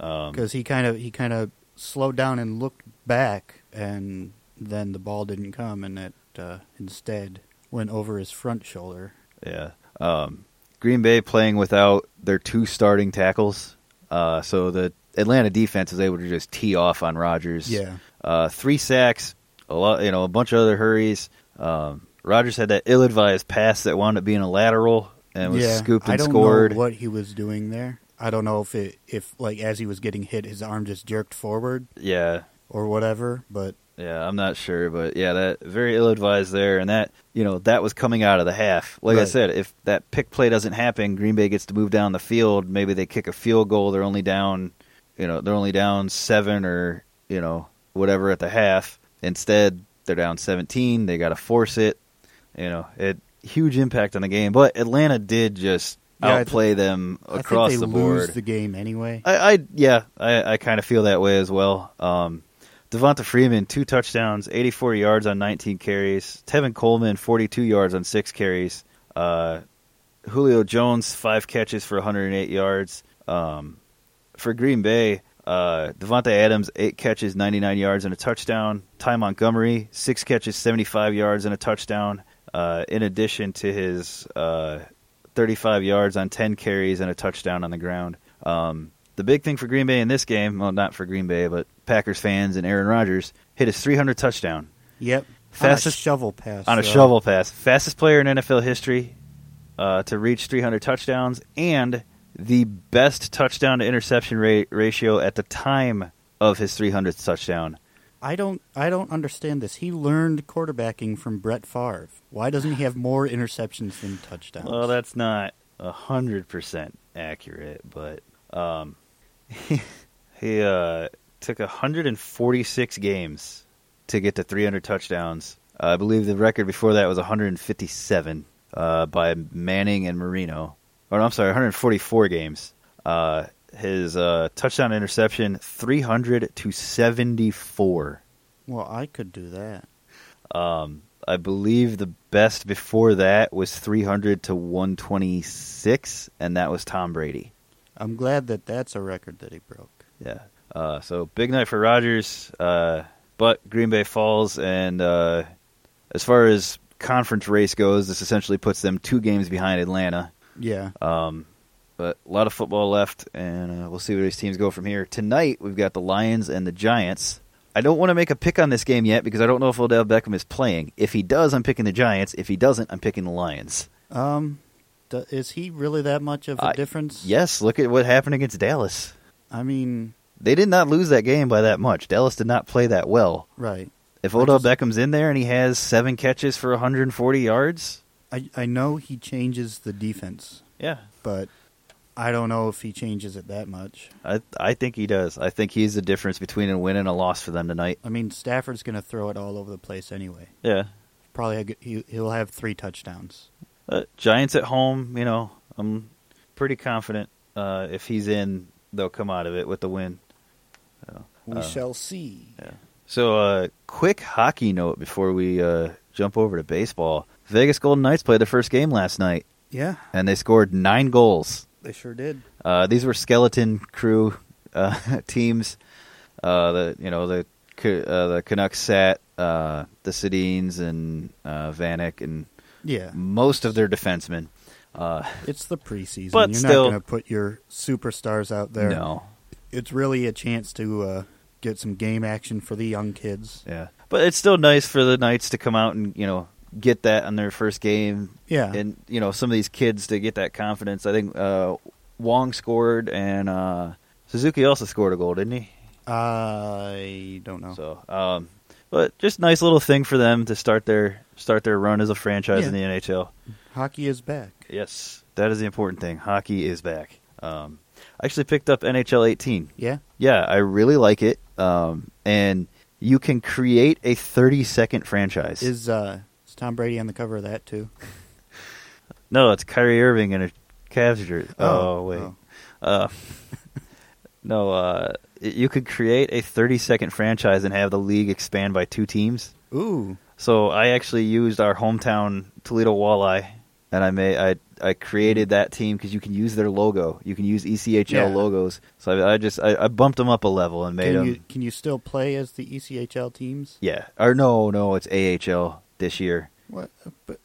Um, 0.00 0.32
because 0.32 0.52
he 0.52 0.62
kind 0.64 0.86
of 0.86 0.96
he 0.96 1.10
kind 1.10 1.32
of 1.32 1.50
slowed 1.76 2.16
down 2.16 2.38
and 2.38 2.58
looked 2.58 2.82
back, 3.06 3.62
and 3.72 4.32
then 4.56 4.92
the 4.92 4.98
ball 4.98 5.24
didn't 5.24 5.52
come, 5.52 5.84
and 5.84 5.98
it 5.98 6.14
uh, 6.38 6.58
instead 6.78 7.40
went 7.70 7.90
over 7.90 8.18
his 8.18 8.30
front 8.30 8.64
shoulder. 8.64 9.12
Yeah. 9.46 9.72
Um, 10.00 10.44
Green 10.80 11.02
Bay 11.02 11.20
playing 11.20 11.56
without 11.56 12.08
their 12.22 12.38
two 12.38 12.64
starting 12.64 13.10
tackles, 13.10 13.76
uh, 14.10 14.42
so 14.42 14.70
the 14.70 14.92
Atlanta 15.16 15.50
defense 15.50 15.92
is 15.92 15.98
able 15.98 16.18
to 16.18 16.28
just 16.28 16.52
tee 16.52 16.76
off 16.76 17.02
on 17.02 17.18
Rodgers. 17.18 17.68
Yeah. 17.68 17.96
Uh, 18.22 18.48
three 18.48 18.78
sacks, 18.78 19.34
a 19.68 19.74
lot, 19.74 20.02
you 20.02 20.12
know, 20.12 20.22
a 20.24 20.28
bunch 20.28 20.52
of 20.52 20.60
other 20.60 20.76
hurries. 20.76 21.28
Um, 21.58 22.06
Rodgers 22.28 22.56
had 22.56 22.68
that 22.68 22.82
ill-advised 22.86 23.48
pass 23.48 23.84
that 23.84 23.96
wound 23.96 24.18
up 24.18 24.24
being 24.24 24.40
a 24.40 24.50
lateral 24.50 25.10
and 25.34 25.52
was 25.52 25.64
yeah, 25.64 25.78
scooped 25.78 26.06
and 26.06 26.14
I 26.14 26.16
don't 26.16 26.28
scored. 26.28 26.72
know 26.72 26.78
what 26.78 26.92
he 26.94 27.08
was 27.08 27.34
doing 27.34 27.70
there. 27.70 28.00
I 28.20 28.30
don't 28.30 28.44
know 28.44 28.60
if 28.60 28.74
it 28.74 28.98
if 29.06 29.34
like 29.38 29.58
as 29.58 29.78
he 29.78 29.86
was 29.86 30.00
getting 30.00 30.24
hit, 30.24 30.44
his 30.44 30.62
arm 30.62 30.84
just 30.84 31.06
jerked 31.06 31.34
forward 31.34 31.86
Yeah, 31.96 32.42
or 32.68 32.86
whatever. 32.88 33.44
But 33.50 33.76
yeah, 33.96 34.26
I'm 34.26 34.36
not 34.36 34.56
sure, 34.56 34.90
but 34.90 35.16
yeah, 35.16 35.32
that 35.32 35.60
very 35.60 35.96
ill-advised 35.96 36.52
there, 36.52 36.78
and 36.78 36.90
that 36.90 37.12
you 37.32 37.44
know 37.44 37.58
that 37.60 37.82
was 37.82 37.92
coming 37.92 38.22
out 38.22 38.40
of 38.40 38.46
the 38.46 38.52
half. 38.52 38.98
Like 39.02 39.18
I 39.18 39.24
said, 39.24 39.50
if 39.50 39.72
that 39.84 40.10
pick 40.10 40.30
play 40.30 40.48
doesn't 40.48 40.72
happen, 40.74 41.16
Green 41.16 41.34
Bay 41.34 41.48
gets 41.48 41.66
to 41.66 41.74
move 41.74 41.90
down 41.90 42.12
the 42.12 42.18
field. 42.18 42.68
Maybe 42.68 42.92
they 42.92 43.06
kick 43.06 43.26
a 43.26 43.32
field 43.32 43.68
goal. 43.68 43.90
They're 43.90 44.02
only 44.02 44.22
down, 44.22 44.72
you 45.16 45.26
know, 45.26 45.40
they're 45.40 45.54
only 45.54 45.72
down 45.72 46.08
seven 46.08 46.64
or 46.64 47.04
you 47.28 47.40
know 47.40 47.68
whatever 47.92 48.30
at 48.30 48.38
the 48.38 48.48
half. 48.48 48.98
Instead, 49.22 49.84
they're 50.04 50.16
down 50.16 50.38
17. 50.38 51.06
They 51.06 51.18
got 51.18 51.30
to 51.30 51.36
force 51.36 51.78
it. 51.78 51.98
You 52.58 52.68
know, 52.68 52.86
it 52.96 53.18
huge 53.42 53.78
impact 53.78 54.16
on 54.16 54.22
the 54.22 54.28
game. 54.28 54.52
But 54.52 54.76
Atlanta 54.76 55.18
did 55.18 55.54
just 55.54 55.98
Yeah, 56.22 56.38
outplay 56.38 56.74
them 56.74 57.18
I 57.28 57.38
across 57.38 57.70
think 57.70 57.80
they 57.80 57.86
the 57.86 57.92
board. 57.92 58.18
lose 58.18 58.34
the 58.34 58.42
game 58.42 58.74
anyway. 58.74 59.22
I, 59.24 59.52
I 59.54 59.58
yeah, 59.74 60.02
I, 60.18 60.42
I 60.52 60.56
kind 60.56 60.78
of 60.78 60.84
feel 60.84 61.04
that 61.04 61.20
way 61.20 61.38
as 61.38 61.50
well. 61.50 61.92
Um, 62.00 62.42
Devonta 62.90 63.24
Freeman, 63.24 63.66
two 63.66 63.84
touchdowns, 63.84 64.48
84 64.50 64.94
yards 64.94 65.26
on 65.26 65.38
19 65.38 65.78
carries. 65.78 66.42
Tevin 66.46 66.74
Coleman, 66.74 67.16
42 67.16 67.62
yards 67.62 67.94
on 67.94 68.02
six 68.02 68.32
carries. 68.32 68.84
Uh, 69.14 69.60
Julio 70.28 70.64
Jones, 70.64 71.14
five 71.14 71.46
catches 71.46 71.84
for 71.84 71.96
108 71.98 72.48
yards. 72.50 73.02
Um, 73.26 73.76
for 74.36 74.54
Green 74.54 74.82
Bay, 74.82 75.20
uh, 75.46 75.92
Davante 75.98 76.30
Adams, 76.32 76.70
eight 76.76 76.96
catches, 76.96 77.36
99 77.36 77.76
yards 77.78 78.04
and 78.04 78.14
a 78.14 78.16
touchdown. 78.16 78.82
Ty 78.98 79.16
Montgomery, 79.16 79.88
six 79.90 80.24
catches, 80.24 80.56
75 80.56 81.14
yards 81.14 81.44
and 81.44 81.52
a 81.54 81.56
touchdown. 81.58 82.22
Uh, 82.52 82.84
in 82.88 83.02
addition 83.02 83.52
to 83.52 83.72
his 83.72 84.26
uh, 84.34 84.80
35 85.34 85.82
yards 85.84 86.16
on 86.16 86.28
10 86.28 86.56
carries 86.56 87.00
and 87.00 87.10
a 87.10 87.14
touchdown 87.14 87.64
on 87.64 87.70
the 87.70 87.78
ground. 87.78 88.16
Um, 88.42 88.92
the 89.16 89.24
big 89.24 89.42
thing 89.42 89.56
for 89.56 89.66
Green 89.66 89.86
Bay 89.86 90.00
in 90.00 90.08
this 90.08 90.24
game, 90.24 90.58
well, 90.58 90.72
not 90.72 90.94
for 90.94 91.04
Green 91.06 91.26
Bay, 91.26 91.48
but 91.48 91.66
Packers 91.86 92.20
fans 92.20 92.56
and 92.56 92.66
Aaron 92.66 92.86
Rodgers, 92.86 93.32
hit 93.54 93.68
his 93.68 93.80
300 93.80 94.16
touchdown 94.16 94.68
Yep, 95.00 95.26
Fastest- 95.50 95.86
on 95.86 95.90
a 95.90 95.92
shovel 95.92 96.32
pass 96.32 96.68
on 96.68 96.78
a 96.78 96.82
shovel 96.82 97.20
pass. 97.20 97.50
Fastest 97.50 97.96
player 97.96 98.20
in 98.20 98.26
NFL 98.26 98.62
history 98.62 99.14
uh, 99.78 100.02
to 100.04 100.18
reach 100.18 100.46
300 100.46 100.82
touchdowns 100.82 101.40
and 101.56 102.02
the 102.36 102.64
best 102.64 103.32
touchdown 103.32 103.80
to 103.80 103.86
interception 103.86 104.38
rate 104.38 104.68
ratio 104.70 105.18
at 105.18 105.34
the 105.34 105.42
time 105.42 106.12
of 106.40 106.58
his 106.58 106.72
300th 106.72 107.24
touchdown. 107.24 107.78
I 108.20 108.36
don't 108.36 108.60
I 108.74 108.90
don't 108.90 109.10
understand 109.10 109.60
this. 109.60 109.76
He 109.76 109.92
learned 109.92 110.46
quarterbacking 110.46 111.18
from 111.18 111.38
Brett 111.38 111.64
Favre. 111.64 112.08
Why 112.30 112.50
doesn't 112.50 112.74
he 112.74 112.82
have 112.82 112.96
more 112.96 113.28
interceptions 113.28 114.00
than 114.00 114.18
touchdowns? 114.18 114.68
Well, 114.68 114.88
that's 114.88 115.14
not 115.14 115.54
hundred 115.80 116.48
percent 116.48 116.98
accurate, 117.14 117.82
but 117.88 118.20
um, 118.52 118.96
he 120.40 120.62
uh, 120.62 121.08
took 121.40 121.60
hundred 121.60 122.06
and 122.06 122.18
forty-six 122.18 122.98
games 122.98 123.64
to 124.08 124.20
get 124.20 124.34
to 124.36 124.42
three 124.42 124.64
hundred 124.64 124.84
touchdowns. 124.84 125.56
Uh, 125.78 125.86
I 125.88 125.96
believe 125.96 126.26
the 126.26 126.36
record 126.36 126.66
before 126.66 126.94
that 126.94 127.06
was 127.06 127.18
one 127.18 127.26
hundred 127.26 127.48
and 127.48 127.60
fifty-seven 127.60 128.44
uh, 128.74 129.06
by 129.06 129.34
Manning 129.52 130.06
and 130.06 130.18
Marino. 130.18 130.76
Or 131.10 131.20
I'm 131.20 131.30
sorry, 131.30 131.48
one 131.48 131.54
hundred 131.54 131.72
forty-four 131.72 132.28
games. 132.28 132.74
Uh, 133.04 133.46
his 133.76 134.16
uh, 134.16 134.48
touchdown 134.54 134.92
interception 134.92 135.58
300 135.60 136.54
to 136.56 136.72
74. 136.72 138.22
Well, 138.66 138.86
I 138.88 139.06
could 139.06 139.32
do 139.32 139.50
that. 139.50 139.88
Um, 140.54 141.02
I 141.26 141.36
believe 141.36 141.98
the 141.98 142.06
best 142.06 142.66
before 142.66 143.16
that 143.16 143.52
was 143.52 143.78
300 143.78 144.44
to 144.44 144.54
126, 144.54 146.30
and 146.40 146.56
that 146.56 146.70
was 146.70 146.84
Tom 146.84 147.12
Brady. 147.12 147.52
I'm 147.96 148.16
glad 148.16 148.46
that 148.46 148.64
that's 148.64 148.96
a 148.96 149.00
record 149.00 149.40
that 149.40 149.52
he 149.52 149.58
broke. 149.58 149.90
Yeah. 150.24 150.38
Uh, 150.74 151.00
so 151.00 151.26
big 151.26 151.50
night 151.50 151.68
for 151.68 151.78
Rodgers, 151.78 152.50
uh, 152.58 153.02
but 153.36 153.68
Green 153.68 153.90
Bay 153.90 154.04
falls, 154.04 154.58
and 154.58 155.00
uh, 155.00 155.44
as 156.10 156.24
far 156.24 156.46
as 156.46 156.78
conference 156.98 157.48
race 157.48 157.74
goes, 157.74 158.08
this 158.08 158.22
essentially 158.22 158.58
puts 158.58 158.82
them 158.82 158.98
two 158.98 159.20
games 159.20 159.48
behind 159.48 159.80
Atlanta. 159.80 160.32
Yeah. 160.58 160.90
Um, 161.00 161.46
but 161.98 162.16
a 162.26 162.32
lot 162.32 162.46
of 162.46 162.54
football 162.54 162.88
left, 162.88 163.28
and 163.34 163.84
uh, 163.84 163.90
we'll 163.90 163.98
see 163.98 164.14
where 164.14 164.24
these 164.24 164.36
teams 164.38 164.56
go 164.56 164.70
from 164.70 164.86
here. 164.86 165.04
Tonight, 165.04 165.58
we've 165.60 165.76
got 165.76 165.92
the 165.92 166.00
Lions 166.00 166.48
and 166.48 166.66
the 166.66 166.72
Giants. 166.72 167.40
I 167.76 167.82
don't 167.82 167.98
want 167.98 168.08
to 168.10 168.14
make 168.14 168.30
a 168.30 168.36
pick 168.36 168.58
on 168.58 168.70
this 168.70 168.84
game 168.84 169.04
yet 169.04 169.22
because 169.24 169.40
I 169.42 169.46
don't 169.46 169.60
know 169.60 169.68
if 169.68 169.78
Odell 169.78 170.04
Beckham 170.06 170.34
is 170.34 170.44
playing. 170.44 170.92
If 170.96 171.12
he 171.12 171.22
does, 171.22 171.52
I'm 171.52 171.62
picking 171.62 171.84
the 171.84 171.92
Giants. 171.92 172.34
If 172.38 172.48
he 172.48 172.56
doesn't, 172.56 172.90
I'm 172.90 172.98
picking 172.98 173.24
the 173.24 173.30
Lions. 173.30 173.88
Um, 174.10 174.58
d- 175.10 175.24
is 175.30 175.50
he 175.50 175.68
really 175.70 176.00
that 176.02 176.22
much 176.22 176.48
of 176.48 176.58
a 176.60 176.66
I- 176.68 176.72
difference? 176.72 177.24
Yes, 177.26 177.60
look 177.60 177.78
at 177.78 177.90
what 177.90 178.06
happened 178.06 178.34
against 178.34 178.58
Dallas. 178.58 179.12
I 179.50 179.62
mean, 179.62 180.14
They 180.40 180.54
did 180.54 180.68
not 180.68 180.88
lose 180.88 181.08
that 181.10 181.22
game 181.22 181.48
by 181.48 181.62
that 181.62 181.78
much. 181.80 182.06
Dallas 182.08 182.36
did 182.36 182.46
not 182.46 182.66
play 182.66 182.86
that 182.86 183.08
well. 183.08 183.48
right. 183.56 183.90
If 184.20 184.34
Odell 184.34 184.58
just- 184.58 184.64
Beckham's 184.80 184.98
in 184.98 185.12
there 185.12 185.28
and 185.30 185.38
he 185.38 185.44
has 185.44 185.78
seven 185.78 186.16
catches 186.16 186.56
for 186.56 186.70
140 186.72 187.40
yards, 187.40 188.02
I 188.32 188.50
I 188.56 188.66
know 188.66 188.96
he 188.96 189.16
changes 189.16 189.78
the 189.80 189.92
defense, 189.92 190.62
yeah, 190.80 190.98
but 191.22 191.48
I 192.18 192.32
don't 192.32 192.48
know 192.48 192.68
if 192.68 192.82
he 192.82 192.92
changes 192.92 193.36
it 193.36 193.46
that 193.48 193.68
much. 193.68 194.10
I 194.24 194.42
I 194.58 194.74
think 194.74 194.96
he 194.96 195.06
does. 195.06 195.38
I 195.38 195.50
think 195.50 195.70
he's 195.70 195.94
the 195.94 196.02
difference 196.02 196.38
between 196.40 196.68
a 196.68 196.76
win 196.76 196.96
and 196.96 197.06
a 197.06 197.12
loss 197.12 197.40
for 197.42 197.52
them 197.52 197.68
tonight. 197.68 198.00
I 198.02 198.08
mean, 198.08 198.30
Stafford's 198.32 198.82
going 198.82 198.96
to 198.96 199.02
throw 199.02 199.30
it 199.30 199.36
all 199.36 199.56
over 199.56 199.70
the 199.70 199.78
place 199.78 200.10
anyway. 200.10 200.48
Yeah, 200.62 200.84
Probably 201.32 201.60
a 201.60 201.64
he 201.80 202.04
he'll 202.08 202.30
have 202.30 202.50
three 202.50 202.74
touchdowns. 202.74 203.50
uh, 203.88 204.02
Giants 204.16 204.56
at 204.56 204.64
home. 204.64 205.16
You 205.16 205.24
know, 205.24 205.50
I'm 205.76 206.10
pretty 206.56 206.74
confident 206.74 207.28
uh, 207.54 207.86
if 207.90 208.06
he's 208.08 208.26
in, 208.26 208.66
they'll 208.92 209.08
come 209.08 209.30
out 209.30 209.46
of 209.46 209.54
it 209.54 209.68
with 209.68 209.80
the 209.80 209.88
win. 209.88 210.18
So, 211.06 211.24
We 211.46 211.58
uh, 211.58 211.62
shall 211.62 211.94
see. 211.94 212.54
Yeah. 212.58 212.72
So, 213.06 213.38
uh, 213.38 213.68
quick 213.86 214.20
hockey 214.20 214.72
note 214.72 214.98
before 214.98 215.32
we 215.32 215.62
uh, 215.62 215.90
jump 216.12 216.36
over 216.36 216.56
to 216.56 216.64
baseball. 216.64 217.28
Vegas 217.46 217.78
Golden 217.78 218.02
Knights 218.02 218.24
played 218.24 218.40
their 218.40 218.46
first 218.46 218.70
game 218.70 218.90
last 218.90 219.20
night, 219.20 219.46
Yeah, 219.70 219.94
and 220.12 220.26
they 220.26 220.34
scored 220.34 220.74
nine 220.74 221.10
goals. 221.10 221.67
They 221.82 221.92
sure 221.92 222.14
did. 222.14 222.42
Uh, 222.64 222.86
these 222.86 223.04
were 223.04 223.14
skeleton 223.14 223.78
crew 223.78 224.36
uh, 224.74 225.20
teams. 225.26 225.76
Uh, 226.42 226.72
the 226.72 226.96
you 226.98 227.10
know 227.10 227.26
the 227.26 227.40
uh, 227.84 228.26
the 228.28 228.42
Canucks 228.44 228.78
sat 228.78 229.20
uh, 229.36 229.84
the 230.02 230.10
Sedins 230.10 230.80
and 230.80 231.30
uh, 231.44 231.70
Vanek 231.72 232.20
and 232.20 232.46
Yeah, 232.84 233.10
most 233.14 233.64
of 233.64 233.74
their 233.74 233.88
defensemen. 233.88 234.48
Uh, 234.94 235.22
it's 235.46 235.64
the 235.66 235.78
preseason. 235.78 236.32
But 236.32 236.50
You're 236.50 236.58
still- 236.58 236.84
not 236.84 236.90
going 236.90 237.00
to 237.02 237.06
put 237.06 237.30
your 237.30 237.60
superstars 237.70 238.50
out 238.50 238.72
there. 238.72 238.90
no, 238.90 239.22
It's 239.70 239.92
really 239.92 240.26
a 240.26 240.32
chance 240.32 240.72
to 240.72 241.02
uh, 241.02 241.22
get 241.60 241.78
some 241.78 241.94
game 241.94 242.24
action 242.24 242.60
for 242.60 242.74
the 242.74 242.86
young 242.86 243.12
kids. 243.12 243.62
yeah, 243.66 243.88
but 244.08 244.22
it's 244.22 244.36
still 244.36 244.58
nice 244.58 244.86
for 244.88 245.04
the 245.04 245.16
Knights 245.16 245.50
to 245.50 245.58
come 245.58 245.76
out 245.76 245.94
and 245.94 246.16
you 246.16 246.26
know 246.26 246.48
get 246.78 247.02
that 247.02 247.24
on 247.24 247.36
their 247.36 247.50
first 247.50 247.80
game, 247.80 248.38
Yeah, 248.48 248.72
and 248.72 248.96
you 249.08 249.20
know 249.20 249.30
some 249.32 249.50
of 249.50 249.54
these 249.54 249.68
kids 249.68 250.08
to 250.08 250.18
get 250.20 250.36
that 250.36 250.52
confidence. 250.52 251.06
I 251.06 251.12
think 251.12 251.36
uh, 251.36 251.76
Wong 252.18 252.52
scored 252.52 253.08
and 253.08 253.48
uh, 253.48 253.92
Suzuki 254.26 254.64
also 254.64 254.84
scored 254.84 255.12
a 255.12 255.16
goal, 255.16 255.34
didn't 255.34 255.52
he? 255.52 255.70
I 256.06 257.40
don't 257.44 257.60
know. 257.62 257.74
So, 257.74 258.02
um, 258.08 258.48
but 258.90 259.16
just 259.18 259.38
nice 259.38 259.62
little 259.62 259.80
thing 259.80 260.04
for 260.04 260.16
them 260.16 260.46
to 260.46 260.56
start 260.56 260.86
their 260.86 261.22
start 261.36 261.64
their 261.64 261.78
run 261.78 262.00
as 262.00 262.10
a 262.10 262.14
franchise 262.14 262.66
in 262.66 262.72
the 262.72 262.80
NHL. 262.80 263.28
Hockey 263.72 264.06
is 264.08 264.20
back. 264.20 264.50
Yes, 264.68 265.22
that 265.36 265.50
is 265.50 265.60
the 265.60 265.66
important 265.66 266.00
thing. 266.00 266.16
Hockey 266.16 266.66
is 266.66 266.80
back. 266.82 267.20
Um, 267.42 267.78
I 268.20 268.26
actually 268.26 268.44
picked 268.44 268.68
up 268.68 268.80
NHL 268.80 269.28
18. 269.28 269.70
Yeah, 269.76 269.98
Yeah, 270.18 270.40
I 270.40 270.56
really 270.56 270.96
like 270.96 271.22
it. 271.22 271.38
Um, 271.56 272.10
and 272.24 272.66
you 273.00 273.18
can 273.18 273.40
create 273.40 273.98
a 274.02 274.14
30 274.14 274.64
second 274.64 275.06
franchise. 275.06 275.62
is 275.62 275.88
uh, 275.88 276.20
Tom 276.58 276.74
Brady 276.74 276.98
on 277.00 277.06
the 277.06 277.12
cover 277.14 277.36
of 277.38 277.44
that 277.44 277.64
too? 277.64 277.88
no, 279.30 279.52
it's 279.52 279.64
Kyrie 279.64 280.02
Irving 280.02 280.32
in 280.32 280.42
a 280.42 280.50
Cavs 280.90 281.24
jersey. 281.24 281.48
Oh, 281.58 282.02
wait. 282.02 282.18
oh. 282.20 282.36
Uh, 282.82 283.08
no, 284.42 284.70
uh, 284.70 285.12
you 285.40 285.68
could 285.68 285.86
create 285.86 286.30
a 286.32 286.40
30 286.40 286.78
second 286.78 287.10
franchise 287.12 287.64
and 287.64 287.72
have 287.74 287.90
the 287.90 287.98
league 287.98 288.30
expand 288.30 288.74
by 288.74 288.84
two 288.84 289.06
teams. 289.06 289.54
Ooh, 289.74 290.16
So 290.36 290.68
I 290.70 290.88
actually 290.88 291.24
used 291.24 291.60
our 291.60 291.74
hometown 291.74 292.46
Toledo 292.64 292.94
Walleye, 292.94 293.46
and 293.92 294.02
I 294.04 294.10
made 294.10 294.36
I 294.38 294.56
I 294.80 294.94
created 294.94 295.48
that 295.50 295.72
team 295.72 295.96
because 295.96 296.14
you 296.14 296.20
can 296.20 296.32
use 296.32 296.54
their 296.56 296.70
logo. 296.70 297.20
You 297.24 297.34
can 297.34 297.44
use 297.44 297.64
ECHL 297.64 298.10
Yeah. 298.10 298.24
logos. 298.26 298.80
So 298.98 299.12
I, 299.26 299.34
I 299.34 299.38
just 299.38 299.60
I, 299.60 299.76
I 299.84 299.88
bumped 299.88 300.16
them 300.16 300.28
up 300.28 300.44
a 300.44 300.48
level 300.48 300.84
and 300.86 300.96
made 300.96 301.04
can 301.06 301.14
them. 301.14 301.26
you 301.26 301.40
can 301.48 301.62
you 301.62 301.70
still 301.70 301.98
play 301.98 302.34
as 302.36 302.52
the 302.52 302.64
ECHL 302.66 303.32
teams? 303.34 303.76
Yeah, 303.80 304.06
or 304.18 304.34
no, 304.34 304.70
no, 304.70 304.94
it's 304.94 305.06
AHL 305.08 305.82
this 305.98 306.20
year. 306.20 306.50
What? 306.68 306.90
But 307.26 307.40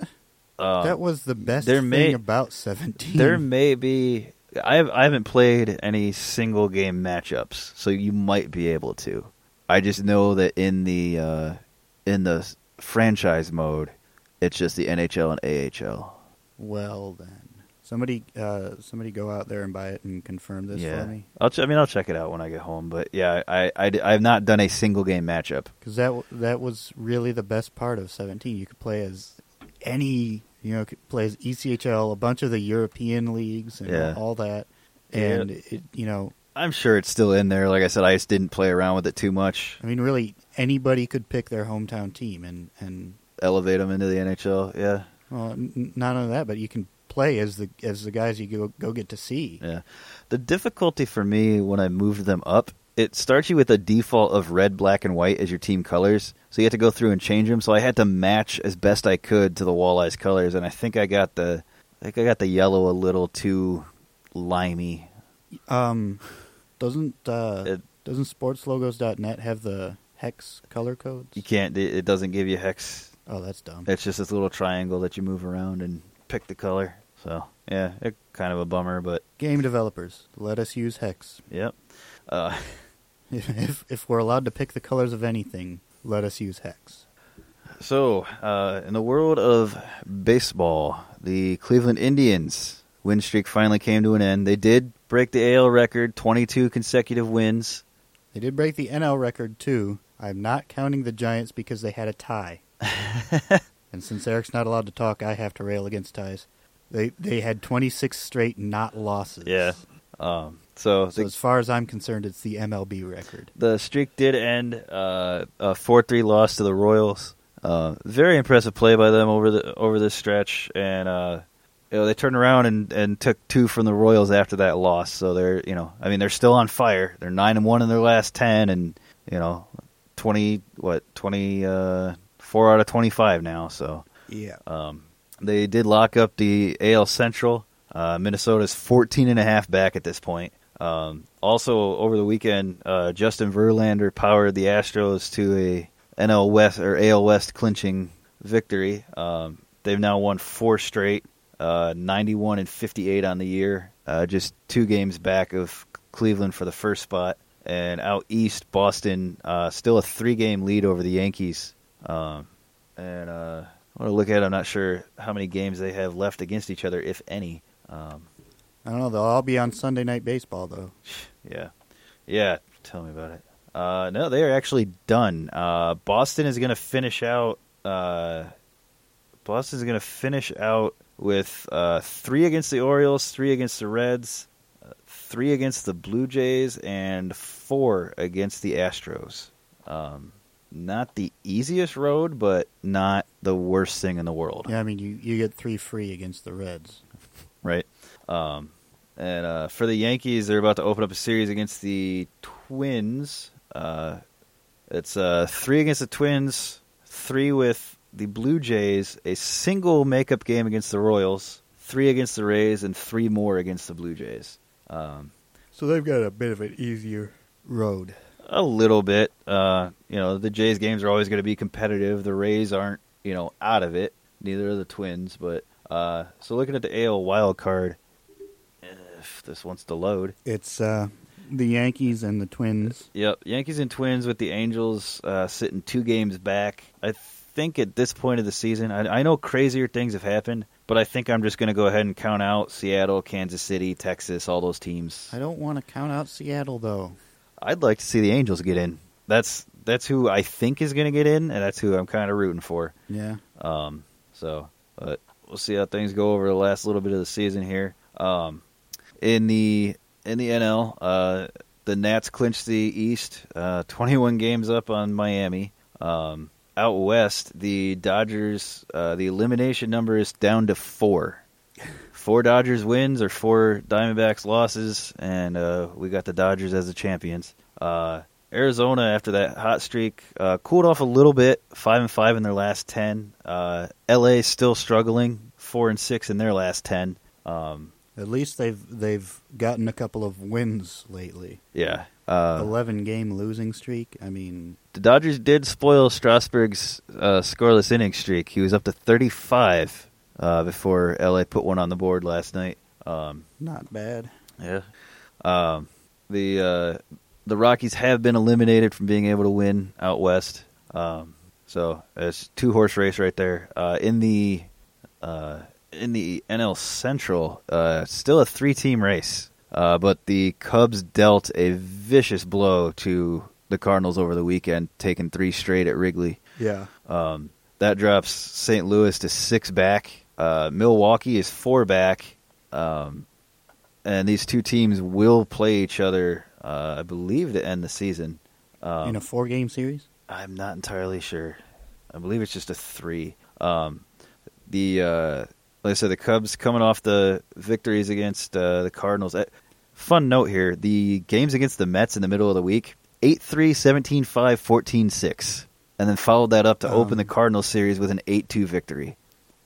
Um, 0.60 0.86
that 0.86 1.00
was 1.00 1.24
the 1.24 1.36
best 1.36 1.66
there 1.66 1.80
thing 1.82 1.90
may- 1.90 2.14
about 2.14 2.54
seventeen. 2.54 3.18
there 3.18 3.38
may 3.40 3.76
be. 3.76 4.30
I 4.64 4.76
have, 4.76 4.90
I 4.92 5.04
haven't 5.04 5.24
played 5.24 5.80
any 5.82 6.12
single 6.12 6.70
game 6.70 7.04
matchups, 7.04 7.76
so 7.76 7.90
you 7.90 8.12
might 8.12 8.52
be 8.52 8.68
able 8.68 8.94
to. 8.96 9.26
I 9.68 9.82
just 9.82 10.04
know 10.04 10.36
that 10.36 10.54
in 10.56 10.84
the 10.84 11.20
uh, 11.20 11.54
in 12.06 12.24
the 12.24 12.48
franchise 12.80 13.52
mode, 13.52 13.90
it's 14.42 14.56
just 14.58 14.76
the 14.76 14.86
NHL 14.88 15.32
and 15.42 15.82
AHL. 15.84 16.20
well 16.60 17.14
then, 17.14 17.43
somebody 17.94 18.24
uh, 18.36 18.72
somebody 18.80 19.12
go 19.12 19.30
out 19.30 19.48
there 19.48 19.62
and 19.62 19.72
buy 19.72 19.90
it 19.90 20.04
and 20.04 20.26
confirm 20.26 20.66
this 20.66 20.82
yeah, 20.82 21.04
for 21.04 21.10
me 21.12 21.26
I'll. 21.40 21.52
Ch- 21.52 21.60
I 21.60 21.68
mean, 21.68 21.78
I'll 21.78 21.86
check 21.86 22.10
it 22.10 22.16
out 22.16 22.32
when 22.32 22.42
I 22.42 22.50
get 22.50 22.62
home. 22.62 22.90
But 22.90 23.10
yeah, 23.14 23.44
I, 23.48 23.72
I, 23.76 23.92
I 24.04 24.12
have 24.14 24.22
not 24.22 24.46
done 24.46 24.60
a 24.60 24.68
single 24.68 25.04
game 25.04 25.26
matchup. 25.26 25.68
because 25.80 25.96
that 25.98 26.08
w- 26.08 26.24
that 26.32 26.60
was 26.60 26.92
really 26.96 27.32
the 27.32 27.44
best 27.44 27.76
part 27.76 28.00
of 28.00 28.10
seventeen. 28.10 28.58
You 28.58 28.66
could 28.66 28.80
play 28.80 29.04
as 29.04 29.36
any 29.84 30.42
you 30.64 30.74
know 30.74 30.86
could 30.86 31.08
play 31.10 31.26
as 31.26 31.38
ECHL, 31.38 32.12
a 32.12 32.16
bunch 32.16 32.42
of 32.42 32.50
the 32.52 32.60
European 32.60 33.34
leagues 33.34 33.80
and 33.82 33.90
Yeah. 33.92 34.16
all 34.18 34.34
that, 34.36 34.66
Yeah. 35.12 35.20
and 35.22 35.52
it 35.52 35.84
you 35.94 36.06
know 36.08 36.32
I'm 36.56 36.72
sure 36.72 36.98
it's 36.98 37.10
still 37.10 37.32
in 37.34 37.50
there. 37.50 37.70
Like 37.70 37.84
I 37.84 37.88
said, 37.88 38.04
I 38.04 38.14
just 38.16 38.30
didn't 38.30 38.50
play 38.50 38.70
around 38.70 38.96
with 38.96 39.08
it 39.08 39.16
too 39.16 39.32
much. 39.32 39.78
I 39.84 39.88
mean 39.88 40.00
really 40.02 40.36
anybody 40.58 41.06
could 41.08 41.30
pick 41.30 41.50
their 41.50 41.66
hometown 41.66 42.12
team 42.14 42.44
and 42.44 42.70
and 42.80 43.16
Elevate 43.42 43.80
them 43.80 43.92
into 43.92 44.06
the 44.08 44.16
NHL. 44.16 44.76
Yeah, 44.76 45.04
well 45.30 45.52
n- 45.52 45.92
not 45.96 46.16
only 46.16 46.30
that 46.30 46.48
but 46.48 46.58
you 46.58 46.68
can 46.68 46.88
play 47.14 47.40
as 47.40 47.58
the 47.58 47.70
as 47.84 48.04
the 48.04 48.12
guys 48.12 48.40
you 48.40 48.48
go 48.48 48.74
go 48.80 48.92
get 48.92 49.10
to 49.10 49.18
see. 49.18 49.60
Yeah. 49.62 49.82
The 50.30 50.38
difficulty 50.38 51.06
for 51.06 51.24
me 51.24 51.62
when 51.62 51.80
I 51.80 51.88
moved 51.90 52.26
them 52.26 52.42
up, 52.46 52.72
it 52.98 53.16
starts 53.16 53.50
you 53.50 53.56
with 53.56 53.70
a 53.70 53.78
default 53.78 54.32
of 54.32 54.52
red, 54.52 54.76
black, 54.78 55.06
and 55.06 55.16
white 55.16 55.40
as 55.40 55.50
your 55.52 55.60
team 55.60 55.84
colors. 55.84 56.34
So 56.50 56.62
you 56.62 56.66
have 56.66 56.72
to 56.72 56.78
go 56.78 56.92
through 56.92 57.12
and 57.12 57.22
change 57.22 57.50
them. 57.50 57.62
So 57.62 57.74
I 57.74 57.80
had 57.80 57.96
to 57.98 58.06
match 58.06 58.60
as 58.62 58.76
best 58.76 59.06
I 59.08 59.18
could 59.18 59.58
to 59.58 59.66
the 59.66 59.72
Walleye's 59.72 60.16
colors, 60.16 60.56
and 60.56 60.66
I 60.66 60.70
think 60.70 60.98
I 60.98 61.06
got 61.08 61.36
the, 61.36 61.64
I 62.02 62.06
think 62.06 62.18
I 62.20 62.24
got 62.24 62.40
the 62.40 62.48
yellow 62.48 62.90
a 62.90 62.94
little 62.94 63.28
too 63.28 63.86
limey. 64.34 65.10
Um, 65.68 66.20
doesn't 66.80 67.16
uh, 67.28 67.64
It- 67.68 67.82
doesn't 68.04 68.26
sportslogos.net 68.26 69.40
have 69.40 69.62
the 69.62 69.98
hex 70.16 70.62
color 70.70 70.96
codes? 70.96 71.30
You 71.36 71.44
can't. 71.44 71.78
It 71.78 71.96
it 71.96 72.06
doesn't 72.06 72.32
give 72.32 72.48
you 72.48 72.58
hex. 72.58 73.12
Oh, 73.28 73.40
that's 73.42 73.62
dumb. 73.62 73.86
It's 73.88 74.04
just 74.04 74.18
this 74.18 74.32
little 74.32 74.50
triangle 74.50 75.00
that 75.02 75.16
you 75.16 75.24
move 75.24 75.46
around 75.46 75.82
and 75.82 76.02
pick 76.28 76.48
the 76.48 76.56
color. 76.56 76.96
So 77.24 77.46
yeah, 77.72 77.94
it 78.02 78.16
kind 78.34 78.52
of 78.52 78.60
a 78.60 78.66
bummer, 78.66 79.00
but 79.00 79.24
Game 79.38 79.62
developers, 79.62 80.28
let 80.36 80.60
us 80.60 80.76
use 80.76 80.98
hex. 80.98 81.42
yep. 81.50 81.74
Uh, 82.28 82.58
if 83.32 83.86
if 83.90 84.10
we're 84.10 84.18
allowed 84.18 84.46
to 84.46 84.52
pick 84.52 84.74
the 84.74 84.82
colors 84.82 85.14
of 85.14 85.24
anything, 85.24 85.80
let 86.04 86.24
us 86.24 86.42
use 86.42 86.60
hex. 86.60 87.06
So, 87.80 88.26
uh, 88.42 88.82
in 88.86 88.94
the 88.94 89.02
world 89.02 89.40
of 89.40 89.78
baseball, 90.24 91.04
the 91.22 91.58
Cleveland 91.58 92.00
Indians 92.00 92.84
win 93.04 93.22
streak 93.22 93.48
finally 93.48 93.80
came 93.80 94.04
to 94.04 94.16
an 94.16 94.22
end. 94.22 94.46
They 94.46 94.56
did 94.56 94.94
break 95.08 95.32
the 95.32 95.56
AL 95.56 95.70
record, 95.70 96.16
22 96.16 96.70
consecutive 96.70 97.30
wins. 97.30 97.84
They 98.34 98.40
did 98.40 98.56
break 98.56 98.76
the 98.76 98.88
NL 98.88 99.20
record 99.20 99.60
too. 99.60 100.00
I'm 100.20 100.42
not 100.42 100.68
counting 100.68 101.04
the 101.04 101.12
Giants 101.12 101.52
because 101.52 101.82
they 101.82 101.92
had 101.92 102.08
a 102.08 102.14
tie. 102.14 102.62
and 103.92 104.04
since 104.04 104.28
Eric's 104.28 104.54
not 104.54 104.68
allowed 104.68 104.86
to 104.86 104.92
talk, 104.92 105.22
I 105.22 105.34
have 105.34 105.54
to 105.56 105.64
rail 105.64 105.86
against 105.86 106.16
ties. 106.16 106.48
They 106.94 107.10
they 107.20 107.42
had 107.42 107.62
26 107.62 108.18
straight 108.18 108.58
not 108.58 108.96
losses. 108.98 109.44
Yeah. 109.48 109.74
Um, 110.20 110.60
so, 110.76 111.10
So 111.10 111.22
the, 111.22 111.26
as 111.26 111.36
far 111.36 111.60
as 111.60 111.70
I'm 111.70 111.86
concerned, 111.86 112.26
it's 112.26 112.40
the 112.42 112.56
MLB 112.56 113.04
record. 113.10 113.52
the 113.58 113.78
streak 113.78 114.16
did 114.16 114.36
end 114.36 114.76
uh, 114.90 115.46
a 115.60 115.74
4-3 115.74 116.24
loss 116.24 116.56
to 116.58 116.64
the 116.64 116.74
Royals. 116.74 117.36
Uh, 117.64 117.96
very 118.06 118.38
impressive 118.38 118.74
play 118.74 118.96
by 118.96 119.10
them 119.12 119.28
over 119.28 119.50
the 119.52 119.74
over 119.76 119.98
this 120.00 120.14
stretch, 120.14 120.70
and 120.76 121.08
uh, 121.10 121.40
you 121.92 121.98
know, 121.98 122.06
they 122.06 122.14
turned 122.14 122.36
around 122.36 122.66
and, 122.68 122.92
and 122.94 123.20
took 123.20 123.38
two 123.48 123.68
from 123.68 123.86
the 123.86 123.94
Royals 123.94 124.32
after 124.32 124.58
that 124.58 124.78
loss. 124.78 125.12
So 125.12 125.34
they're, 125.34 125.62
you 125.66 125.74
know, 125.76 125.94
I 126.02 126.10
mean, 126.10 126.20
they're 126.20 126.30
still 126.30 126.54
on 126.54 126.68
fire. 126.68 127.16
They're 127.20 127.30
nine 127.32 127.56
and 127.58 127.66
one 127.66 127.82
in 127.82 127.88
their 127.90 128.00
last 128.02 128.34
ten, 128.36 128.70
and 128.70 129.00
you 129.32 129.40
know, 129.40 129.66
twenty 130.18 130.62
what 130.78 131.04
twenty 131.16 131.66
uh, 131.66 132.16
four 132.40 132.74
out 132.74 132.80
of 132.82 132.86
twenty 132.86 133.10
five 133.10 133.42
now. 133.44 133.70
So 133.70 134.04
Yeah. 134.28 134.58
um, 134.68 135.04
they 135.44 135.68
did 135.68 135.86
lock 135.86 136.18
up 136.18 136.36
the 136.38 136.78
AL 136.80 137.06
Central. 137.06 137.66
Uh, 137.94 138.18
Minnesota's 138.18 138.74
14 138.74 139.28
and 139.28 139.40
a 139.40 139.44
half 139.44 139.70
back 139.70 139.96
at 139.96 140.04
this 140.04 140.20
point. 140.20 140.54
Um, 140.80 141.26
also, 141.42 141.96
over 141.98 142.18
the 142.18 142.26
weekend, 142.26 142.82
uh, 142.86 143.14
Justin 143.14 143.54
Verlander 143.54 144.14
powered 144.14 144.56
the 144.56 144.66
Astros 144.66 145.32
to 145.34 145.58
a 145.58 145.90
NL 146.22 146.50
West 146.50 146.80
or 146.80 146.98
AL 146.98 147.24
West 147.24 147.54
clinching 147.54 148.12
victory. 148.42 149.06
Um, 149.16 149.60
they've 149.84 150.00
now 150.00 150.18
won 150.18 150.38
four 150.40 150.78
straight, 150.78 151.26
uh, 151.60 151.94
91 151.96 152.60
and 152.60 152.68
58 152.68 153.24
on 153.24 153.38
the 153.38 153.46
year, 153.46 153.92
uh, 154.08 154.26
just 154.26 154.54
two 154.68 154.86
games 154.86 155.18
back 155.20 155.54
of 155.54 155.86
Cleveland 156.12 156.56
for 156.56 156.66
the 156.66 156.72
first 156.72 157.04
spot. 157.04 157.38
And 157.66 158.02
out 158.02 158.26
east, 158.28 158.70
Boston 158.72 159.38
uh, 159.44 159.70
still 159.70 159.98
a 159.98 160.02
three-game 160.02 160.64
lead 160.64 160.84
over 160.84 161.02
the 161.02 161.12
Yankees. 161.12 161.74
Um, 162.06 162.48
and 162.98 163.30
uh, 163.30 163.64
I 163.98 164.04
want 164.04 164.12
to 164.12 164.16
look 164.16 164.30
at. 164.30 164.42
it, 164.42 164.46
I'm 164.46 164.52
not 164.52 164.66
sure 164.66 165.06
how 165.18 165.34
many 165.34 165.48
games 165.48 165.80
they 165.80 165.94
have 165.94 166.16
left 166.16 166.42
against 166.42 166.70
each 166.70 166.84
other, 166.84 167.00
if 167.00 167.22
any. 167.28 167.62
Um, 167.90 168.28
I 168.86 168.90
don't 168.90 169.00
know. 169.00 169.10
They'll 169.10 169.22
all 169.22 169.42
be 169.42 169.58
on 169.58 169.72
Sunday 169.72 170.04
Night 170.04 170.26
Baseball, 170.26 170.68
though. 170.68 170.92
yeah, 171.50 171.70
yeah. 172.26 172.58
Tell 172.84 173.04
me 173.04 173.12
about 173.12 173.32
it. 173.32 173.44
Uh, 173.76 174.10
no, 174.12 174.30
they 174.30 174.44
are 174.44 174.52
actually 174.52 174.86
done. 175.08 175.50
Uh, 175.52 175.96
Boston 175.96 176.46
is 176.46 176.58
going 176.60 176.70
to 176.70 176.76
finish 176.76 177.24
out. 177.24 177.60
Uh, 177.84 178.46
Boston 179.44 179.78
is 179.78 179.84
going 179.84 179.96
to 179.96 180.06
finish 180.06 180.52
out 180.58 180.96
with 181.18 181.68
uh, 181.72 182.00
three 182.02 182.46
against 182.46 182.72
the 182.72 182.82
Orioles, 182.82 183.32
three 183.32 183.52
against 183.52 183.80
the 183.80 183.88
Reds, 183.88 184.48
uh, 184.84 184.92
three 185.08 185.54
against 185.54 185.86
the 185.86 185.94
Blue 185.94 186.28
Jays, 186.28 186.78
and 186.78 187.36
four 187.36 188.14
against 188.18 188.62
the 188.62 188.74
Astros. 188.74 189.50
Um, 189.88 190.34
not 190.76 191.14
the 191.16 191.32
easiest 191.44 191.96
road, 191.96 192.40
but 192.40 192.68
not 192.82 193.26
the 193.42 193.56
worst 193.56 194.02
thing 194.02 194.18
in 194.18 194.26
the 194.26 194.34
world. 194.34 194.66
Yeah, 194.70 194.80
I 194.80 194.84
mean, 194.84 194.98
you, 195.00 195.18
you 195.22 195.38
get 195.38 195.54
three 195.54 195.78
free 195.78 196.12
against 196.14 196.44
the 196.46 196.54
Reds. 196.54 197.04
right? 197.62 197.86
Um, 198.28 198.72
and 199.16 199.46
uh, 199.46 199.68
for 199.68 199.86
the 199.86 199.94
Yankees, 199.96 200.48
they're 200.48 200.58
about 200.58 200.78
to 200.78 200.84
open 200.84 201.04
up 201.04 201.12
a 201.12 201.16
series 201.16 201.50
against 201.50 201.82
the 201.82 202.28
Twins. 202.42 203.52
Uh, 203.76 204.18
it's 204.90 205.16
uh, 205.16 205.46
three 205.50 205.80
against 205.82 206.00
the 206.00 206.08
Twins, 206.08 206.82
three 207.06 207.52
with 207.52 207.98
the 208.12 208.26
Blue 208.26 208.60
Jays, 208.60 209.18
a 209.26 209.36
single 209.36 210.06
makeup 210.06 210.44
game 210.44 210.66
against 210.68 210.92
the 210.92 211.00
Royals, 211.00 211.62
three 211.78 212.10
against 212.10 212.36
the 212.36 212.46
Rays, 212.46 212.84
and 212.84 212.96
three 212.98 213.30
more 213.30 213.58
against 213.58 213.88
the 213.88 213.94
Blue 213.94 214.16
Jays. 214.16 214.58
Um, 214.90 215.32
So 215.72 215.86
they've 215.88 216.04
got 216.04 216.24
a 216.24 216.32
bit 216.32 216.52
of 216.52 216.62
an 216.62 216.76
easier 216.78 217.32
road. 217.66 218.16
A 218.48 218.62
little 218.62 219.04
bit. 219.04 219.32
Uh, 219.48 219.90
you 220.10 220.18
know, 220.18 220.38
the 220.38 220.50
Jays 220.50 220.78
games 220.80 221.04
are 221.04 221.10
always 221.10 221.30
going 221.30 221.38
to 221.38 221.44
be 221.44 221.56
competitive. 221.56 222.24
The 222.24 222.34
Rays 222.34 222.74
aren't, 222.74 223.02
you 223.24 223.34
know, 223.34 223.54
out 223.62 223.84
of 223.84 223.96
it. 223.96 224.14
Neither 224.42 224.70
are 224.70 224.76
the 224.76 224.86
Twins. 224.86 225.38
But 225.38 225.64
uh, 225.90 226.26
so 226.40 226.56
looking 226.56 226.76
at 226.76 226.82
the 226.82 227.06
AL 227.06 227.24
wild 227.24 227.58
card, 227.58 227.96
if 229.20 229.44
this 229.44 229.64
wants 229.64 229.86
to 229.86 229.96
load, 229.96 230.34
It's 230.46 230.82
uh, 230.82 231.08
the 231.50 231.66
Yankees 231.66 232.24
and 232.24 232.42
the 232.42 232.46
Twins. 232.46 233.10
Yep, 233.14 233.40
Yankees 233.46 233.80
and 233.80 233.90
Twins 233.90 234.28
with 234.28 234.38
the 234.38 234.52
Angels 234.52 235.22
uh, 235.24 235.48
sitting 235.48 235.82
two 235.82 236.04
games 236.04 236.38
back. 236.38 236.84
I 237.02 237.14
think 237.14 237.80
at 237.80 237.96
this 237.96 238.14
point 238.14 238.40
of 238.40 238.46
the 238.46 238.52
season, 238.52 238.92
I, 238.92 239.20
I 239.20 239.24
know 239.24 239.38
crazier 239.38 239.88
things 239.88 240.14
have 240.14 240.24
happened, 240.24 240.66
but 240.88 240.98
I 240.98 241.04
think 241.04 241.30
I'm 241.30 241.44
just 241.44 241.58
going 241.58 241.68
to 241.68 241.74
go 241.74 241.86
ahead 241.88 242.02
and 242.02 242.16
count 242.16 242.42
out 242.42 242.72
Seattle, 242.72 243.22
Kansas 243.22 243.62
City, 243.62 243.96
Texas, 243.96 244.50
all 244.50 244.60
those 244.60 244.80
teams. 244.80 245.30
I 245.32 245.40
don't 245.40 245.60
want 245.60 245.78
to 245.78 245.84
count 245.94 246.12
out 246.12 246.28
Seattle, 246.28 246.80
though. 246.80 247.14
I'd 247.64 247.82
like 247.82 248.00
to 248.00 248.06
see 248.06 248.22
the 248.22 248.32
Angels 248.32 248.62
get 248.62 248.78
in. 248.78 249.00
That's 249.28 249.66
that's 249.86 250.06
who 250.06 250.30
I 250.30 250.42
think 250.42 250.82
is 250.82 250.94
going 250.94 251.06
to 251.06 251.12
get 251.12 251.28
in, 251.28 251.52
and 251.52 251.64
that's 251.64 251.80
who 251.80 251.96
I'm 251.96 252.06
kind 252.06 252.30
of 252.30 252.38
rooting 252.38 252.62
for. 252.62 252.94
Yeah. 253.10 253.38
Um, 253.60 254.04
so, 254.34 254.70
but 254.96 255.20
we'll 255.48 255.58
see 255.58 255.76
how 255.76 255.86
things 255.86 256.14
go 256.14 256.34
over 256.34 256.48
the 256.48 256.56
last 256.56 256.86
little 256.86 257.02
bit 257.02 257.14
of 257.14 257.20
the 257.20 257.26
season 257.26 257.64
here. 257.64 257.96
Um, 258.18 258.62
in 259.22 259.48
the 259.48 259.96
in 260.26 260.38
the 260.38 260.50
NL, 260.50 260.98
uh, 261.02 261.48
the 261.86 261.96
Nats 261.96 262.30
clinched 262.30 262.66
the 262.66 262.76
East, 262.76 263.46
uh, 263.56 263.84
21 263.88 264.38
games 264.38 264.70
up 264.70 264.90
on 264.90 265.14
Miami. 265.14 265.74
Um, 266.00 266.50
out 266.76 266.94
west, 266.94 267.58
the 267.58 267.96
Dodgers, 267.96 268.86
uh, 268.94 269.16
the 269.16 269.28
elimination 269.28 269.90
number 269.90 270.18
is 270.18 270.34
down 270.34 270.68
to 270.68 270.76
four. 270.76 271.42
Four 272.24 272.42
Dodgers 272.42 272.86
wins 272.86 273.22
or 273.22 273.28
four 273.28 273.82
Diamondbacks 273.86 274.46
losses, 274.46 275.12
and 275.20 275.58
uh, 275.58 275.90
we 275.94 276.08
got 276.08 276.24
the 276.24 276.32
Dodgers 276.32 276.74
as 276.74 276.88
the 276.88 276.94
champions. 276.94 277.54
Uh, 277.82 278.22
Arizona, 278.54 279.02
after 279.14 279.34
that 279.34 279.58
hot 279.58 279.82
streak, 279.82 280.24
uh, 280.40 280.58
cooled 280.60 280.86
off 280.86 281.02
a 281.02 281.04
little 281.04 281.34
bit, 281.34 281.62
five 281.74 282.00
and 282.00 282.10
five 282.10 282.38
in 282.38 282.44
their 282.44 282.54
last 282.54 282.88
ten. 282.88 283.34
Uh, 283.44 283.88
LA 284.08 284.40
still 284.40 284.74
struggling, 284.74 285.52
four 285.58 285.90
and 285.90 286.00
six 286.00 286.30
in 286.30 286.38
their 286.38 286.54
last 286.54 286.86
ten. 286.86 287.18
Um, 287.46 287.92
At 288.18 288.30
least 288.30 288.58
they've 288.58 288.80
they've 288.90 289.42
gotten 289.58 289.90
a 289.90 289.94
couple 289.94 290.24
of 290.24 290.42
wins 290.42 291.04
lately. 291.10 291.60
yeah, 291.74 292.06
uh, 292.26 292.60
Eleven 292.62 293.04
game 293.04 293.34
losing 293.34 293.74
streak. 293.74 294.16
I 294.22 294.30
mean, 294.30 294.78
the 294.94 295.02
Dodgers 295.02 295.40
did 295.40 295.68
spoil 295.68 296.10
Strasburg's 296.10 297.02
uh, 297.14 297.42
scoreless 297.42 297.92
inning 297.92 298.14
streak. 298.14 298.48
He 298.48 298.62
was 298.62 298.74
up 298.74 298.86
to 298.86 298.94
35 298.94 300.10
uh, 300.44 300.64
before 300.66 301.16
LA 301.20 301.46
put 301.46 301.64
one 301.64 301.80
on 301.80 301.88
the 301.88 301.96
board 301.96 302.26
last 302.26 302.54
night. 302.54 302.78
Um, 303.06 303.46
not 303.62 303.92
bad. 303.94 304.30
Yeah. 304.62 304.82
Um, 305.44 305.88
the 306.30 306.62
uh, 306.62 306.98
the 307.48 307.56
Rockies 307.56 307.94
have 307.94 308.22
been 308.22 308.36
eliminated 308.36 308.94
from 308.94 309.06
being 309.06 309.28
able 309.28 309.44
to 309.44 309.50
win 309.50 309.94
out 310.00 310.20
west. 310.20 310.66
Um, 310.94 311.36
so 311.66 312.04
it's 312.18 312.50
two 312.58 312.74
horse 312.74 312.98
race 312.98 313.20
right 313.20 313.36
there. 313.36 313.70
Uh, 313.76 313.98
in 314.02 314.20
the 314.20 314.64
uh, 315.22 315.60
in 315.94 316.12
the 316.12 316.44
NL 316.50 316.76
Central, 316.76 317.62
uh, 317.70 318.04
still 318.04 318.42
a 318.42 318.46
three 318.46 318.74
team 318.74 319.02
race. 319.02 319.50
Uh, 319.72 319.98
but 319.98 320.26
the 320.26 320.52
Cubs 320.60 321.02
dealt 321.02 321.52
a 321.56 321.72
vicious 321.72 322.44
blow 322.44 322.92
to 322.92 323.44
the 323.70 323.78
Cardinals 323.78 324.18
over 324.18 324.36
the 324.36 324.44
weekend, 324.44 324.90
taking 325.00 325.30
three 325.30 325.52
straight 325.52 325.88
at 325.88 325.96
Wrigley. 325.96 326.40
Yeah. 326.60 326.88
Um, 327.08 327.50
that 327.80 327.98
drops 327.98 328.30
St. 328.30 328.86
Louis 328.86 329.18
to 329.20 329.30
six 329.30 329.72
back. 329.72 330.23
Uh, 330.38 330.70
Milwaukee 330.74 331.38
is 331.38 331.50
four 331.50 331.86
back. 331.86 332.38
Um, 332.72 333.26
and 334.06 334.28
these 334.28 334.46
two 334.46 334.62
teams 334.62 335.02
will 335.02 335.46
play 335.46 335.78
each 335.78 336.00
other, 336.00 336.46
uh, 336.64 336.96
I 337.00 337.04
believe, 337.04 337.54
to 337.54 337.66
end 337.66 337.84
the 337.84 337.90
season. 337.90 338.40
Um, 338.82 339.10
In 339.10 339.16
a 339.16 339.22
four 339.22 339.48
game 339.48 339.70
series. 339.70 340.08
I'm 340.28 340.56
not 340.56 340.76
entirely 340.76 341.20
sure. 341.20 341.58
I 342.14 342.20
believe 342.20 342.42
it's 342.42 342.52
just 342.54 342.70
a 342.70 342.74
three. 342.76 343.36
Um, 343.62 344.04
the 344.70 345.02
uh, 345.02 345.38
like 345.84 345.92
I 345.92 345.94
said, 345.94 346.10
the 346.10 346.18
Cubs 346.18 346.56
coming 346.56 346.82
off 346.82 347.02
the 347.04 347.42
victories 347.56 348.10
against 348.10 348.56
uh, 348.58 348.84
the 348.84 348.92
Cardinals. 348.92 349.36
Uh, 349.36 349.46
fun 349.94 350.30
note 350.30 350.46
here: 350.46 350.76
the 350.76 351.20
games 351.28 351.54
against 351.54 351.78
the 351.78 351.86
Mets 351.86 352.16
in 352.16 352.22
the 352.22 352.28
middle 352.28 352.50
of 352.50 352.56
the 352.56 352.62
week 352.64 352.96
8-3, 353.22 353.72
17-5, 353.72 354.26
14-6. 354.26 355.66
and 356.00 356.10
then 356.10 356.16
followed 356.18 356.50
that 356.52 356.66
up 356.66 356.80
to 356.80 356.88
Um. 356.90 356.96
open 356.96 357.18
the 357.18 357.26
Cardinals 357.26 357.66
series 357.68 358.00
with 358.00 358.12
an 358.12 358.20
eight-two 358.28 358.66
victory. 358.68 359.16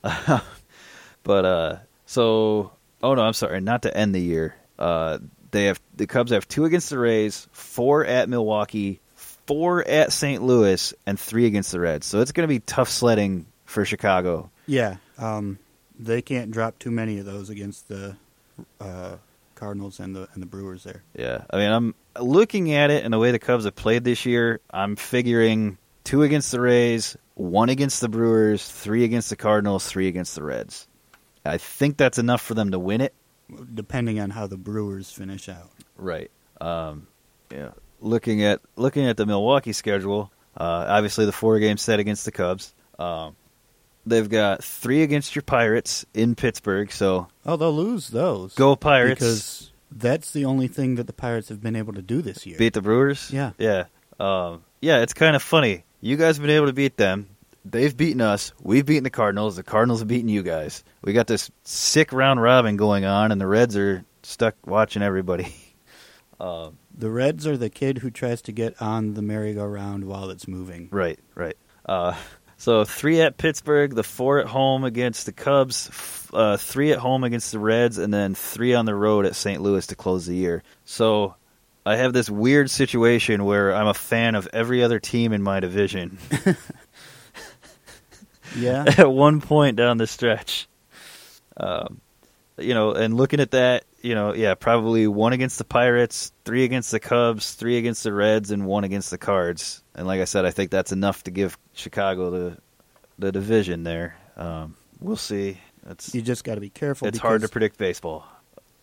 but 1.23 1.45
uh, 1.45 1.77
so 2.05 2.71
oh 3.01 3.13
no, 3.15 3.21
I'm 3.21 3.33
sorry, 3.33 3.61
not 3.61 3.83
to 3.83 3.95
end 3.95 4.13
the 4.13 4.21
year. 4.21 4.55
Uh, 4.77 5.19
they 5.51 5.65
have 5.65 5.79
the 5.95 6.07
Cubs 6.07 6.31
have 6.31 6.47
two 6.47 6.65
against 6.65 6.89
the 6.89 6.99
Rays, 6.99 7.47
four 7.51 8.05
at 8.05 8.29
Milwaukee, 8.29 8.99
four 9.15 9.87
at 9.87 10.11
St. 10.11 10.43
Louis, 10.43 10.93
and 11.05 11.19
three 11.19 11.45
against 11.45 11.71
the 11.71 11.79
Reds. 11.79 12.05
So 12.05 12.21
it's 12.21 12.31
going 12.31 12.47
to 12.47 12.53
be 12.53 12.59
tough 12.59 12.89
sledding 12.89 13.47
for 13.65 13.85
Chicago. 13.85 14.51
Yeah. 14.65 14.97
Um, 15.17 15.57
they 15.99 16.21
can't 16.21 16.51
drop 16.51 16.77
too 16.79 16.91
many 16.91 17.19
of 17.19 17.25
those 17.25 17.49
against 17.49 17.87
the 17.87 18.15
uh, 18.79 19.15
Cardinals 19.55 19.99
and 19.99 20.15
the 20.15 20.27
and 20.33 20.41
the 20.41 20.47
Brewers 20.47 20.83
there. 20.83 21.03
Yeah, 21.15 21.43
I 21.49 21.57
mean, 21.57 21.71
I'm 21.71 21.95
looking 22.19 22.73
at 22.73 22.91
it 22.91 23.03
and 23.03 23.13
the 23.13 23.19
way 23.19 23.31
the 23.31 23.39
Cubs 23.39 23.65
have 23.65 23.75
played 23.75 24.03
this 24.03 24.25
year. 24.25 24.59
I'm 24.71 24.95
figuring 24.95 25.77
two 26.07 26.23
against 26.23 26.51
the 26.51 26.61
Rays, 26.61 27.17
one 27.35 27.67
against 27.69 27.99
the 27.99 28.07
Brewers, 28.07 28.65
three 28.67 29.03
against 29.03 29.29
the 29.29 29.35
Cardinals, 29.35 29.85
three 29.85 30.07
against 30.07 30.35
the 30.35 30.43
Reds. 30.43 30.87
I 31.43 31.57
think 31.57 31.97
that's 31.97 32.17
enough 32.17 32.41
for 32.41 32.53
them 32.53 32.71
to 32.71 32.79
win 32.79 33.01
it. 33.01 33.13
Depending 33.73 34.19
on 34.19 34.29
how 34.29 34.47
the 34.47 34.57
Brewers 34.57 35.11
finish 35.11 35.47
out. 35.49 35.69
Right. 35.97 36.31
Um, 36.59 37.07
yeah. 37.51 37.71
Looking 37.99 38.43
at 38.43 38.61
looking 38.75 39.05
at 39.05 39.17
the 39.17 39.25
Milwaukee 39.25 39.73
schedule, 39.73 40.31
uh, 40.55 40.85
obviously 40.87 41.25
the 41.25 41.31
four 41.31 41.59
game 41.59 41.77
set 41.77 41.99
against 41.99 42.25
the 42.25 42.31
Cubs. 42.31 42.73
Um, 42.99 43.35
they've 44.05 44.29
got 44.29 44.63
three 44.63 45.01
against 45.03 45.35
your 45.35 45.43
Pirates 45.43 46.05
in 46.13 46.35
Pittsburgh. 46.35 46.91
So 46.91 47.27
Oh, 47.45 47.55
they'll 47.57 47.73
lose 47.73 48.09
those. 48.09 48.53
go 48.55 48.75
Pirates! 48.75 49.19
Because 49.19 49.71
that's 49.91 50.31
the 50.31 50.45
only 50.45 50.67
thing 50.67 50.95
that 50.95 51.07
the 51.07 51.13
Pirates 51.13 51.49
have 51.49 51.61
been 51.61 51.75
able 51.75 51.93
to 51.93 52.01
do 52.01 52.21
this 52.21 52.45
year. 52.45 52.57
beat 52.57 52.73
the 52.73 52.81
Brewers. 52.81 53.31
Yeah. 53.31 53.51
yeah, 53.57 53.85
um, 54.19 54.63
yeah. 54.81 55.01
It's 55.01 55.13
kind 55.13 55.35
of 55.35 55.41
funny. 55.41 55.83
You 56.01 56.15
guys 56.17 56.37
have 56.37 56.41
been 56.45 56.55
able 56.55 56.67
to 56.67 56.73
beat 56.73 56.97
them. 56.97 57.27
they've 57.65 57.95
beaten 57.95 58.21
us. 58.21 58.53
We've 58.61 58.85
beaten 58.85 59.03
the 59.03 59.09
Cardinals. 59.09 59.55
The 59.55 59.63
Cardinals 59.63 59.99
have 59.99 60.07
beaten 60.07 60.29
you 60.29 60.43
guys. 60.43 60.83
We 61.03 61.13
got 61.13 61.27
this 61.27 61.49
sick 61.63 62.13
round 62.13 62.41
robin 62.41 62.77
going 62.77 63.03
on, 63.05 63.31
and 63.31 63.41
the 63.41 63.47
Reds 63.47 63.75
are 63.75 64.05
stuck 64.23 64.55
watching 64.65 65.01
everybody. 65.01 65.53
Uh, 66.39 66.69
The 66.95 67.09
Reds 67.09 67.47
are 67.47 67.57
the 67.57 67.71
kid 67.71 67.97
who 67.97 68.11
tries 68.11 68.43
to 68.43 68.51
get 68.51 68.79
on 68.79 69.15
the 69.15 69.23
merry-go-round 69.23 70.05
while 70.05 70.29
it's 70.29 70.47
moving. 70.47 70.87
right, 70.91 71.17
right. 71.33 71.57
Uh, 71.83 72.13
so 72.57 72.85
three 72.85 73.21
at 73.21 73.37
Pittsburgh, 73.37 73.95
the 73.95 74.03
four 74.03 74.37
at 74.39 74.45
home 74.45 74.83
against 74.83 75.25
the 75.25 75.31
Cubs, 75.31 75.89
uh, 76.31 76.57
three 76.57 76.91
at 76.91 76.99
home 76.99 77.23
against 77.23 77.51
the 77.51 77.57
Reds, 77.57 77.97
and 77.97 78.13
then 78.13 78.35
three 78.35 78.75
on 78.75 78.85
the 78.85 78.93
road 78.93 79.25
at 79.25 79.35
St. 79.35 79.63
Louis 79.63 79.87
to 79.87 79.95
close 79.95 80.27
the 80.27 80.35
year. 80.35 80.61
So 80.85 81.33
I 81.87 81.95
have 81.97 82.13
this 82.13 82.29
weird 82.29 82.69
situation 82.69 83.45
where 83.45 83.73
I'm 83.73 83.87
a 83.87 83.93
fan 83.93 84.35
of 84.35 84.47
every 84.53 84.83
other 84.83 84.99
team 84.99 85.33
in 85.33 85.41
my 85.41 85.59
division. 85.59 86.17
Yeah. 88.55 88.85
at 88.97 89.11
one 89.11 89.41
point 89.41 89.77
down 89.77 89.97
the 89.97 90.07
stretch. 90.07 90.67
Um, 91.55 92.01
you 92.57 92.73
know, 92.73 92.93
and 92.93 93.15
looking 93.15 93.39
at 93.39 93.51
that, 93.51 93.85
you 94.01 94.15
know, 94.15 94.33
yeah, 94.33 94.55
probably 94.55 95.07
one 95.07 95.33
against 95.33 95.57
the 95.57 95.63
Pirates, 95.63 96.31
three 96.45 96.63
against 96.63 96.91
the 96.91 96.99
Cubs, 96.99 97.53
three 97.53 97.77
against 97.77 98.03
the 98.03 98.13
Reds, 98.13 98.51
and 98.51 98.65
one 98.65 98.83
against 98.83 99.11
the 99.11 99.17
Cards. 99.17 99.83
And 99.95 100.07
like 100.07 100.21
I 100.21 100.25
said, 100.25 100.45
I 100.45 100.51
think 100.51 100.71
that's 100.71 100.91
enough 100.91 101.23
to 101.23 101.31
give 101.31 101.57
Chicago 101.73 102.29
the 102.29 102.57
the 103.19 103.31
division 103.31 103.83
there. 103.83 104.15
Um, 104.35 104.75
we'll 104.99 105.17
see. 105.17 105.59
It's 105.89 106.13
you 106.13 106.21
just 106.21 106.43
got 106.43 106.55
to 106.55 106.61
be 106.61 106.69
careful. 106.69 107.07
it's 107.07 107.17
hard 107.17 107.41
to 107.41 107.47
predict 107.47 107.77
baseball. 107.77 108.25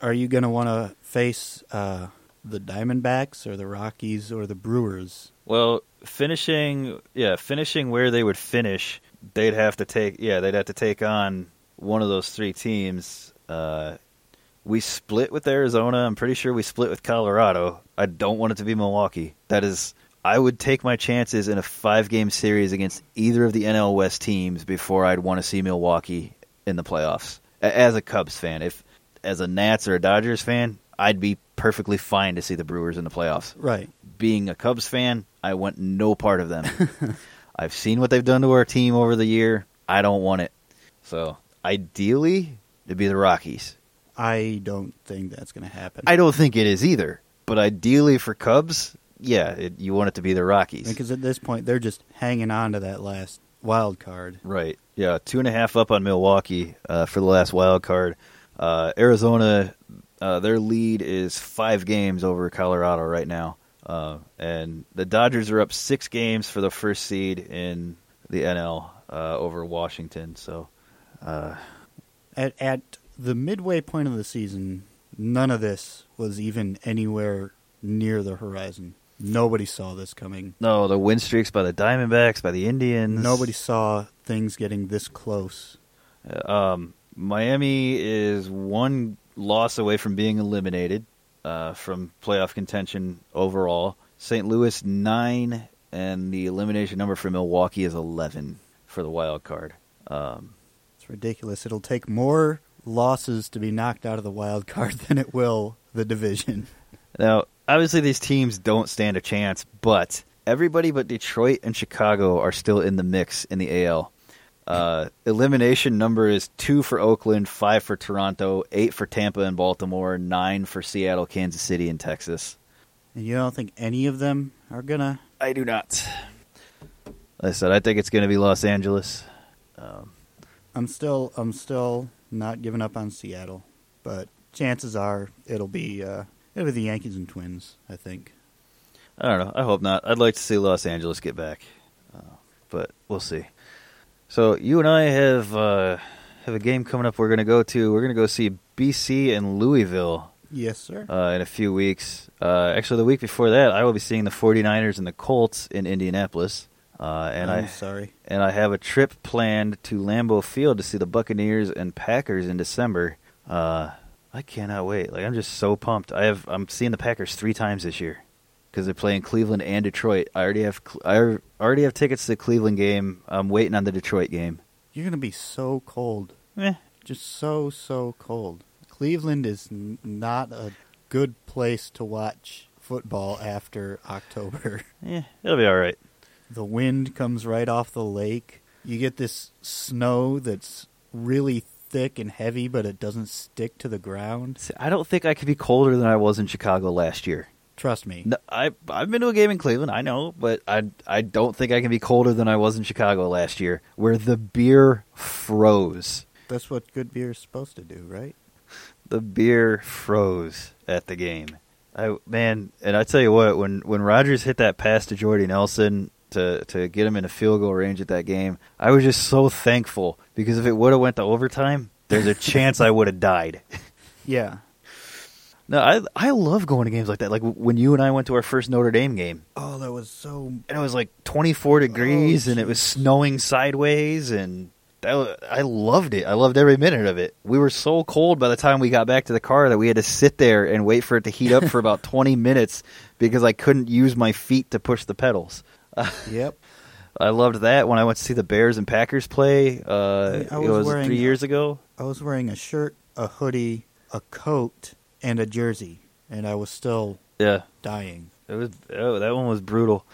Are 0.01 0.13
you 0.13 0.29
going 0.29 0.43
to 0.43 0.51
want 0.51 0.69
to 0.69 0.95
face 1.03 1.63
uh, 1.71 2.09
the 2.45 2.61
Diamondbacks 2.61 3.47
or 3.47 3.57
the 3.57 3.67
Rockies 3.67 4.31
or 4.31 4.47
the 4.47 4.55
Brewers? 4.55 5.33
Well, 5.47 5.83
finishing, 6.05 7.01
yeah, 7.15 7.37
finishing 7.37 7.91
where 7.91 8.11
they 8.11 8.23
would 8.23 8.37
finish, 8.37 9.01
they'd 9.35 9.55
have 9.55 9.77
to 9.77 9.85
take, 9.85 10.17
yeah, 10.19 10.41
they'd 10.41 10.55
have 10.55 10.67
to 10.67 10.75
take 10.75 11.03
on 11.03 11.47
one 11.77 12.03
of 12.03 12.09
those 12.09 12.31
three 12.31 12.53
teams. 12.53 13.33
Uh, 13.49 13.97
we 14.65 14.81
split 14.81 15.31
with 15.31 15.47
Arizona. 15.47 15.99
I'm 15.99 16.15
pretty 16.15 16.35
sure 16.35 16.53
we 16.53 16.63
split 16.63 16.91
with 16.91 17.03
Colorado. 17.03 17.81
I 17.97 18.07
don't 18.07 18.39
want 18.39 18.53
it 18.53 18.57
to 18.57 18.65
be 18.65 18.75
Milwaukee. 18.75 19.35
That 19.49 19.65
is, 19.65 19.95
I 20.25 20.39
would 20.39 20.59
take 20.59 20.85
my 20.85 20.97
chances 20.97 21.49
in 21.49 21.59
a 21.59 21.63
five 21.63 22.09
game 22.09 22.31
series 22.31 22.73
against 22.73 23.03
either 23.15 23.45
of 23.45 23.53
the 23.53 23.65
NL 23.65 23.95
West 23.95 24.23
teams 24.23 24.65
before 24.65 25.05
I'd 25.05 25.19
want 25.19 25.39
to 25.39 25.43
see 25.43 25.63
Milwaukee 25.63 26.35
in 26.67 26.77
the 26.77 26.85
playoffs. 26.85 27.41
As 27.61 27.95
a 27.95 28.03
Cubs 28.03 28.39
fan, 28.39 28.63
if 28.63 28.83
as 29.23 29.41
a 29.41 29.47
Nats 29.47 29.89
or 29.89 29.95
a 29.95 30.01
Dodgers 30.01 30.43
fan, 30.43 30.79
I'd 30.99 31.21
be 31.21 31.39
perfectly 31.57 31.97
fine 31.97 32.35
to 32.37 32.43
see 32.43 32.55
the 32.55 32.65
Brewers 32.65 32.97
in 32.99 33.05
the 33.05 33.11
playoffs 33.11 33.55
Right. 33.57 33.89
being 34.19 34.49
a 34.49 34.55
Cubs 34.55 34.87
fan, 34.89 35.25
I 35.43 35.55
want 35.55 35.79
no 35.79 36.15
part 36.15 36.41
of 36.41 36.49
them. 36.49 36.65
I've 37.57 37.73
seen 37.73 38.01
what 38.01 38.11
they've 38.11 38.25
done 38.25 38.43
to 38.43 38.51
our 38.53 38.65
team 38.65 38.95
over 38.95 39.15
the 39.17 39.25
year. 39.25 39.67
I 39.89 40.03
don't 40.03 40.23
want 40.23 40.41
it. 40.43 40.53
So, 41.03 41.37
ideally, 41.65 42.59
it'd 42.87 42.99
be 42.99 43.07
the 43.09 43.17
Rockies. 43.17 43.77
I 44.17 44.61
don't 44.63 44.95
think 45.05 45.31
that's 45.33 45.53
going 45.53 45.69
to 45.69 45.73
happen. 45.75 46.05
I 46.07 46.17
don't 46.17 46.35
think 46.35 46.57
it 46.57 46.67
is 46.67 46.85
either. 46.85 47.21
But 47.47 47.59
ideally 47.59 48.19
for 48.19 48.33
Cubs, 48.35 48.97
yeah, 49.21 49.51
it, 49.51 49.79
you 49.79 49.93
want 49.95 50.09
it 50.09 50.15
to 50.15 50.23
be 50.23 50.33
the 50.33 50.45
Rockies. 50.45 50.89
because 50.89 51.11
at 51.11 51.21
this 51.21 51.39
point 51.39 51.67
they're 51.67 51.79
just 51.79 52.03
hanging 52.15 52.51
on 52.51 52.73
to 52.73 52.81
that 52.81 53.01
last 53.03 53.41
wild 53.63 53.99
card. 53.99 54.39
Right. 54.43 54.79
Yeah, 54.97 55.19
two 55.25 55.39
and 55.41 55.49
a 55.49 55.53
half 55.53 55.77
up 55.77 55.91
on 55.91 56.03
Milwaukee 56.05 56.75
uh, 56.89 57.07
for 57.07 57.21
the 57.21 57.27
last 57.27 57.53
wild 57.53 57.83
card. 57.83 58.17
Uh, 58.59 58.93
Arizona, 58.97 59.75
uh, 60.21 60.41
their 60.41 60.59
lead 60.59 61.03
is 61.03 61.39
five 61.39 61.85
games 61.85 62.25
over 62.25 62.49
Colorado 62.51 63.03
right 63.03 63.27
now, 63.27 63.57
uh, 63.87 64.19
and 64.39 64.85
the 64.95 65.05
Dodgers 65.05 65.51
are 65.51 65.61
up 65.61 65.73
six 65.73 66.09
games 66.09 66.49
for 66.49 66.61
the 66.61 66.71
first 66.71 67.05
seed 67.07 67.39
in 67.39 67.97
the 68.31 68.43
NL 68.43 68.91
uh, 69.11 69.37
over 69.39 69.65
Washington. 69.65 70.37
So, 70.37 70.69
uh, 71.25 71.57
At 72.37 72.55
at 72.61 72.81
the 73.19 73.35
midway 73.35 73.81
point 73.81 74.09
of 74.09 74.17
the 74.17 74.25
season, 74.25 74.85
none 75.17 75.51
of 75.51 75.61
this 75.61 76.05
was 76.17 76.41
even 76.41 76.79
anywhere 76.85 77.53
near 77.83 78.23
the 78.23 78.37
horizon. 78.37 78.95
Nobody 79.21 79.65
saw 79.65 79.95
this 79.95 80.13
coming. 80.13 80.55
no, 80.59 80.89
the 80.89 80.99
win 80.99 81.21
streaks 81.21 81.51
by 81.51 81.63
the 81.63 81.73
Diamondbacks, 81.73 82.43
by 82.43 82.51
the 82.51 82.67
Indians. 82.67 83.23
Nobody 83.23 83.53
saw 83.53 84.07
things 84.25 84.57
getting 84.57 84.89
this 84.89 85.07
close. 85.07 85.77
Um, 86.47 86.95
Miami 87.17 88.01
is 88.01 88.49
one 88.49 89.17
loss 89.37 89.79
away 89.79 89.97
from 89.97 90.15
being 90.15 90.39
eliminated 90.39 91.05
uh, 91.45 91.75
from 91.75 92.13
playoff 92.23 92.55
contention 92.55 93.21
overall. 93.35 93.97
St. 94.19 94.47
Louis 94.47 94.85
nine, 94.85 95.69
and 95.93 96.33
the 96.33 96.47
elimination 96.47 96.99
number 96.99 97.17
for 97.17 97.31
Milwaukee 97.31 97.85
is 97.85 97.95
eleven 97.95 98.59
for 98.87 99.03
the 99.03 99.11
wild 99.11 99.45
card. 99.45 99.75
Um, 100.07 100.55
It's 100.97 101.09
ridiculous. 101.11 101.67
It'll 101.67 101.81
take 101.81 102.09
more 102.09 102.61
losses 102.85 103.49
to 103.51 103.59
be 103.59 103.71
knocked 103.71 104.07
out 104.07 104.19
of 104.19 104.25
the 104.25 104.31
wild 104.31 104.67
card 104.67 104.93
than 105.09 105.19
it 105.19 105.35
will 105.35 105.77
the 105.95 106.05
division. 106.05 106.67
now, 107.19 107.45
obviously, 107.69 108.01
these 108.01 108.21
teams 108.21 108.59
don't 108.59 108.89
stand 108.89 109.17
a 109.17 109.21
chance, 109.21 109.65
but 109.81 110.25
everybody 110.47 110.91
but 110.91 111.09
Detroit 111.09 111.61
and 111.63 111.77
Chicago 111.77 112.41
are 112.41 112.53
still 112.53 112.81
in 112.81 112.97
the 112.97 113.03
mix 113.03 113.45
in 113.47 113.59
the 113.59 113.87
AL. 113.87 114.13
Uh, 114.67 115.11
elimination 115.27 115.99
number 115.99 116.29
is 116.29 116.49
two 116.57 116.83
for 116.83 116.99
Oakland, 116.99 117.49
five 117.49 117.83
for 117.83 117.97
Toronto, 117.97 118.65
eight 118.73 118.95
for 118.95 119.07
Tampa 119.07 119.41
and 119.41 119.57
Baltimore, 119.57 120.17
nine 120.17 120.65
for 120.65 120.81
Seattle, 120.81 121.27
Kansas 121.27 121.61
City, 121.61 121.91
and 121.91 122.01
Texas. 122.01 122.57
And 123.15 123.27
you 123.27 123.35
don't 123.35 123.55
think 123.55 123.73
any 123.77 124.07
of 124.07 124.19
them 124.19 124.53
are 124.71 124.83
gonna? 124.83 125.21
I 125.41 125.53
do 125.53 125.65
not. 125.65 126.03
Like 127.43 127.51
I 127.51 127.53
said, 127.53 127.73
I 127.73 127.81
think 127.81 127.99
it's 127.99 128.09
going 128.09 128.23
to 128.23 128.29
be 128.29 128.39
Los 128.39 128.65
Angeles. 128.65 129.23
Um, 129.77 130.13
I'm 130.75 130.87
still 130.87 131.33
I'm 131.37 131.53
still 131.53 132.09
not 132.31 132.63
giving 132.63 132.81
up 132.81 132.97
on 132.97 133.11
Seattle, 133.11 133.65
but 134.03 134.29
chances 134.53 134.97
are 134.97 135.29
it'll 135.47 135.69
be 135.69 136.03
uh, 136.03 136.25
it'll 136.55 136.67
be 136.67 136.73
the 136.73 136.83
Yankees 136.83 137.17
and 137.17 137.29
Twins. 137.29 137.77
I 137.89 137.97
think. 137.97 138.33
I 139.19 139.29
don't 139.29 139.39
know. 139.41 139.53
I 139.55 139.63
hope 139.63 139.83
not. 139.83 140.09
I'd 140.09 140.19
like 140.19 140.35
to 140.35 140.41
see 140.41 140.57
Los 140.57 140.87
Angeles 140.87 141.21
get 141.21 141.37
back, 141.37 141.63
uh, 142.17 142.37
but 142.71 142.91
we'll 143.09 143.21
see. 143.21 143.47
So 144.29 144.57
you 144.57 144.79
and 144.79 144.89
I 144.89 145.03
have 145.05 145.55
uh, 145.55 145.99
have 146.47 146.55
a 146.55 146.59
game 146.59 146.85
coming 146.85 147.07
up. 147.07 147.19
We're 147.19 147.29
going 147.29 147.39
to 147.39 147.45
go 147.45 147.63
to. 147.63 147.93
We're 147.93 148.01
going 148.01 148.15
to 148.15 148.21
go 148.21 148.27
see 148.27 148.51
BC 148.77 149.37
and 149.37 149.59
Louisville 149.59 150.33
Yes, 150.51 150.79
sir. 150.79 151.07
uh, 151.09 151.33
in 151.35 151.41
a 151.41 151.47
few 151.47 151.73
weeks. 151.73 152.29
Uh, 152.41 152.73
actually, 152.77 152.99
the 152.99 153.05
week 153.05 153.21
before 153.21 153.51
that, 153.51 153.71
I 153.73 153.85
will 153.85 153.93
be 153.93 154.01
seeing 154.01 154.25
the 154.25 154.31
49ers 154.31 154.99
and 154.99 155.07
the 155.07 155.13
Colts 155.13 155.67
in 155.69 155.87
Indianapolis. 155.87 156.69
Uh, 156.99 157.31
and 157.35 157.51
I'm 157.51 157.65
I 157.65 157.69
sorry. 157.69 158.13
and 158.27 158.43
I 158.43 158.51
have 158.53 158.73
a 158.73 158.79
trip 158.79 159.21
planned 159.23 159.83
to 159.85 159.99
Lambeau 160.01 160.43
Field 160.43 160.77
to 160.79 160.83
see 160.85 160.97
the 160.99 161.07
Buccaneers 161.07 161.71
and 161.71 161.95
Packers 161.95 162.47
in 162.49 162.57
December. 162.57 163.17
Uh, 163.49 163.91
I 164.33 164.43
cannot 164.43 164.87
wait. 164.87 165.13
Like 165.13 165.25
I'm 165.25 165.35
just 165.35 165.55
so 165.55 165.77
pumped. 165.77 166.13
I 166.13 166.25
have 166.25 166.45
I'm 166.49 166.69
seeing 166.69 166.91
the 166.93 166.97
Packers 166.99 167.35
three 167.35 167.55
times 167.55 167.83
this 167.85 168.01
year 168.01 168.19
because 168.75 168.87
they're 168.87 168.95
playing 168.95 169.23
Cleveland 169.23 169.63
and 169.63 169.85
Detroit. 169.85 170.27
I 170.35 170.43
already 170.43 170.63
have 170.65 170.81
I 171.05 171.37
already 171.61 171.85
have 171.85 171.95
tickets 171.95 172.23
to 172.27 172.33
the 172.33 172.37
Cleveland 172.37 172.77
game. 172.77 173.23
I'm 173.29 173.49
waiting 173.49 173.73
on 173.77 173.85
the 173.85 173.93
Detroit 173.93 174.31
game. 174.31 174.61
You're 174.93 175.05
gonna 175.05 175.17
be 175.17 175.31
so 175.31 175.81
cold, 175.87 176.35
Eh, 176.59 176.75
just 177.05 177.23
so 177.25 177.71
so 177.71 178.17
cold. 178.19 178.65
Cleveland 178.89 179.47
is 179.47 179.69
n- 179.71 179.99
not 180.03 180.51
a 180.53 180.73
good 181.09 181.35
place 181.47 181.89
to 181.91 182.03
watch 182.05 182.69
football 182.81 183.39
after 183.41 184.01
October. 184.11 184.81
eh, 185.07 185.23
it'll 185.45 185.57
be 185.57 185.67
all 185.67 185.77
right. 185.77 185.97
the 186.51 186.65
wind 186.65 187.15
comes 187.15 187.47
right 187.47 187.69
off 187.69 187.93
the 187.93 188.05
lake. 188.05 188.61
You 188.85 188.99
get 188.99 189.19
this 189.19 189.53
snow 189.63 190.41
that's 190.41 190.89
really 191.13 191.61
thick 191.89 192.19
and 192.19 192.29
heavy, 192.31 192.67
but 192.67 192.85
it 192.87 192.99
doesn't 192.99 193.29
stick 193.29 193.79
to 193.79 193.89
the 193.89 194.01
ground. 194.01 194.59
See, 194.59 194.75
I 194.79 194.91
don't 194.91 195.07
think 195.07 195.25
I 195.25 195.35
could 195.35 195.47
be 195.47 195.55
colder 195.55 195.97
than 195.97 196.07
I 196.09 196.17
was 196.17 196.41
in 196.41 196.47
Chicago 196.49 196.91
last 196.91 197.27
year. 197.29 197.49
Trust 197.77 198.07
me. 198.07 198.23
No, 198.25 198.37
I 198.49 198.71
I've 198.89 199.11
been 199.11 199.21
to 199.21 199.29
a 199.29 199.33
game 199.33 199.51
in 199.51 199.59
Cleveland, 199.59 199.91
I 199.91 200.03
know, 200.03 200.33
but 200.39 200.63
I 200.69 200.85
I 201.07 201.23
don't 201.23 201.55
think 201.57 201.73
I 201.73 201.81
can 201.81 201.91
be 201.91 201.99
colder 201.99 202.33
than 202.33 202.47
I 202.49 202.57
was 202.57 202.77
in 202.77 202.85
Chicago 202.85 203.29
last 203.29 203.59
year, 203.61 203.83
where 203.97 204.17
the 204.17 204.37
beer 204.37 205.05
froze. 205.15 206.27
That's 206.49 206.71
what 206.71 206.93
good 206.93 207.13
beer 207.13 207.33
is 207.33 207.39
supposed 207.39 207.77
to 207.77 207.83
do, 207.83 208.05
right? 208.07 208.37
The 209.09 209.21
beer 209.21 209.79
froze 209.85 210.73
at 210.87 211.07
the 211.07 211.17
game. 211.17 211.59
I 211.97 212.17
man, 212.27 212.73
and 212.83 212.97
I 212.97 213.05
tell 213.05 213.21
you 213.21 213.33
what, 213.33 213.59
when 213.59 213.81
when 213.85 214.03
Rodgers 214.03 214.45
hit 214.45 214.57
that 214.59 214.77
pass 214.77 215.07
to 215.07 215.17
Jordy 215.17 215.47
Nelson 215.47 216.11
to 216.31 216.65
to 216.67 216.89
get 216.89 217.07
him 217.07 217.17
in 217.17 217.25
a 217.25 217.29
field 217.29 217.61
goal 217.61 217.75
range 217.75 218.01
at 218.01 218.09
that 218.09 218.25
game, 218.25 218.59
I 218.79 218.91
was 218.93 219.03
just 219.05 219.25
so 219.29 219.49
thankful 219.49 220.19
because 220.35 220.59
if 220.59 220.67
it 220.67 220.73
would 220.73 220.93
have 220.93 221.01
went 221.01 221.17
to 221.17 221.23
overtime, 221.23 221.91
there's 222.09 222.27
a 222.27 222.35
chance 222.35 222.81
I 222.81 222.91
would 222.91 223.09
have 223.09 223.21
died. 223.21 223.63
Yeah. 224.27 224.57
No, 225.67 225.81
I 225.81 226.01
I 226.15 226.31
love 226.31 226.67
going 226.67 226.85
to 226.85 226.91
games 226.91 227.09
like 227.09 227.21
that. 227.21 227.31
Like 227.31 227.43
when 227.43 227.77
you 227.77 227.95
and 227.95 228.03
I 228.03 228.11
went 228.11 228.27
to 228.27 228.35
our 228.35 228.43
first 228.43 228.69
Notre 228.71 228.91
Dame 228.91 229.15
game, 229.17 229.45
Oh, 229.57 229.79
that 229.79 229.91
was 229.93 230.11
so. 230.11 230.47
and 230.69 230.79
it 230.79 230.81
was 230.81 230.95
like 230.95 231.09
24 231.25 231.81
degrees, 231.81 232.47
Oh, 232.47 232.51
and 232.53 232.61
it 232.61 232.67
was 232.67 232.79
snowing 232.81 233.39
sideways, 233.39 234.31
and 234.31 234.71
that 235.01 235.15
was, 235.15 235.37
I 235.51 235.63
loved 235.63 236.13
it. 236.15 236.25
I 236.27 236.35
loved 236.35 236.57
every 236.59 236.77
minute 236.77 237.07
of 237.07 237.17
it. 237.19 237.35
We 237.45 237.59
were 237.59 237.71
so 237.71 238.05
cold 238.05 238.39
by 238.39 238.49
the 238.49 238.57
time 238.57 238.79
we 238.81 238.91
got 238.91 239.07
back 239.07 239.25
to 239.27 239.33
the 239.33 239.41
car 239.41 239.69
that 239.71 239.79
we 239.79 239.87
had 239.87 239.97
to 239.97 240.03
sit 240.03 240.37
there 240.39 240.65
and 240.67 240.85
wait 240.85 241.01
for 241.03 241.17
it 241.17 241.25
to 241.25 241.31
heat 241.31 241.53
up 241.53 241.65
for 241.65 241.79
about 241.79 242.03
20 242.15 242.37
minutes 242.37 242.83
because 243.19 243.43
I 243.45 243.53
couldn't 243.53 243.89
use 243.89 244.17
my 244.17 244.33
feet 244.33 244.71
to 244.73 244.79
push 244.81 245.05
the 245.05 245.15
pedals. 245.15 245.63
Yep. 246.31 246.59
I 247.21 247.29
loved 247.31 247.61
that 247.61 247.87
when 247.89 247.99
I 248.01 248.05
went 248.05 248.19
to 248.19 248.25
see 248.25 248.35
the 248.35 248.43
Bears 248.43 248.77
and 248.77 248.87
Packers 248.89 249.29
play. 249.29 249.81
Uh, 249.87 250.45
I 250.51 250.57
it 250.57 250.59
was 250.59 250.69
was 250.69 250.87
wearing- 250.89 251.07
three 251.07 251.19
years 251.19 251.43
ago. 251.45 251.79
I 251.97 252.03
was 252.03 252.21
wearing 252.23 252.49
a 252.51 252.57
shirt, 252.57 252.97
a 253.17 253.29
hoodie, 253.29 253.87
a 254.13 254.21
coat, 254.33 254.95
and 255.25 255.41
a 255.41 255.47
jersey, 255.47 255.99
and 256.31 256.47
I 256.47 256.55
was 256.55 256.71
still 256.71 257.19
Yeah, 257.41 257.63
dying. 257.83 258.31
it 258.49 258.55
was. 258.55 258.71
Oh, 258.93 259.19
that 259.19 259.35
one 259.35 259.47
was 259.49 259.61
brutal. 259.61 260.05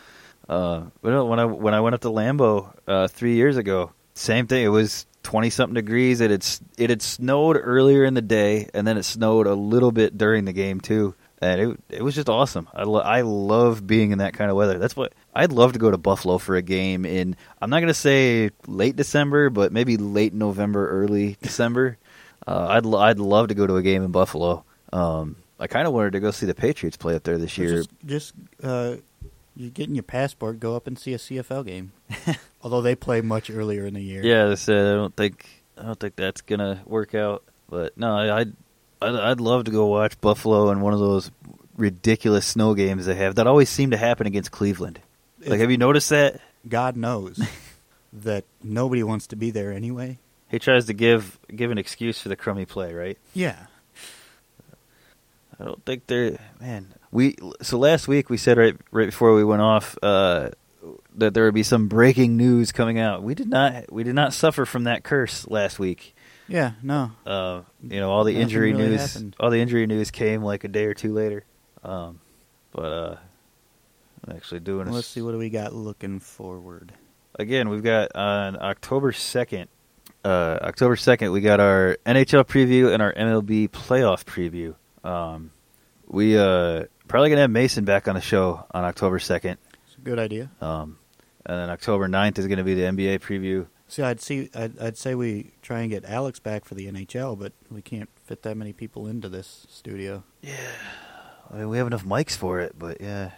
Uh, 0.49 0.85
when 1.03 1.39
I 1.39 1.45
when 1.45 1.75
I 1.75 1.81
went 1.81 1.95
up 1.95 2.01
to 2.03 2.09
Lambeau 2.09 2.73
uh, 2.89 3.09
three 3.09 3.35
years 3.35 3.57
ago, 3.57 3.93
same 4.15 4.47
thing. 4.47 4.65
It 4.65 4.69
was 4.69 5.07
twenty 5.23 5.51
something 5.51 5.75
degrees. 5.75 6.21
It 6.21 6.31
had 6.31 6.45
it 6.79 6.91
had 6.91 7.03
snowed 7.03 7.59
earlier 7.61 8.05
in 8.05 8.15
the 8.15 8.23
day, 8.23 8.69
and 8.75 8.87
then 8.87 8.97
it 8.97 9.05
snowed 9.05 9.47
a 9.47 9.55
little 9.55 9.93
bit 9.93 10.17
during 10.17 10.45
the 10.47 10.53
game 10.53 10.81
too. 10.81 11.15
And 11.43 11.61
it 11.61 11.81
it 11.89 12.03
was 12.03 12.15
just 12.15 12.29
awesome. 12.29 12.69
I 12.75 12.83
lo- 12.83 13.01
I 13.01 13.21
love 13.23 13.87
being 13.87 14.11
in 14.11 14.19
that 14.19 14.35
kind 14.35 14.51
of 14.51 14.57
weather. 14.57 14.79
That's 14.79 14.97
what 14.97 15.13
I'd 15.35 15.53
love 15.53 15.73
to 15.75 15.79
go 15.79 15.91
to 15.91 15.97
Buffalo 15.99 16.39
for 16.39 16.57
a 16.57 16.63
game 16.63 17.07
in. 17.07 17.37
I'm 17.63 17.71
not 17.71 17.81
gonna 17.81 17.95
say 17.95 18.51
late 18.67 18.97
December, 18.97 19.51
but 19.51 19.73
maybe 19.73 19.97
late 19.97 20.35
November, 20.35 20.89
early 20.91 21.37
December. 21.43 21.97
Uh, 22.49 22.69
I'd 22.71 22.87
lo- 22.87 22.99
I'd 22.99 23.19
love 23.19 23.49
to 23.49 23.55
go 23.55 23.67
to 23.67 23.77
a 23.77 23.83
game 23.83 24.03
in 24.03 24.13
Buffalo. 24.13 24.65
Um, 24.93 25.37
I 25.59 25.67
kind 25.67 25.87
of 25.87 25.93
wanted 25.93 26.13
to 26.13 26.21
go 26.21 26.31
see 26.31 26.47
the 26.47 26.55
Patriots 26.55 26.97
play 26.97 27.15
up 27.15 27.23
there 27.23 27.39
this 27.39 27.53
So 27.53 27.63
year. 27.63 27.77
Just, 27.77 27.91
just 28.07 28.33
uh, 28.63 28.97
you 29.57 29.71
get 29.71 29.89
in 29.89 29.95
your 29.95 30.03
passport, 30.03 30.59
go 30.61 30.75
up 30.77 30.87
and 30.87 30.99
see 30.99 31.13
a 31.15 31.19
CFL 31.19 31.67
game. 31.67 31.93
Although 32.63 32.83
they 32.83 32.95
play 32.95 33.21
much 33.21 33.51
earlier 33.51 33.87
in 33.87 33.95
the 33.95 34.01
year. 34.03 34.23
Yeah, 34.25 34.45
as 34.47 34.53
I 34.53 34.55
said, 34.65 34.87
I 34.87 34.95
don't 34.97 35.15
think 35.17 35.47
I 35.79 35.83
don't 35.85 35.99
think 36.01 36.17
that's 36.17 36.41
gonna 36.43 36.81
work 36.87 37.15
out. 37.15 37.43
But 37.69 37.97
no, 37.97 38.13
I- 38.15 38.41
I'd 38.41 38.53
I'd, 39.03 39.15
I'd 39.15 39.41
love 39.41 39.65
to 39.65 39.71
go 39.71 39.87
watch 39.87 40.21
Buffalo 40.21 40.71
in 40.71 40.81
one 40.81 40.93
of 40.93 41.01
those 41.01 41.31
ridiculous 41.77 42.47
snow 42.47 42.75
games 42.75 43.07
they 43.07 43.15
have 43.15 43.37
that 43.37 43.47
always 43.47 43.71
seem 43.71 43.93
to 43.93 43.97
happen 43.97 44.27
against 44.27 44.51
Cleveland. 44.51 45.01
Like, 45.41 45.53
If- 45.55 45.61
have 45.61 45.71
you 45.71 45.79
noticed 45.79 46.11
that? 46.11 46.41
God 46.69 46.97
knows 46.97 47.41
that 48.13 48.45
nobody 48.63 49.03
wants 49.03 49.29
to 49.29 49.37
be 49.37 49.51
there 49.51 49.73
anyway. 49.73 50.19
He 50.51 50.59
tries 50.59 50.87
to 50.87 50.93
give 50.95 51.39
give 51.55 51.71
an 51.71 51.79
excuse 51.79 52.21
for 52.21 52.29
the 52.29 52.37
crummy 52.37 52.67
play, 52.67 52.93
right? 52.93 53.19
Yeah. 53.35 53.67
I 55.61 55.65
don't 55.65 55.85
think 55.85 56.07
they're 56.07 56.39
man. 56.61 56.95
We 57.13 57.37
so 57.61 57.79
last 57.79 58.09
week 58.09 58.31
we 58.31 58.37
said 58.37 58.57
right 58.57 58.77
right 58.91 59.07
before 59.07 59.35
we 59.35 59.45
went 59.45 59.61
off 59.63 59.99
uh, 60.03 60.51
that 61.17 61.35
there 61.35 61.45
would 61.45 61.55
be 61.55 61.63
some 61.63 61.89
breaking 61.89 62.37
news 62.37 62.73
coming 62.73 62.99
out. 62.99 63.23
We 63.23 63.35
did 63.35 63.49
not 63.49 63.93
we 63.93 64.03
did 64.05 64.15
not 64.15 64.33
suffer 64.33 64.65
from 64.65 64.85
that 64.85 65.05
curse 65.05 65.47
last 65.49 65.79
week. 65.79 66.15
Yeah, 66.49 66.73
no. 66.83 67.13
Uh, 67.27 67.63
you 67.83 68.01
know, 68.01 68.11
all 68.11 68.25
the 68.25 68.33
Nothing 68.33 68.43
injury 68.43 68.73
really 68.73 68.89
news, 68.89 69.13
happened. 69.15 69.37
all 69.39 69.51
the 69.51 69.61
injury 69.61 69.87
news 69.87 70.11
came 70.11 70.43
like 70.43 70.65
a 70.65 70.69
day 70.69 70.85
or 70.87 70.95
two 70.95 71.13
later. 71.13 71.45
Um, 71.85 72.21
but 72.73 72.93
uh, 72.93 73.17
I'm 74.27 74.37
actually 74.37 74.61
doing. 74.61 74.89
a 74.89 74.93
Let's 74.93 75.07
see 75.07 75.23
what 75.23 75.33
do 75.33 75.39
we 75.39 75.51
got 75.51 75.73
looking 75.75 76.19
forward. 76.21 76.93
again. 77.39 77.69
We've 77.69 77.83
got 77.85 78.17
on 78.17 78.57
October 78.61 79.13
second. 79.13 79.69
Uh, 80.25 80.59
October 80.63 80.97
second, 80.97 81.33
we 81.33 81.41
got 81.41 81.61
our 81.61 81.97
NHL 82.05 82.45
preview 82.45 82.93
and 82.93 83.01
our 83.03 83.13
MLB 83.15 83.69
playoff 83.71 84.25
preview. 84.25 84.75
Um, 85.05 85.51
we 86.07 86.37
uh 86.37 86.85
probably 87.09 87.31
gonna 87.31 87.43
have 87.43 87.51
Mason 87.51 87.85
back 87.85 88.09
on 88.09 88.15
the 88.15 88.21
show 88.21 88.67
on 88.73 88.85
October 88.85 89.19
second. 89.19 89.59
It's 89.87 89.97
a 89.97 90.01
good 90.01 90.19
idea. 90.19 90.51
Um, 90.61 90.99
and 91.47 91.59
then 91.59 91.71
October 91.71 92.09
9th 92.09 92.39
is 92.39 92.47
gonna 92.47 92.65
be 92.65 92.75
the 92.75 92.83
NBA 92.83 93.21
preview. 93.21 93.67
See, 93.89 94.03
I'd 94.03 94.21
see, 94.21 94.51
I'd, 94.55 94.79
I'd 94.79 94.97
say 94.97 95.17
we 95.17 95.51
try 95.63 95.81
and 95.81 95.91
get 95.91 96.05
Alex 96.05 96.39
back 96.39 96.65
for 96.65 96.77
the 96.77 96.87
NHL, 96.87 97.37
but 97.37 97.53
we 97.73 97.83
can't 97.83 98.09
fit 98.25 98.43
that 98.43 98.57
many 98.57 98.73
people 98.73 99.09
into 99.09 99.29
this 99.29 99.67
studio. 99.69 100.23
Yeah, 100.43 100.55
I 101.51 101.57
mean, 101.57 101.69
we 101.69 101.79
have 101.79 101.89
enough 101.89 102.05
mics 102.05 102.37
for 102.37 102.61
it, 102.61 102.79
but 102.79 103.01
yeah, 103.01 103.33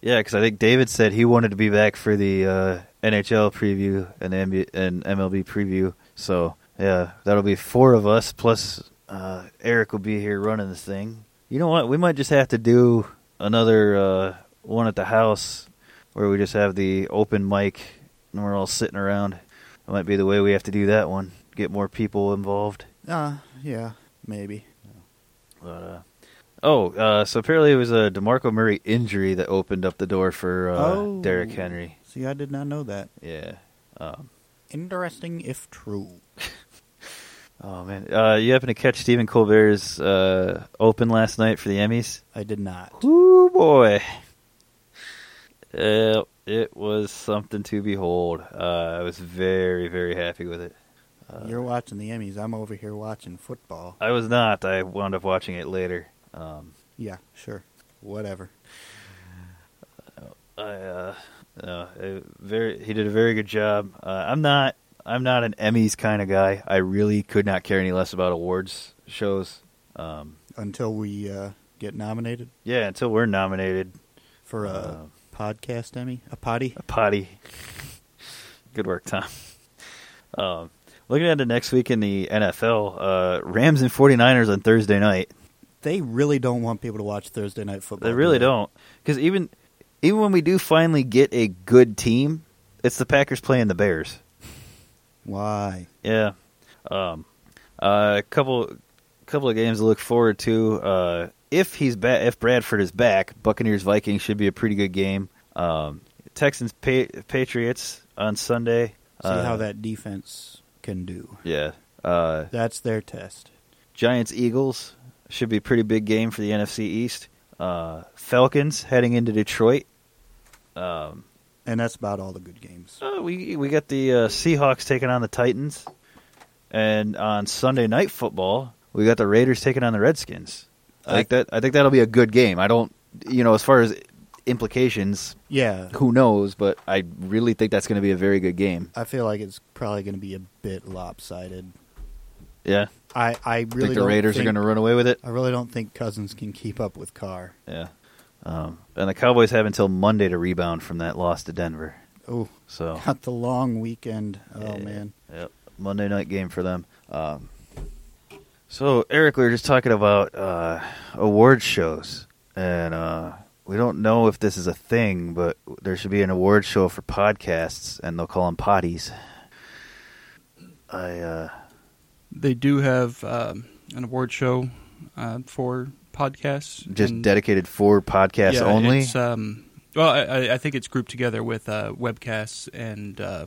yeah. 0.00 0.18
Because 0.18 0.34
I 0.34 0.40
think 0.40 0.58
David 0.58 0.88
said 0.88 1.12
he 1.12 1.26
wanted 1.26 1.50
to 1.50 1.58
be 1.58 1.68
back 1.68 1.96
for 1.96 2.16
the 2.16 2.46
uh, 2.46 2.78
NHL 3.02 3.52
preview 3.52 4.10
and 4.18 4.32
the 4.32 4.36
NBA, 4.38 4.70
and 4.72 5.04
MLB 5.04 5.44
preview. 5.44 5.92
So 6.14 6.56
yeah, 6.78 7.10
that'll 7.24 7.42
be 7.42 7.54
four 7.54 7.92
of 7.92 8.06
us 8.06 8.32
plus 8.32 8.82
uh, 9.12 9.44
Eric 9.60 9.92
will 9.92 9.98
be 9.98 10.20
here 10.20 10.40
running 10.40 10.68
this 10.68 10.82
thing. 10.82 11.24
You 11.48 11.58
know 11.58 11.68
what? 11.68 11.88
We 11.88 11.96
might 11.96 12.16
just 12.16 12.30
have 12.30 12.48
to 12.48 12.58
do 12.58 13.06
another 13.38 13.96
uh, 13.96 14.36
one 14.62 14.86
at 14.86 14.96
the 14.96 15.04
house 15.04 15.68
where 16.14 16.28
we 16.28 16.38
just 16.38 16.54
have 16.54 16.74
the 16.74 17.08
open 17.08 17.46
mic 17.46 17.80
and 18.32 18.42
we're 18.42 18.56
all 18.56 18.66
sitting 18.66 18.96
around. 18.96 19.32
That 19.86 19.92
might 19.92 20.06
be 20.06 20.16
the 20.16 20.24
way 20.26 20.40
we 20.40 20.52
have 20.52 20.62
to 20.64 20.70
do 20.70 20.86
that 20.86 21.10
one. 21.10 21.32
Get 21.56 21.70
more 21.70 21.88
people 21.88 22.32
involved. 22.32 22.86
Uh, 23.06 23.38
yeah, 23.62 23.92
maybe. 24.26 24.64
But 25.62 25.68
uh, 25.68 26.02
oh, 26.62 26.90
uh, 26.92 27.24
so 27.24 27.40
apparently 27.40 27.72
it 27.72 27.76
was 27.76 27.90
a 27.92 28.10
Demarco 28.10 28.50
Murray 28.52 28.80
injury 28.84 29.34
that 29.34 29.48
opened 29.48 29.84
up 29.84 29.98
the 29.98 30.06
door 30.06 30.32
for 30.32 30.70
uh, 30.70 30.76
Oh. 30.94 31.22
Derrick 31.22 31.50
Henry. 31.52 31.98
See, 32.04 32.24
I 32.26 32.32
did 32.32 32.50
not 32.50 32.66
know 32.66 32.82
that. 32.84 33.10
Yeah. 33.20 33.56
Um, 34.00 34.30
Interesting 34.70 35.42
if 35.42 35.68
true. 35.70 36.20
oh 37.62 37.84
man, 37.84 38.12
uh, 38.12 38.34
you 38.36 38.52
happen 38.52 38.68
to 38.68 38.74
catch 38.74 38.96
Stephen 38.96 39.26
Colbert's 39.26 40.00
uh, 40.00 40.64
open 40.78 41.08
last 41.08 41.38
night 41.38 41.58
for 41.58 41.68
the 41.68 41.76
Emmys? 41.78 42.20
I 42.34 42.44
did 42.44 42.60
not. 42.60 43.02
Woo 43.02 43.50
boy. 43.50 44.00
Uh, 45.72 46.22
it 46.46 46.76
was 46.76 47.10
something 47.10 47.62
to 47.64 47.82
behold. 47.82 48.42
Uh, 48.52 48.98
I 48.98 49.02
was 49.02 49.18
very, 49.18 49.88
very 49.88 50.14
happy 50.14 50.44
with 50.46 50.60
it. 50.60 50.76
Uh, 51.32 51.44
You're 51.46 51.62
watching 51.62 51.98
the 51.98 52.10
Emmys. 52.10 52.36
I'm 52.36 52.52
over 52.52 52.74
here 52.74 52.94
watching 52.94 53.38
football. 53.38 53.96
I 54.00 54.10
was 54.10 54.28
not. 54.28 54.64
I 54.64 54.82
wound 54.82 55.14
up 55.14 55.22
watching 55.22 55.54
it 55.54 55.66
later. 55.66 56.08
Um, 56.34 56.72
Yeah, 56.98 57.16
sure. 57.34 57.64
Whatever. 58.00 58.50
I 60.58 61.14
uh, 61.60 62.20
very 62.38 62.82
he 62.82 62.92
did 62.92 63.06
a 63.06 63.10
very 63.10 63.34
good 63.34 63.46
job. 63.46 63.92
Uh, 64.02 64.26
I'm 64.28 64.42
not 64.42 64.76
I'm 65.04 65.22
not 65.22 65.44
an 65.44 65.54
Emmys 65.58 65.96
kind 65.96 66.22
of 66.22 66.28
guy. 66.28 66.62
I 66.66 66.76
really 66.76 67.22
could 67.22 67.46
not 67.46 67.64
care 67.64 67.80
any 67.80 67.92
less 67.92 68.12
about 68.12 68.32
awards 68.32 68.94
shows. 69.06 69.60
Um, 69.96 70.36
Until 70.56 70.94
we 70.94 71.30
uh, 71.30 71.50
get 71.78 71.94
nominated 71.94 72.48
yeah, 72.64 72.86
until 72.86 73.10
we're 73.10 73.26
nominated, 73.26 73.92
for 74.44 74.64
a 74.66 74.68
Uh, 74.70 74.96
podcast 75.36 75.96
Emmy, 75.96 76.20
a 76.30 76.36
potty. 76.36 76.74
a 76.76 76.82
potty. 76.82 77.28
good 78.74 78.86
work, 78.86 79.04
Tom. 79.04 79.24
Um, 80.38 80.70
looking 81.08 81.26
at 81.26 81.36
the 81.38 81.44
next 81.46 81.72
week 81.72 81.90
in 81.90 82.00
the 82.00 82.28
NFL, 82.30 82.96
uh, 82.98 83.40
Rams 83.44 83.82
and 83.82 83.90
49ers 83.90 84.48
on 84.50 84.60
Thursday 84.60 84.98
night. 84.98 85.30
They 85.82 86.00
really 86.00 86.38
don't 86.38 86.62
want 86.62 86.80
people 86.80 86.98
to 86.98 87.04
watch 87.04 87.30
Thursday 87.30 87.64
night 87.64 87.82
football. 87.82 88.08
They 88.08 88.14
really 88.14 88.38
do 88.38 88.44
don't, 88.46 88.70
because 89.02 89.18
even 89.18 89.50
even 90.00 90.20
when 90.20 90.32
we 90.32 90.40
do 90.40 90.58
finally 90.58 91.02
get 91.04 91.34
a 91.34 91.48
good 91.48 91.96
team, 91.98 92.44
it's 92.84 92.96
the 92.98 93.06
Packers 93.06 93.40
playing 93.40 93.66
the 93.68 93.74
Bears. 93.74 94.18
Why? 95.24 95.86
Yeah. 96.02 96.32
Um, 96.90 97.24
uh, 97.80 98.16
a 98.18 98.22
couple, 98.22 98.76
couple 99.26 99.48
of 99.48 99.54
games 99.56 99.78
to 99.78 99.84
look 99.84 99.98
forward 99.98 100.38
to. 100.40 100.80
Uh, 100.82 101.28
if 101.50 101.74
he's 101.74 101.96
back, 101.96 102.22
if 102.22 102.38
Bradford 102.38 102.80
is 102.80 102.90
back, 102.92 103.34
Buccaneers 103.42 103.82
Vikings 103.82 104.22
should 104.22 104.36
be 104.36 104.46
a 104.46 104.52
pretty 104.52 104.74
good 104.74 104.92
game. 104.92 105.28
Um, 105.54 106.00
Texans 106.34 106.72
pa- 106.72 107.20
Patriots 107.28 108.02
on 108.16 108.36
Sunday. 108.36 108.88
See 109.22 109.28
Uh, 109.28 109.44
how 109.44 109.56
that 109.56 109.82
defense 109.82 110.62
can 110.82 111.04
do. 111.04 111.36
Yeah. 111.44 111.72
Uh, 112.02 112.46
That's 112.50 112.80
their 112.80 113.00
test. 113.00 113.50
Giants 113.94 114.32
Eagles 114.32 114.96
should 115.28 115.48
be 115.48 115.58
a 115.58 115.60
pretty 115.60 115.82
big 115.82 116.04
game 116.04 116.30
for 116.30 116.40
the 116.40 116.50
NFC 116.50 116.80
East. 116.80 117.28
Uh, 117.60 118.02
Falcons 118.16 118.82
heading 118.84 119.12
into 119.12 119.30
Detroit. 119.30 119.84
Um, 120.74 121.24
And 121.66 121.78
that's 121.78 121.94
about 121.94 122.18
all 122.20 122.32
the 122.32 122.40
good 122.40 122.60
games. 122.60 122.98
Uh, 123.00 123.22
we 123.22 123.56
we 123.56 123.68
got 123.68 123.86
the 123.88 124.12
uh, 124.12 124.16
Seahawks 124.28 124.84
taking 124.86 125.08
on 125.10 125.22
the 125.22 125.28
Titans, 125.28 125.86
and 126.70 127.16
on 127.16 127.46
Sunday 127.46 127.86
night 127.86 128.10
football, 128.10 128.74
we 128.92 129.04
got 129.04 129.16
the 129.16 129.26
Raiders 129.26 129.60
taking 129.60 129.82
on 129.84 129.92
the 129.92 130.00
Redskins. 130.00 130.66
I 131.06 131.14
think 131.16 131.28
that 131.28 131.48
I 131.52 131.60
think 131.60 131.74
that'll 131.74 131.90
be 131.92 132.00
a 132.00 132.06
good 132.06 132.32
game. 132.32 132.58
I 132.58 132.66
don't, 132.68 132.92
you 133.28 133.44
know, 133.44 133.54
as 133.54 133.62
far 133.62 133.80
as 133.80 133.94
implications, 134.46 135.36
Yeah. 135.48 135.88
who 135.94 136.10
knows? 136.12 136.54
But 136.56 136.78
I 136.86 137.04
really 137.20 137.54
think 137.54 137.70
that's 137.70 137.86
going 137.86 137.96
to 137.96 138.02
be 138.02 138.10
a 138.10 138.16
very 138.16 138.40
good 138.40 138.56
game. 138.56 138.90
I 138.96 139.04
feel 139.04 139.24
like 139.24 139.40
it's 139.40 139.60
probably 139.74 140.02
going 140.02 140.14
to 140.14 140.20
be 140.20 140.34
a 140.34 140.40
bit 140.62 140.88
lopsided. 140.88 141.70
Yeah, 142.64 142.86
I, 143.14 143.36
I 143.44 143.66
really 143.70 143.88
think 143.88 143.94
the 143.94 144.04
Raiders 144.06 144.34
think, 144.36 144.42
are 144.42 144.52
going 144.52 144.54
to 144.56 144.60
run 144.66 144.78
away 144.78 144.94
with 144.94 145.06
it. 145.08 145.18
I 145.24 145.30
really 145.30 145.50
don't 145.50 145.70
think 145.70 145.94
Cousins 145.94 146.34
can 146.34 146.52
keep 146.52 146.80
up 146.80 146.96
with 146.96 147.12
Carr. 147.14 147.54
Yeah, 147.66 147.88
um, 148.44 148.78
and 148.96 149.08
the 149.08 149.14
Cowboys 149.14 149.50
have 149.52 149.66
until 149.66 149.88
Monday 149.88 150.28
to 150.28 150.38
rebound 150.38 150.82
from 150.82 150.98
that 150.98 151.16
loss 151.16 151.42
to 151.44 151.52
Denver. 151.52 151.94
Oh, 152.28 152.48
So 152.66 153.00
got 153.04 153.22
the 153.22 153.30
long 153.32 153.80
weekend. 153.80 154.40
Oh 154.54 154.60
Yeah. 154.78 154.84
man. 154.84 155.12
Yep, 155.32 155.50
Monday 155.78 156.08
night 156.08 156.28
game 156.28 156.48
for 156.48 156.62
them. 156.62 156.86
Um, 157.10 157.48
so 158.68 159.04
Eric, 159.10 159.36
we 159.36 159.44
were 159.44 159.50
just 159.50 159.64
talking 159.66 159.92
about 159.92 160.34
uh, 160.34 160.80
award 161.14 161.62
shows, 161.62 162.26
and 162.56 162.94
uh, 162.94 163.32
we 163.66 163.76
don't 163.76 164.00
know 164.02 164.28
if 164.28 164.38
this 164.38 164.56
is 164.56 164.66
a 164.66 164.74
thing, 164.74 165.34
but 165.34 165.56
there 165.82 165.96
should 165.96 166.10
be 166.10 166.22
an 166.22 166.30
award 166.30 166.64
show 166.64 166.88
for 166.88 167.02
podcasts, 167.02 168.00
and 168.00 168.18
they'll 168.18 168.26
call 168.26 168.46
them 168.46 168.56
potties. 168.56 169.12
I 170.90 171.18
uh, 171.20 171.48
They 172.30 172.54
do 172.54 172.78
have 172.78 173.22
um, 173.24 173.66
an 173.94 174.04
award 174.04 174.32
show 174.32 174.68
uh, 175.16 175.38
for 175.46 175.88
podcasts. 176.12 176.90
just 176.92 177.12
and- 177.12 177.24
dedicated 177.24 177.66
for 177.68 178.00
podcasts 178.02 178.54
yeah, 178.54 178.64
only. 178.64 179.00
It's, 179.00 179.16
um, 179.16 179.64
Well, 179.96 180.08
I- 180.08 180.22
I, 180.24 180.54
I 180.54 180.58
think 180.58 180.74
it's 180.74 180.88
grouped 180.88 181.10
together 181.10 181.42
with 181.42 181.68
uh, 181.68 181.92
webcasts 181.98 182.68
and 182.72 183.20
uh, 183.20 183.46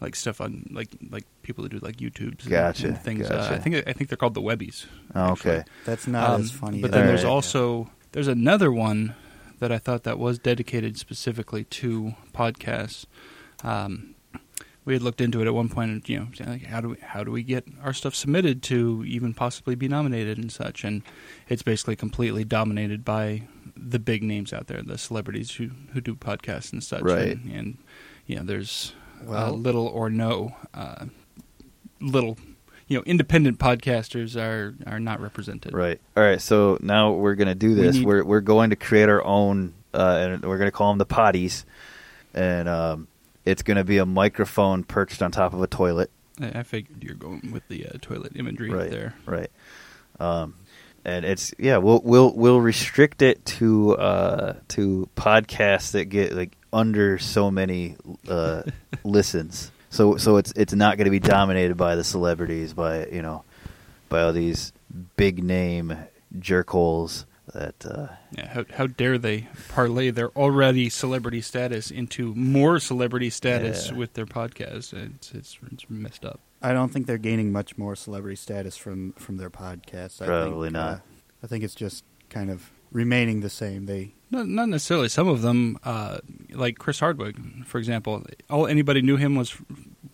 like 0.00 0.14
stuff 0.16 0.40
on 0.40 0.68
like 0.70 0.88
like 1.10 1.24
people 1.42 1.62
that 1.64 1.70
do 1.70 1.78
like 1.80 1.96
YouTube's 1.96 2.46
Gotcha, 2.46 2.88
and 2.88 2.98
things. 3.00 3.28
gotcha. 3.28 3.52
Uh, 3.52 3.56
I 3.56 3.58
think 3.58 3.76
I 3.88 3.92
think 3.92 4.08
they're 4.10 4.16
called 4.16 4.34
the 4.34 4.42
Webbies. 4.42 4.86
Oh, 5.14 5.32
actually. 5.32 5.50
okay. 5.52 5.64
That's 5.84 6.06
not 6.06 6.30
Um, 6.30 6.40
as 6.42 6.50
funny. 6.50 6.80
But 6.80 6.88
as 6.88 6.92
then 6.92 7.00
that. 7.02 7.06
there's 7.08 7.24
Alright. 7.24 7.34
also 7.34 7.90
there's 8.12 8.28
another 8.28 8.70
one 8.72 9.14
that 9.58 9.72
I 9.72 9.78
thought 9.78 10.04
that 10.04 10.18
was 10.18 10.38
dedicated 10.38 10.96
specifically 10.98 11.64
to 11.64 12.14
podcasts. 12.32 13.06
Um, 13.64 14.14
we 14.88 14.94
had 14.94 15.02
looked 15.02 15.20
into 15.20 15.42
it 15.42 15.46
at 15.46 15.52
one 15.52 15.68
point, 15.68 15.90
and 15.90 16.08
you 16.08 16.18
know, 16.18 16.26
like, 16.46 16.64
how 16.64 16.80
do 16.80 16.88
we 16.88 16.96
how 17.02 17.22
do 17.22 17.30
we 17.30 17.42
get 17.42 17.68
our 17.84 17.92
stuff 17.92 18.14
submitted 18.14 18.62
to 18.62 19.04
even 19.06 19.34
possibly 19.34 19.74
be 19.74 19.86
nominated 19.86 20.38
and 20.38 20.50
such? 20.50 20.82
And 20.82 21.02
it's 21.46 21.60
basically 21.62 21.94
completely 21.94 22.42
dominated 22.42 23.04
by 23.04 23.42
the 23.76 23.98
big 23.98 24.22
names 24.22 24.50
out 24.54 24.66
there, 24.66 24.80
the 24.82 24.96
celebrities 24.96 25.50
who 25.56 25.68
who 25.92 26.00
do 26.00 26.14
podcasts 26.14 26.72
and 26.72 26.82
such. 26.82 27.02
Right. 27.02 27.36
And, 27.36 27.52
and 27.52 27.78
you 28.26 28.36
know, 28.36 28.44
there's 28.44 28.94
uh, 29.28 29.50
little 29.50 29.86
or 29.86 30.08
no 30.08 30.56
uh, 30.72 31.04
little. 32.00 32.38
You 32.86 32.96
know, 32.96 33.02
independent 33.04 33.58
podcasters 33.58 34.34
are 34.40 34.74
are 34.90 34.98
not 34.98 35.20
represented. 35.20 35.74
Right. 35.74 36.00
All 36.16 36.22
right. 36.22 36.40
So 36.40 36.78
now 36.80 37.12
we're 37.12 37.34
gonna 37.34 37.54
do 37.54 37.68
We 37.68 37.74
this. 37.74 37.96
need- 37.96 38.06
we're 38.06 38.24
we're 38.24 38.40
going 38.40 38.70
to 38.70 38.76
create 38.76 39.10
our 39.10 39.22
own, 39.22 39.74
uh, 39.92 40.16
and 40.32 40.42
we're 40.46 40.56
gonna 40.56 40.70
call 40.70 40.90
them 40.92 40.96
the 40.96 41.04
potties, 41.04 41.64
and 42.32 42.66
um, 42.66 43.08
it's 43.48 43.62
gonna 43.62 43.84
be 43.84 43.98
a 43.98 44.06
microphone 44.06 44.84
perched 44.84 45.22
on 45.22 45.30
top 45.30 45.54
of 45.54 45.62
a 45.62 45.66
toilet. 45.66 46.10
I 46.40 46.60
I 46.60 46.62
figured 46.62 47.02
you're 47.02 47.14
going 47.14 47.50
with 47.52 47.66
the 47.68 47.86
uh, 47.86 47.98
toilet 48.00 48.32
imagery 48.36 48.70
right 48.70 48.90
there. 48.90 49.14
Right. 49.26 49.50
Um, 50.20 50.54
and 51.04 51.24
it's 51.24 51.54
yeah, 51.58 51.78
we'll 51.78 52.00
we'll 52.04 52.32
we'll 52.34 52.60
restrict 52.60 53.22
it 53.22 53.44
to 53.46 53.96
uh 53.96 54.56
to 54.68 55.08
podcasts 55.16 55.92
that 55.92 56.06
get 56.06 56.32
like 56.32 56.52
under 56.72 57.18
so 57.18 57.50
many 57.50 57.96
uh 58.28 58.62
listens. 59.04 59.70
So 59.90 60.18
so 60.18 60.36
it's 60.36 60.52
it's 60.52 60.74
not 60.74 60.98
going 60.98 61.06
to 61.06 61.10
be 61.10 61.20
dominated 61.20 61.76
by 61.76 61.96
the 61.96 62.04
celebrities, 62.04 62.74
by 62.74 63.06
you 63.06 63.22
know, 63.22 63.44
by 64.10 64.22
all 64.22 64.32
these 64.32 64.72
big 65.16 65.42
name 65.42 65.96
jerkholes 66.38 67.24
that 67.58 67.76
uh 67.86 68.06
Yeah, 68.36 68.48
how 68.54 68.64
how 68.78 68.86
dare 68.86 69.18
they 69.18 69.48
parlay 69.74 70.10
their 70.10 70.30
already 70.30 70.88
celebrity 70.90 71.40
status 71.40 71.90
into 71.90 72.34
more 72.34 72.78
celebrity 72.80 73.30
status 73.30 73.78
Yeah. 73.90 73.96
with 73.98 74.10
their 74.14 74.26
podcast? 74.26 74.92
It's 74.94 75.32
it's, 75.32 75.58
it's 75.72 75.84
messed 75.90 76.24
up. 76.24 76.40
I 76.62 76.72
don't 76.72 76.90
think 76.92 77.06
they're 77.06 77.18
gaining 77.30 77.52
much 77.52 77.76
more 77.78 77.94
celebrity 77.96 78.36
status 78.36 78.76
from 78.76 79.12
from 79.24 79.36
their 79.36 79.50
podcast. 79.50 80.22
I 80.22 80.26
Probably 80.26 80.68
think, 80.68 80.72
not. 80.74 80.92
uh, 80.94 80.98
I 81.42 81.46
think 81.48 81.62
it's 81.64 81.74
just 81.74 82.04
kind 82.30 82.50
of 82.50 82.70
remaining 82.92 83.40
the 83.40 83.50
same. 83.50 83.86
They 83.86 84.14
Not 84.30 84.46
not 84.48 84.68
necessarily. 84.68 85.08
Some 85.08 85.28
of 85.28 85.42
them, 85.42 85.78
uh, 85.84 86.18
like 86.52 86.78
Chris 86.78 87.00
Hardwick, 87.00 87.36
for 87.66 87.78
example, 87.78 88.24
all 88.50 88.66
anybody 88.66 89.02
knew 89.02 89.16
him 89.16 89.34
was 89.36 89.56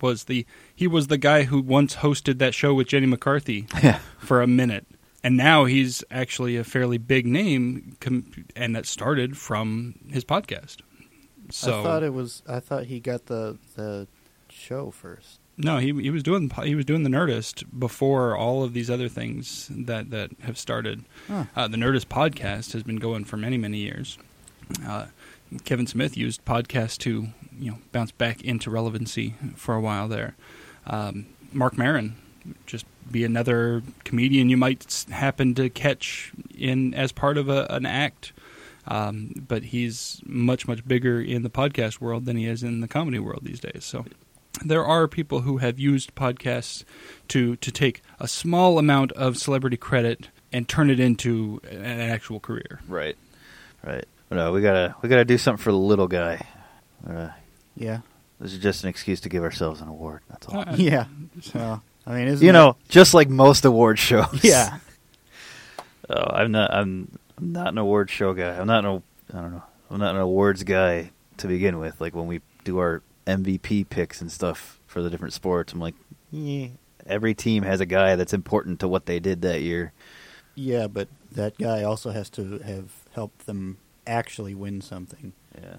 was 0.00 0.24
the 0.24 0.44
he 0.74 0.86
was 0.86 1.06
the 1.06 1.18
guy 1.18 1.44
who 1.44 1.60
once 1.62 1.96
hosted 1.96 2.38
that 2.38 2.52
show 2.54 2.74
with 2.74 2.88
Jenny 2.88 3.06
McCarthy 3.06 3.66
yeah 3.82 4.00
for 4.18 4.42
a 4.42 4.46
minute, 4.46 4.86
and 5.24 5.38
now 5.38 5.64
he's 5.64 6.04
actually 6.10 6.56
a 6.58 6.62
fairly 6.62 6.98
big 6.98 7.26
name, 7.26 7.96
com- 7.98 8.44
and 8.54 8.76
that 8.76 8.84
started 8.86 9.38
from 9.38 9.94
his 10.10 10.24
podcast. 10.24 10.76
So 11.50 11.80
I 11.80 11.82
thought 11.82 12.02
it 12.02 12.12
was. 12.12 12.42
I 12.46 12.60
thought 12.60 12.84
he 12.84 13.00
got 13.00 13.26
the 13.26 13.56
the 13.74 14.06
show 14.50 14.90
first. 14.90 15.40
No, 15.56 15.78
he 15.78 15.92
he 15.94 16.10
was 16.10 16.22
doing 16.22 16.50
he 16.62 16.74
was 16.74 16.84
doing 16.84 17.04
the 17.04 17.10
Nerdist 17.10 17.64
before 17.76 18.36
all 18.36 18.62
of 18.62 18.74
these 18.74 18.90
other 18.90 19.08
things 19.08 19.68
that 19.70 20.10
that 20.10 20.30
have 20.42 20.58
started. 20.58 21.04
Huh. 21.26 21.44
Uh, 21.56 21.68
the 21.68 21.78
Nerdist 21.78 22.06
podcast 22.06 22.72
has 22.74 22.82
been 22.82 22.96
going 22.96 23.24
for 23.24 23.38
many 23.38 23.56
many 23.56 23.78
years. 23.78 24.18
Uh, 24.86 25.06
Kevin 25.64 25.86
Smith 25.86 26.16
used 26.16 26.44
podcast 26.44 26.98
to 26.98 27.28
you 27.58 27.70
know 27.70 27.78
bounce 27.92 28.10
back 28.10 28.42
into 28.42 28.70
relevancy 28.70 29.34
for 29.56 29.74
a 29.74 29.80
while 29.80 30.06
there. 30.06 30.36
Um, 30.86 31.26
Marc 31.50 31.78
Maron, 31.78 32.16
just 32.66 32.84
be 33.10 33.24
another 33.24 33.82
comedian 34.04 34.48
you 34.48 34.56
might 34.56 35.04
happen 35.10 35.54
to 35.54 35.70
catch 35.70 36.32
in 36.56 36.94
as 36.94 37.12
part 37.12 37.38
of 37.38 37.48
a, 37.48 37.66
an 37.70 37.86
act. 37.86 38.32
Um, 38.86 39.32
but 39.48 39.64
he's 39.64 40.20
much 40.26 40.68
much 40.68 40.86
bigger 40.86 41.20
in 41.20 41.42
the 41.42 41.50
podcast 41.50 42.00
world 42.00 42.26
than 42.26 42.36
he 42.36 42.46
is 42.46 42.62
in 42.62 42.80
the 42.80 42.88
comedy 42.88 43.18
world 43.18 43.40
these 43.42 43.60
days. 43.60 43.84
So 43.84 44.04
there 44.62 44.84
are 44.84 45.08
people 45.08 45.40
who 45.40 45.56
have 45.58 45.78
used 45.78 46.14
podcasts 46.14 46.84
to 47.28 47.56
to 47.56 47.72
take 47.72 48.02
a 48.20 48.28
small 48.28 48.78
amount 48.78 49.12
of 49.12 49.38
celebrity 49.38 49.78
credit 49.78 50.28
and 50.52 50.68
turn 50.68 50.90
it 50.90 51.00
into 51.00 51.60
an 51.70 52.00
actual 52.00 52.40
career. 52.40 52.80
right 52.86 53.16
right. 53.82 54.04
No, 54.30 54.52
we 54.52 54.60
gotta 54.60 54.94
we 55.00 55.08
gotta 55.08 55.24
do 55.24 55.38
something 55.38 55.62
for 55.62 55.70
the 55.72 55.78
little 55.78 56.08
guy. 56.08 56.46
Uh, 57.08 57.28
Yeah, 57.76 58.00
this 58.40 58.52
is 58.52 58.58
just 58.58 58.82
an 58.84 58.90
excuse 58.90 59.20
to 59.20 59.28
give 59.28 59.44
ourselves 59.44 59.80
an 59.80 59.88
award. 59.88 60.20
That's 60.28 60.46
all. 60.48 60.60
Uh, 60.60 60.74
yeah. 60.76 61.06
So 61.40 61.80
I 62.06 62.14
mean, 62.14 62.28
isn't 62.28 62.44
you 62.44 62.52
that- 62.52 62.58
know, 62.58 62.76
just 62.88 63.14
like 63.14 63.28
most 63.28 63.64
award 63.64 63.98
shows. 63.98 64.40
yeah. 64.42 64.78
Oh, 66.10 66.30
I'm 66.34 66.52
not. 66.52 66.72
I'm, 66.72 67.18
I'm 67.38 67.52
not 67.52 67.68
an 67.68 67.78
award 67.78 68.10
show 68.10 68.34
guy. 68.34 68.58
I'm 68.58 68.66
not 68.66 68.84
an. 68.84 69.02
I 69.32 69.40
don't 69.40 69.52
know. 69.52 69.62
I'm 69.90 69.98
not 70.00 70.14
an 70.14 70.20
awards 70.20 70.62
guy 70.62 71.10
to 71.38 71.46
begin 71.46 71.78
with. 71.78 72.00
Like 72.00 72.14
when 72.14 72.26
we 72.26 72.40
do 72.64 72.78
our 72.78 73.02
MVP 73.26 73.88
picks 73.88 74.20
and 74.20 74.30
stuff 74.30 74.78
for 74.86 75.02
the 75.02 75.10
different 75.10 75.32
sports, 75.34 75.72
I'm 75.72 75.80
like, 75.80 75.94
yeah. 76.30 76.68
Every 77.06 77.34
team 77.34 77.64
has 77.64 77.80
a 77.80 77.86
guy 77.86 78.16
that's 78.16 78.32
important 78.32 78.80
to 78.80 78.88
what 78.88 79.06
they 79.06 79.18
did 79.20 79.42
that 79.42 79.60
year. 79.60 79.92
Yeah, 80.54 80.86
but 80.86 81.08
that 81.32 81.58
guy 81.58 81.82
also 81.82 82.10
has 82.10 82.30
to 82.30 82.58
have 82.60 82.92
helped 83.12 83.46
them 83.46 83.76
actually 84.06 84.54
win 84.54 84.80
something. 84.80 85.32
Yeah. 85.60 85.76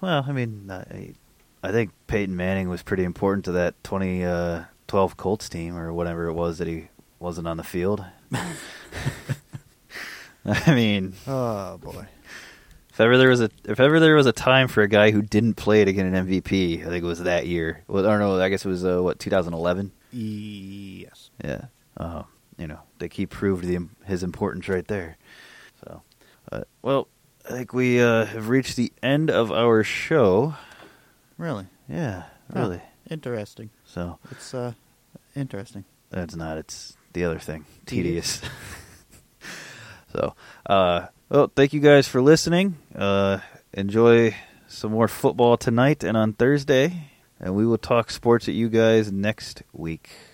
Well, 0.00 0.24
I 0.26 0.32
mean, 0.32 0.68
I, 0.70 1.14
I 1.62 1.70
think 1.70 1.92
Peyton 2.08 2.34
Manning 2.36 2.68
was 2.68 2.82
pretty 2.82 3.04
important 3.04 3.44
to 3.44 3.52
that 3.52 3.74
uh, 3.92 4.64
2012 4.88 5.16
Colts 5.16 5.48
team 5.48 5.76
or 5.76 5.92
whatever 5.92 6.26
it 6.26 6.34
was 6.34 6.58
that 6.58 6.66
he 6.68 6.88
wasn't 7.18 7.46
on 7.46 7.56
the 7.56 7.62
field. 7.64 8.04
I 10.44 10.74
mean, 10.74 11.14
Oh 11.26 11.78
boy. 11.78 12.06
If 12.90 13.00
ever 13.00 13.16
there 13.16 13.30
was 13.30 13.40
a 13.40 13.48
if 13.64 13.80
ever 13.80 14.00
there 14.00 14.14
was 14.16 14.26
a 14.26 14.32
time 14.32 14.68
for 14.68 14.82
a 14.82 14.88
guy 14.88 15.12
who 15.12 15.22
didn't 15.22 15.54
play 15.54 15.84
to 15.84 15.92
get 15.92 16.04
an 16.04 16.12
MVP, 16.26 16.80
I 16.84 16.88
think 16.90 17.02
it 17.04 17.06
was 17.06 17.22
that 17.22 17.46
year. 17.46 17.82
Well, 17.88 18.04
I 18.06 18.10
don't 18.10 18.18
know. 18.20 18.38
I 18.38 18.48
guess 18.50 18.64
it 18.66 18.68
was 18.68 18.84
uh, 18.84 19.00
what 19.02 19.18
2011. 19.18 19.92
Yes. 20.10 21.30
Yeah. 21.42 21.66
Uh, 21.96 22.24
you 22.58 22.66
know, 22.66 22.80
they 22.98 23.08
keep 23.08 23.30
proved 23.30 23.64
the 23.64 23.78
his 24.04 24.22
importance 24.22 24.68
right 24.68 24.86
there. 24.86 25.16
So, 25.84 26.02
uh, 26.50 26.62
well, 26.82 27.08
I 27.48 27.52
think 27.52 27.72
we 27.72 28.00
uh, 28.00 28.26
have 28.26 28.48
reached 28.50 28.76
the 28.76 28.92
end 29.02 29.30
of 29.30 29.50
our 29.50 29.82
show. 29.82 30.54
Really 31.38 31.66
Yeah, 31.88 32.24
really. 32.52 32.82
interesting. 33.10 33.70
So 33.92 34.18
It's 34.30 34.54
uh 34.54 34.72
interesting. 35.36 35.84
that's 36.10 36.34
not. 36.34 36.56
It's 36.56 36.96
the 37.12 37.24
other 37.24 37.38
thing. 37.38 37.66
Tedious. 37.84 38.40
Tedious. 38.40 38.50
so, 40.12 40.34
uh, 40.64 41.06
well, 41.28 41.52
thank 41.54 41.72
you 41.74 41.80
guys 41.80 42.08
for 42.08 42.22
listening. 42.22 42.76
Uh, 42.94 43.38
enjoy 43.74 44.34
some 44.66 44.92
more 44.92 45.08
football 45.08 45.58
tonight 45.58 46.04
and 46.04 46.16
on 46.16 46.32
Thursday, 46.32 47.10
and 47.38 47.54
we 47.54 47.66
will 47.66 47.76
talk 47.78 48.10
sports 48.10 48.48
at 48.48 48.54
you 48.54 48.70
guys 48.70 49.12
next 49.12 49.62
week. 49.74 50.08